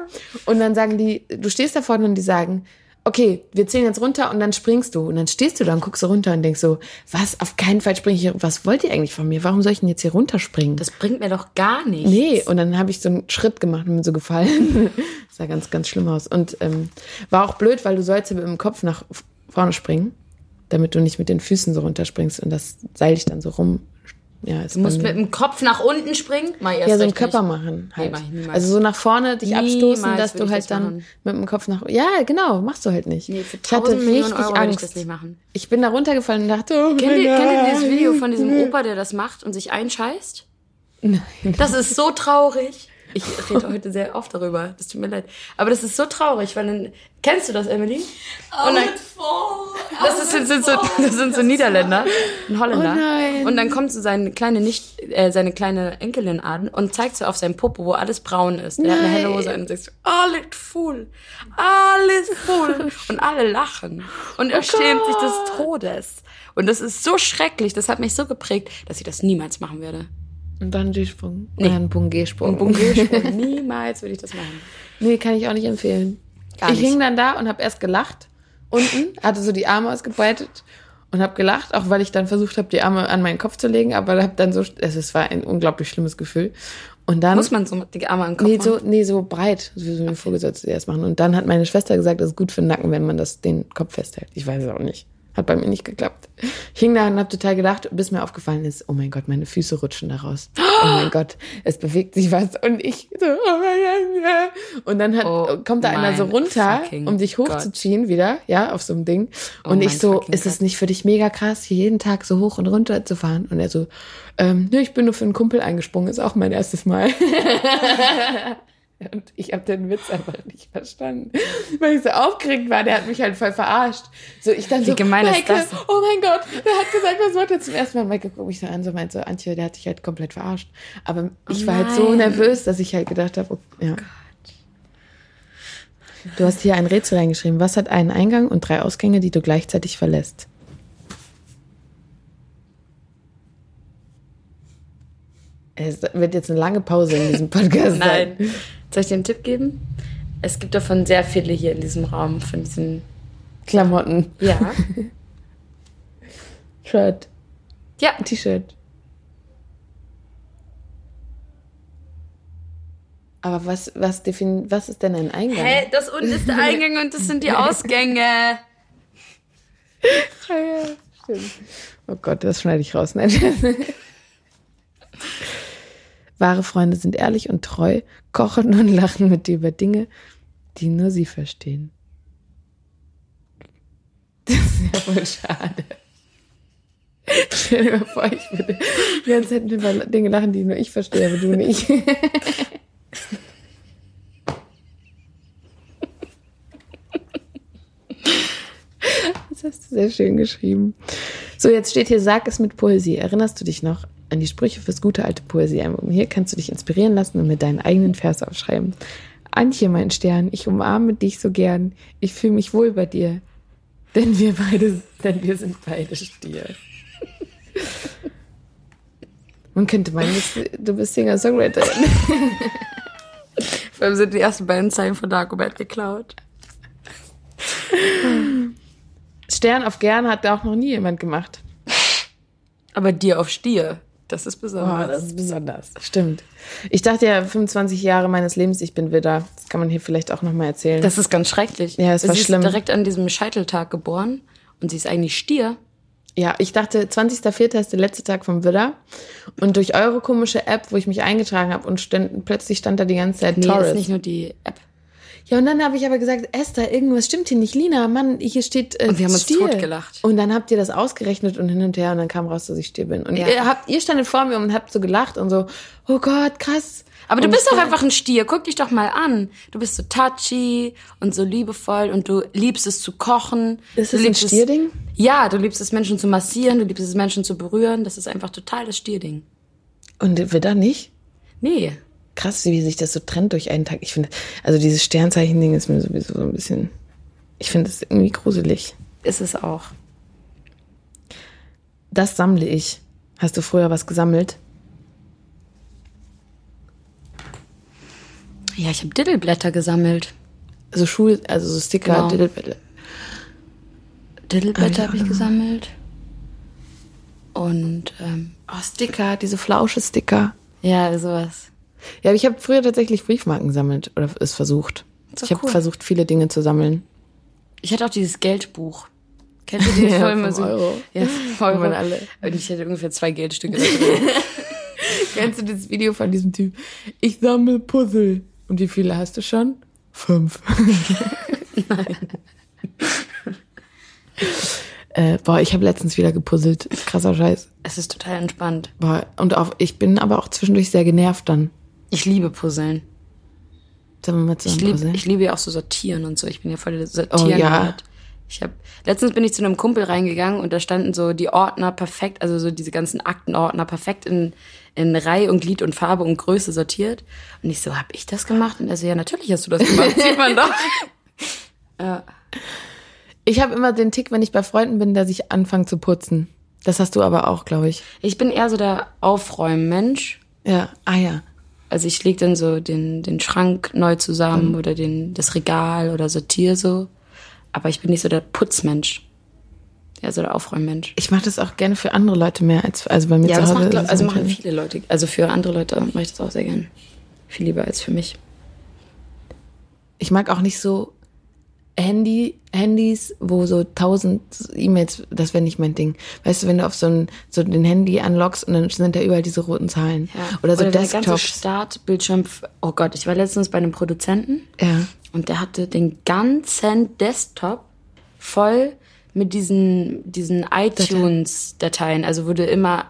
[0.46, 2.66] Und dann sagen die, du stehst da vorne und die sagen,
[3.06, 5.08] okay, wir zählen jetzt runter und dann springst du.
[5.08, 6.80] Und dann stehst du da und guckst so runter und denkst so,
[7.12, 8.34] was, auf keinen Fall springe ich hier.
[8.38, 9.44] Was wollt ihr eigentlich von mir?
[9.44, 10.78] Warum soll ich denn jetzt hier runterspringen?
[10.78, 12.10] Das bringt mir doch gar nichts.
[12.10, 14.90] Nee, und dann habe ich so einen Schritt gemacht und bin so gefallen.
[15.28, 16.28] Das sah ganz, ganz schlimm aus.
[16.28, 16.90] Und ähm,
[17.32, 19.04] war auch blöd, weil du sollst ja mit dem Kopf nach
[19.50, 20.14] vorne springen,
[20.70, 23.80] damit du nicht mit den Füßen so runterspringst und das Seil dich dann so rum.
[24.46, 26.54] Ja, ist Du musst mit dem Kopf nach unten springen.
[26.60, 27.52] Mal erst ja, so einen Körper nicht.
[27.52, 28.12] machen halt.
[28.12, 28.50] mach ich niemals.
[28.50, 31.06] also so nach vorne dich Niemals abstoßen, dass du halt das dann machen.
[31.24, 31.88] mit dem Kopf nach.
[31.88, 33.30] Ja, genau, machst du halt nicht.
[33.30, 34.84] Nee, für ich hatte 1000 Millionen richtig Euro würde ich Angst.
[34.84, 35.40] das nicht machen.
[35.54, 37.90] Ich bin da runtergefallen und dachte, oh, Kennt ihr, kennt ihr dieses.
[37.90, 40.46] Video von diesem Opa, der das macht und sich einscheißt?
[41.02, 41.22] Nein.
[41.58, 42.90] Das ist so traurig.
[43.14, 44.74] Ich rede heute sehr oft darüber.
[44.78, 45.26] Das tut mir leid.
[45.58, 46.94] Aber das ist so traurig, weil dann.
[47.22, 48.04] Kennst du das, Emily?
[48.68, 48.90] Und dann,
[50.04, 52.04] das, ist, das, sind so, das sind so Niederländer,
[52.50, 52.92] ein Holländer.
[52.92, 53.48] Oh nein.
[53.48, 57.24] Und dann kommt so seine kleine nicht, äh, seine kleine Enkelin an und zeigt so
[57.24, 58.80] auf sein Popo, wo alles braun ist.
[58.80, 61.08] Der hat eine helle Hose an und sagt so, alles voll,
[61.56, 62.92] alles voll.
[63.08, 64.04] Und alle lachen.
[64.38, 66.24] Und er schämt sich des Todes.
[66.56, 69.82] Und das ist so schrecklich, das hat mich so geprägt, dass ich das niemals machen
[69.82, 70.08] würde.
[70.64, 71.48] Ein Bungee-Sprung.
[71.58, 71.66] Nee.
[71.66, 72.50] Oder ein Bungee-Sprung.
[72.50, 74.62] Ein Bungee-Sprung, niemals würde ich das machen.
[75.00, 76.20] Nee, kann ich auch nicht empfehlen.
[76.60, 76.90] Gar ich nicht.
[76.90, 78.28] hing dann da und habe erst gelacht.
[78.70, 80.64] Unten, hatte so die Arme ausgebreitet
[81.12, 83.68] und habe gelacht, auch weil ich dann versucht habe, die Arme an meinen Kopf zu
[83.68, 86.54] legen, aber habe dann so, es war ein unglaublich schlimmes Gefühl.
[87.06, 88.80] Und dann Muss man so die Arme am Kopf nee, machen?
[88.80, 91.04] so nee, so breit, so wie so mir Vorgesetzte die erst machen.
[91.04, 93.42] Und dann hat meine Schwester gesagt, das ist gut für den Nacken, wenn man das
[93.42, 94.30] den Kopf festhält.
[94.34, 95.06] Ich weiß es auch nicht.
[95.36, 96.30] Hat bei mir nicht geklappt.
[96.76, 99.46] Ich hing da und hab total gedacht, bis mir aufgefallen ist, oh mein Gott, meine
[99.46, 100.52] Füße rutschen da raus.
[100.58, 102.52] Oh mein Gott, es bewegt sich was.
[102.64, 104.86] Und ich so, oh mein Gott.
[104.86, 108.82] Und dann hat, Oh kommt da einer so runter, um dich hochzuziehen wieder, ja, auf
[108.84, 109.30] so einem Ding.
[109.64, 112.26] Oh Und mein ich so, ist es nicht für dich mega krass, hier jeden Tag
[112.26, 113.48] so hoch und runter zu fahren?
[113.50, 113.88] Und er so,
[114.38, 117.10] ähm, nö, ich bin nur für einen Kumpel eingesprungen, ist auch mein erstes Mal.
[119.12, 121.32] Und ich habe den Witz einfach nicht verstanden,
[121.80, 122.84] weil ich so aufgeregt war.
[122.84, 124.06] Der hat mich halt voll verarscht.
[124.42, 125.80] So ich dann Wie so, gemein ist Maike, das denn?
[125.88, 128.06] oh mein Gott, der hat gesagt, was wollte er zum ersten Mal?
[128.06, 130.70] Maike guckt mich so an, so meint so, Antje, der hat dich halt komplett verarscht.
[131.06, 132.18] Aber ich Oh war halt so nein.
[132.18, 133.96] nervös, dass ich halt gedacht habe, oh, ja.
[136.38, 137.60] Du hast hier ein Rätsel reingeschrieben.
[137.60, 140.48] Was hat einen Eingang und drei Ausgänge, die du gleichzeitig verlässt?
[145.76, 148.36] Es wird jetzt eine lange Pause in diesem Podcast Nein.
[148.38, 148.52] sein.
[148.94, 149.82] Soll ich dir einen Tipp geben?
[150.42, 153.02] Es gibt davon sehr viele hier in diesem Raum, von diesen.
[153.66, 154.32] Klamotten.
[154.40, 154.60] Ja.
[156.84, 157.28] Shirt.
[158.02, 158.12] ja.
[158.24, 158.76] T-Shirt.
[163.42, 165.66] Aber was, was, defin was ist denn ein Eingang?
[165.66, 168.24] Hä, das unten ist der Eingang und das sind die Ausgänge.
[170.50, 170.84] Ah, ja,
[171.24, 171.52] stimmt.
[172.08, 173.16] Oh Gott, das schneide ich raus.
[173.16, 173.32] Nein.
[176.38, 180.08] Wahre Freunde sind ehrlich und treu, kochen und lachen mit dir über Dinge,
[180.78, 181.92] die nur sie verstehen.
[184.46, 185.86] Das ist ja voll schade.
[187.52, 188.78] Stell dir mal vor, ich würde
[189.26, 191.90] die ganze Zeit über Dinge lachen, die nur ich verstehe, aber du nicht.
[199.50, 200.94] Das hast du sehr schön geschrieben.
[201.58, 203.16] So, jetzt steht hier, sag es mit Poesie.
[203.16, 206.12] Erinnerst du dich noch an die Sprüche fürs gute alte Poesiealbum?
[206.12, 208.94] Hier kannst du dich inspirieren lassen und mit deinen eigenen Vers aufschreiben.
[209.52, 211.94] Antje, mein Stern, ich umarme dich so gern.
[212.20, 213.42] Ich fühle mich wohl bei dir.
[214.16, 216.66] Denn wir beide, denn wir sind beide Stier.
[219.74, 220.36] Man könnte meinen,
[220.78, 221.90] du bist Singer-Songwriterin.
[223.92, 226.36] Vor allem sind die ersten beiden Zeilen von Dagobert geklaut.
[229.48, 231.64] Stern auf gern hat auch noch nie jemand gemacht.
[232.94, 234.02] Aber dir auf Stier,
[234.34, 235.08] das ist Oh, besonders.
[235.08, 235.92] das ist besonders.
[236.02, 236.44] Stimmt.
[236.90, 239.44] Ich dachte ja, 25 Jahre meines Lebens, ich bin Widder.
[239.56, 241.02] Das kann man hier vielleicht auch nochmal erzählen.
[241.02, 241.98] Das ist ganz schrecklich.
[241.98, 242.62] Ja, es war sie schlimm.
[242.62, 244.42] ist direkt an diesem Scheiteltag geboren
[244.82, 245.78] und sie ist eigentlich Stier.
[246.36, 247.80] ja, ich dachte, 20.04.
[247.80, 248.94] ist der letzte Tag vom Widder.
[249.62, 253.06] Und durch eure komische App, wo ich mich eingetragen habe und stand, plötzlich stand da
[253.06, 253.88] die ganze Zeit Nee, Taurus.
[253.88, 254.80] ist nicht nur die App.
[255.46, 257.76] Ja, und dann habe ich aber gesagt, Esther, irgendwas stimmt hier nicht.
[257.76, 259.58] Lina, Mann, hier steht äh, Und wir haben uns Stier.
[259.60, 260.20] totgelacht.
[260.24, 262.78] Und dann habt ihr das ausgerechnet und hin und her und dann kam raus, dass
[262.78, 263.24] ich Stier bin.
[263.24, 263.48] Und Ja.
[263.48, 265.66] ihr, habt, ihr standet vor mir und habt so gelacht und so,
[266.08, 267.04] oh Gott, krass.
[267.28, 268.46] Aber du und bist doch einfach ein Stier.
[268.46, 269.50] Guck dich doch mal an.
[269.72, 273.80] Du bist so touchy und so liebevoll und du liebst es zu kochen.
[273.98, 274.92] Ist das ein liebst es- Stierding?
[275.16, 278.04] Ja, du liebst es, Menschen zu massieren, du liebst es, Menschen zu berühren.
[278.06, 279.44] Das ist einfach total das Stierding.
[280.20, 281.12] Und Widder nicht?
[281.62, 281.94] Nee.
[282.36, 284.00] Krass, wie sich das so trennt durch einen Tag.
[284.02, 284.30] Ich finde,
[284.64, 286.90] also dieses Sternzeichen-Ding ist mir sowieso so ein bisschen,
[287.60, 288.96] ich finde es irgendwie gruselig.
[289.24, 289.84] Ist es auch.
[292.12, 293.02] Das sammle ich.
[293.40, 294.58] Hast du früher was gesammelt?
[298.76, 300.34] Ja, ich habe Diddleblätter gesammelt.
[300.92, 302.28] Also Schul, also so Sticker, Genau.
[302.30, 302.76] Diddleblätter.
[304.52, 305.90] Diddleblätter Ah, habe ich gesammelt.
[307.54, 310.54] Und ähm, Oh, Sticker, diese Flausche-Sticker.
[310.82, 311.68] ja, sowas.
[312.24, 315.06] Ja, aber ich habe früher tatsächlich Briefmarken gesammelt oder es versucht.
[315.42, 315.72] Ich habe cool.
[315.72, 317.04] versucht, viele Dinge zu sammeln.
[317.82, 319.08] Ich hatte auch dieses Geldbuch.
[319.66, 320.64] Kennst du die Ja, voll vom so?
[320.64, 320.98] Euro.
[321.14, 321.28] Ja,
[321.60, 321.80] Euro.
[321.80, 322.20] man alle.
[322.42, 324.30] Und ich hatte ungefähr zwei Geldstücke da drin.
[325.34, 326.74] Kennst du das Video von diesem Typ?
[327.20, 328.42] Ich sammle Puzzle.
[328.68, 329.76] Und wie viele hast du schon?
[330.12, 330.62] Fünf.
[331.90, 332.18] Nein.
[335.10, 336.88] äh, boah, ich habe letztens wieder gepuzzelt.
[337.06, 337.70] Krasser Scheiß.
[337.84, 338.92] es ist total entspannt.
[339.00, 341.70] Boah, und auch, ich bin aber auch zwischendurch sehr genervt dann.
[342.14, 343.02] Ich liebe Puzzeln.
[344.26, 345.16] Sollen wir mal Ich zusammen liebe, puzzeln?
[345.16, 346.48] ich liebe ja auch so sortieren und so.
[346.48, 347.96] Ich bin ja voll der sortieren Oh, ja.
[348.48, 348.74] Ich habe
[349.06, 352.60] letztens bin ich zu einem Kumpel reingegangen und da standen so die Ordner perfekt, also
[352.60, 354.54] so diese ganzen Aktenordner perfekt in
[354.96, 357.24] in Reihe und Glied und Farbe und Größe sortiert.
[357.64, 358.80] Und ich so, hab ich das gemacht?
[358.80, 360.12] Und er so, ja, natürlich hast du das gemacht.
[360.22, 360.70] Sieht man doch.
[362.00, 362.24] ja.
[363.44, 366.48] Ich habe immer den Tick, wenn ich bei Freunden bin, dass ich anfange zu putzen.
[366.84, 368.04] Das hast du aber auch, glaube ich.
[368.22, 370.40] Ich bin eher so der Aufräumen-Mensch.
[370.64, 371.42] Ja, ah ja.
[371.94, 376.28] Also ich leg dann so den, den Schrank neu zusammen oder den, das Regal oder
[376.28, 377.08] sortiere so.
[377.72, 379.22] Aber ich bin nicht so der Putzmensch.
[380.24, 381.14] Ja, so der Aufräummensch.
[381.18, 383.62] Ich mache das auch gerne für andere Leute mehr als also bei mir Ja, zu
[383.62, 383.80] das Hause.
[383.80, 385.04] macht, glaub, also machen viele Leute.
[385.08, 386.88] Also für andere Leute mache ich das auch sehr gern.
[387.48, 388.38] Viel lieber als für mich.
[390.18, 391.14] Ich mag auch nicht so
[391.98, 394.42] Handy, Handys, wo so tausend
[394.76, 396.16] E-Mails, das wäre nicht mein Ding.
[396.44, 399.22] Weißt du, wenn du auf so ein, so den Handy anlockst und dann sind da
[399.22, 400.30] überall diese roten Zahlen.
[400.34, 400.58] Ja.
[400.64, 401.42] Oder so der ganze Desktops.
[401.42, 402.46] Startbildschirm.
[402.82, 405.06] Oh Gott, ich war letztens bei einem Produzenten Ja.
[405.34, 407.84] und der hatte den ganzen Desktop
[408.40, 408.94] voll
[409.36, 412.26] mit diesen, diesen iTunes-Dateien.
[412.26, 413.06] Also wurde immer.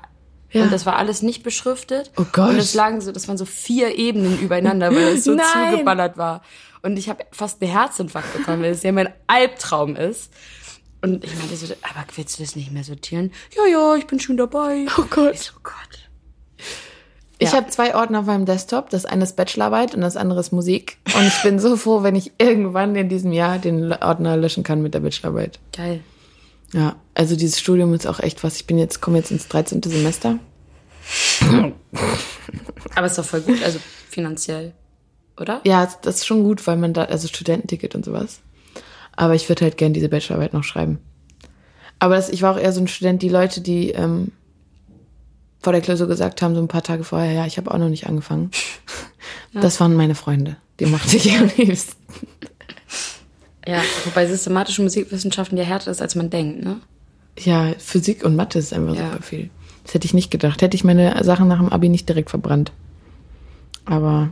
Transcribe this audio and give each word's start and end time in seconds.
Ja. 0.52 0.64
Und 0.64 0.72
das 0.72 0.86
war 0.86 0.98
alles 0.98 1.24
nicht 1.24 1.42
beschriftet. 1.42 2.12
Oh 2.16 2.26
Gott. 2.32 2.50
Und 2.52 2.58
es 2.58 2.76
lagen 2.76 3.02
so, 3.02 3.12
das 3.12 3.28
waren 3.28 3.38
so 3.38 3.46
vier 3.46 3.98
Ebenen 3.98 4.40
übereinander, 4.40 4.92
weil 4.94 5.16
es 5.16 5.24
so 5.24 5.36
zugeballert 5.72 6.18
war. 6.18 6.44
Und 6.84 6.98
ich 6.98 7.10
habe 7.10 7.26
fast 7.32 7.62
einen 7.62 7.72
Herzinfarkt 7.72 8.34
bekommen, 8.34 8.62
weil 8.62 8.72
es 8.72 8.84
ja 8.84 8.92
mein 8.92 9.10
Albtraum 9.28 9.96
ist. 9.96 10.32
Und 11.02 11.24
ich 11.24 11.34
meinte 11.36 11.56
so, 11.56 11.66
aber 11.82 12.06
willst 12.16 12.38
du 12.40 12.44
das 12.44 12.56
nicht 12.56 12.72
mehr 12.72 12.84
sortieren? 12.84 13.32
Ja, 13.56 13.66
ja, 13.66 13.96
ich 13.96 14.06
bin 14.06 14.20
schon 14.20 14.38
dabei. 14.38 14.86
Oh 14.98 15.04
Gott. 15.10 15.34
Ich 15.34 15.42
so, 15.42 15.54
Gott. 15.64 15.74
Ich 17.40 17.52
Ja. 17.52 17.58
habe 17.58 17.70
zwei 17.70 17.96
Ordner 17.96 18.20
auf 18.20 18.26
meinem 18.26 18.46
Desktop. 18.46 18.90
Das 18.90 19.06
eine 19.06 19.24
ist 19.24 19.36
Bachelorarbeit 19.36 19.96
und 19.96 20.02
das 20.02 20.16
andere 20.16 20.40
ist 20.40 20.52
Musik. 20.54 20.98
Und 21.16 21.26
ich 21.28 21.42
bin 21.42 21.58
so 21.60 21.76
froh, 21.76 22.04
wenn 22.04 22.16
ich 22.16 22.32
irgendwann 22.38 22.96
in 22.96 23.10
diesem 23.10 23.32
Jahr 23.34 23.60
den 23.60 23.92
Ordner 23.92 24.38
löschen 24.38 24.64
kann 24.64 24.82
mit 24.82 24.94
der 24.94 25.00
Bachelorarbeit. 25.02 25.60
Geil. 25.76 26.02
Ja, 26.74 26.96
also 27.16 27.36
dieses 27.36 27.60
Studium 27.60 27.94
ist 27.94 28.08
auch 28.08 28.20
echt 28.20 28.44
was. 28.44 28.56
Ich 28.58 28.66
bin 28.68 28.78
jetzt, 28.78 29.02
komme 29.02 29.18
jetzt 29.18 29.32
ins 29.32 29.48
13. 29.48 29.82
Semester. 29.84 30.40
Aber 32.96 33.08
ist 33.08 33.18
doch 33.18 33.26
voll 33.26 33.42
gut, 33.42 33.62
also 33.64 33.80
finanziell, 34.10 34.74
oder? 35.40 35.62
Ja, 35.66 35.88
das 36.02 36.16
ist 36.18 36.26
schon 36.26 36.44
gut, 36.44 36.66
weil 36.68 36.78
man 36.78 36.94
da, 36.94 37.04
also 37.06 37.28
Studententicket 37.28 37.96
und 37.96 38.06
sowas. 38.06 38.42
Aber 39.16 39.36
ich 39.36 39.48
würde 39.50 39.66
halt 39.66 39.78
gern 39.78 39.94
diese 39.94 40.10
Bachelorarbeit 40.10 40.54
noch 40.54 40.64
schreiben. 40.64 41.00
Aber 42.00 42.16
das, 42.16 42.30
ich 42.30 42.42
war 42.42 42.54
auch 42.56 42.60
eher 42.60 42.74
so 42.74 42.82
ein 42.82 42.88
Student, 42.88 43.22
die 43.22 43.30
Leute, 43.30 43.62
die 43.62 43.92
ähm, 43.92 44.32
vor 45.62 45.72
der 45.74 45.82
Klausur 45.82 46.08
gesagt 46.08 46.42
haben, 46.42 46.56
so 46.56 46.62
ein 46.62 46.68
paar 46.68 46.84
Tage 46.84 47.04
vorher, 47.04 47.32
ja, 47.32 47.46
ich 47.46 47.58
habe 47.58 47.72
auch 47.72 47.78
noch 47.78 47.90
nicht 47.90 48.08
angefangen. 48.08 48.52
Das 49.54 49.80
waren 49.80 49.94
meine 49.96 50.16
Freunde. 50.16 50.58
Die 50.80 50.88
mochte 50.88 51.16
ich 51.16 51.32
am 51.38 51.50
liebsten. 51.56 51.96
Ja, 53.68 53.82
wobei 54.04 54.26
systematische 54.26 54.82
Musikwissenschaften 54.82 55.58
ja 55.60 55.64
härter 55.64 55.92
ist, 55.92 56.02
als 56.02 56.16
man 56.16 56.30
denkt, 56.32 56.64
ne? 56.66 56.78
Ja, 57.38 57.74
Physik 57.78 58.26
und 58.26 58.36
Mathe 58.36 58.58
ist 58.60 58.74
einfach 58.74 58.96
Ja. 58.96 59.12
super 59.12 59.22
viel. 59.24 59.50
Das 59.84 59.94
hätte 59.94 60.06
ich 60.06 60.14
nicht 60.16 60.32
gedacht. 60.32 60.62
Hätte 60.64 60.76
ich 60.76 60.84
meine 60.84 61.24
Sachen 61.24 61.48
nach 61.48 61.60
dem 61.60 61.70
Abi 61.70 61.88
nicht 61.88 62.10
direkt 62.10 62.32
verbrannt. 62.32 62.72
Aber 63.86 64.32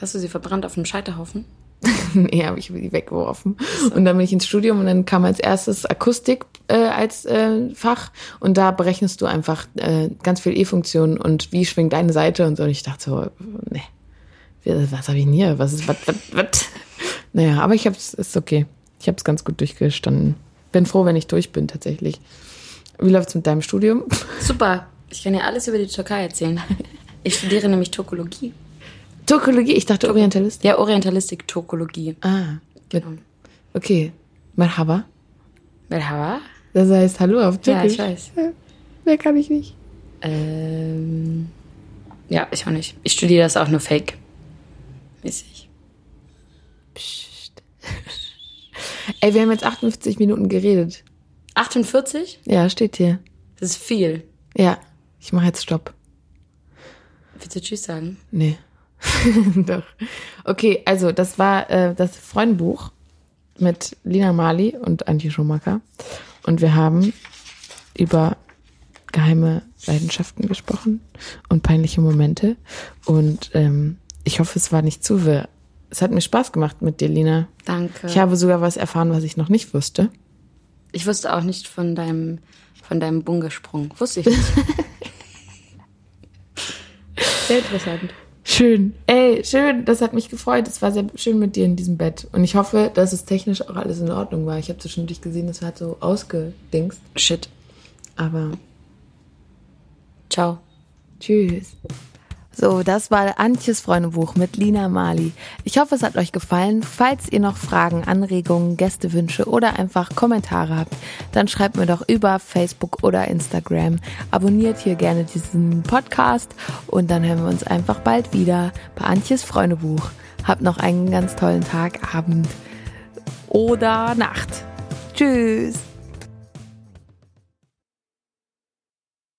Hast 0.00 0.14
du 0.14 0.18
sie 0.18 0.28
verbrannt 0.28 0.64
auf 0.64 0.76
einem 0.76 0.86
Scheiterhaufen? 0.86 1.44
nee, 2.14 2.44
habe 2.44 2.58
ich 2.58 2.66
die 2.66 2.92
weggeworfen. 2.92 3.56
Und 3.94 4.04
dann 4.04 4.16
bin 4.16 4.24
ich 4.24 4.32
ins 4.32 4.46
Studium 4.46 4.80
und 4.80 4.86
dann 4.86 5.04
kam 5.06 5.24
als 5.24 5.38
erstes 5.38 5.86
Akustik 5.86 6.44
äh, 6.68 6.74
als 6.74 7.24
äh, 7.24 7.74
Fach 7.74 8.10
und 8.38 8.56
da 8.56 8.70
berechnest 8.70 9.20
du 9.20 9.26
einfach 9.26 9.66
äh, 9.76 10.08
ganz 10.22 10.40
viel 10.40 10.56
E-Funktionen 10.56 11.16
und 11.16 11.52
wie 11.52 11.64
schwingt 11.64 11.92
deine 11.92 12.12
Seite 12.12 12.46
und 12.46 12.56
so. 12.56 12.64
Und 12.64 12.70
ich 12.70 12.82
dachte 12.82 13.04
so, 13.10 13.26
nee, 13.70 13.82
was, 14.64 15.08
habe 15.08 15.18
ich 15.18 15.24
denn 15.24 15.32
hier? 15.32 15.58
Was 15.58 15.72
ist, 15.72 15.88
was, 15.88 15.96
was, 16.06 16.16
was? 16.32 16.66
Naja, 17.32 17.60
aber 17.60 17.74
ich 17.74 17.86
hab's, 17.86 18.12
ist 18.12 18.36
okay. 18.36 18.66
Ich 18.98 19.06
habe 19.06 19.16
es 19.16 19.22
ganz 19.22 19.44
gut 19.44 19.60
durchgestanden. 19.60 20.34
Bin 20.72 20.84
froh, 20.84 21.04
wenn 21.04 21.14
ich 21.14 21.28
durch 21.28 21.52
bin, 21.52 21.68
tatsächlich. 21.68 22.20
Wie 22.98 23.10
läuft's 23.10 23.36
mit 23.36 23.46
deinem 23.46 23.62
Studium? 23.62 24.04
Super. 24.40 24.88
Ich 25.10 25.22
kann 25.22 25.32
dir 25.32 25.44
alles 25.44 25.68
über 25.68 25.78
die 25.78 25.86
Türkei 25.86 26.22
erzählen. 26.22 26.60
Ich 27.22 27.36
studiere 27.36 27.68
nämlich 27.68 27.90
Turkologie. 27.92 28.52
Turkologie, 29.30 29.74
ich 29.74 29.86
dachte 29.86 30.08
Orientalist. 30.08 30.64
Ja, 30.64 30.76
Orientalistik, 30.76 31.46
Turkologie. 31.46 32.16
Ah, 32.20 32.54
mit, 32.92 33.04
okay. 33.74 34.10
Merhaba. 34.56 35.04
Merhaba. 35.88 36.40
Das 36.72 36.90
heißt 36.90 37.20
Hallo 37.20 37.40
auf 37.40 37.60
Ja, 37.64 37.80
Türkisch. 37.80 37.92
ich 37.92 37.98
weiß. 38.00 38.30
Wer 39.04 39.18
kann 39.18 39.36
ich 39.36 39.48
nicht? 39.48 39.76
Ähm, 40.22 41.48
ja, 42.28 42.48
ich 42.50 42.66
auch 42.66 42.72
nicht. 42.72 42.96
Ich 43.04 43.12
studiere 43.12 43.44
das 43.44 43.56
auch 43.56 43.68
nur 43.68 43.78
fake. 43.78 44.18
Mäßig. 45.22 45.68
Ey, 49.20 49.32
wir 49.32 49.42
haben 49.42 49.52
jetzt 49.52 49.64
58 49.64 50.18
Minuten 50.18 50.48
geredet. 50.48 51.04
48? 51.54 52.40
Ja, 52.46 52.68
steht 52.68 52.96
hier. 52.96 53.20
Das 53.60 53.70
ist 53.70 53.76
viel. 53.76 54.24
Ja, 54.56 54.80
ich 55.20 55.32
mache 55.32 55.46
jetzt 55.46 55.62
Stopp. 55.62 55.94
Willst 57.38 57.54
du 57.54 57.60
Tschüss 57.60 57.84
sagen? 57.84 58.16
Nee. 58.32 58.58
Doch. 59.56 59.82
Okay, 60.44 60.82
also 60.84 61.12
das 61.12 61.38
war 61.38 61.70
äh, 61.70 61.94
das 61.94 62.16
Freundenbuch 62.16 62.92
mit 63.58 63.96
Lina 64.04 64.32
Mali 64.32 64.76
und 64.76 65.08
Antje 65.08 65.30
Schumacher. 65.30 65.80
Und 66.44 66.60
wir 66.60 66.74
haben 66.74 67.12
über 67.96 68.36
geheime 69.12 69.62
Leidenschaften 69.86 70.46
gesprochen 70.48 71.00
und 71.48 71.62
peinliche 71.62 72.00
Momente. 72.00 72.56
Und 73.04 73.50
ähm, 73.54 73.98
ich 74.24 74.40
hoffe, 74.40 74.58
es 74.58 74.72
war 74.72 74.82
nicht 74.82 75.04
zu 75.04 75.24
wirr. 75.24 75.48
Es 75.90 76.02
hat 76.02 76.10
mir 76.12 76.20
Spaß 76.20 76.52
gemacht 76.52 76.82
mit 76.82 77.00
dir, 77.00 77.08
Lina. 77.08 77.48
Danke. 77.64 78.06
Ich 78.06 78.18
habe 78.18 78.36
sogar 78.36 78.60
was 78.60 78.76
erfahren, 78.76 79.10
was 79.10 79.24
ich 79.24 79.36
noch 79.36 79.48
nicht 79.48 79.74
wusste. 79.74 80.10
Ich 80.92 81.06
wusste 81.06 81.34
auch 81.34 81.42
nicht 81.42 81.66
von 81.66 81.94
deinem, 81.94 82.38
von 82.82 83.00
deinem 83.00 83.24
Bungesprung. 83.24 83.92
Wusste 83.98 84.20
ich 84.20 84.26
nicht. 84.26 84.40
Sehr 87.48 87.58
interessant. 87.58 88.14
Schön. 88.60 88.94
Ey, 89.06 89.42
schön. 89.42 89.86
Das 89.86 90.02
hat 90.02 90.12
mich 90.12 90.28
gefreut. 90.28 90.68
Es 90.68 90.82
war 90.82 90.92
sehr 90.92 91.06
schön 91.14 91.38
mit 91.38 91.56
dir 91.56 91.64
in 91.64 91.76
diesem 91.76 91.96
Bett. 91.96 92.28
Und 92.32 92.44
ich 92.44 92.56
hoffe, 92.56 92.90
dass 92.92 93.14
es 93.14 93.24
technisch 93.24 93.62
auch 93.62 93.76
alles 93.76 94.00
in 94.00 94.10
Ordnung 94.10 94.44
war. 94.44 94.58
Ich 94.58 94.68
habe 94.68 94.78
zwischendurch 94.78 95.22
gesehen, 95.22 95.48
es 95.48 95.62
hat 95.62 95.78
so 95.78 95.96
ausgedingst. 96.00 97.00
Shit. 97.16 97.48
Aber 98.16 98.50
Ciao. 100.28 100.58
tschüss. 101.20 101.74
So, 102.60 102.82
das 102.82 103.10
war 103.10 103.40
Antjes 103.40 103.80
Freundebuch 103.80 104.34
mit 104.34 104.58
Lina 104.58 104.90
Mali. 104.90 105.32
Ich 105.64 105.78
hoffe, 105.78 105.94
es 105.94 106.02
hat 106.02 106.18
euch 106.18 106.30
gefallen. 106.30 106.82
Falls 106.82 107.32
ihr 107.32 107.40
noch 107.40 107.56
Fragen, 107.56 108.04
Anregungen, 108.04 108.76
Gästewünsche 108.76 109.48
oder 109.48 109.78
einfach 109.78 110.14
Kommentare 110.14 110.76
habt, 110.76 110.92
dann 111.32 111.48
schreibt 111.48 111.78
mir 111.78 111.86
doch 111.86 112.06
über 112.06 112.38
Facebook 112.38 113.02
oder 113.02 113.28
Instagram. 113.28 113.96
Abonniert 114.30 114.76
hier 114.76 114.94
gerne 114.94 115.24
diesen 115.24 115.82
Podcast 115.84 116.54
und 116.86 117.10
dann 117.10 117.24
hören 117.24 117.44
wir 117.44 117.48
uns 117.48 117.64
einfach 117.64 118.00
bald 118.00 118.34
wieder 118.34 118.72
bei 118.94 119.06
Antjes 119.06 119.42
Freundebuch. 119.42 120.10
Habt 120.44 120.60
noch 120.60 120.76
einen 120.76 121.10
ganz 121.10 121.36
tollen 121.36 121.64
Tag, 121.64 122.14
Abend 122.14 122.46
oder 123.48 124.14
Nacht. 124.16 124.66
Tschüss. 125.14 125.89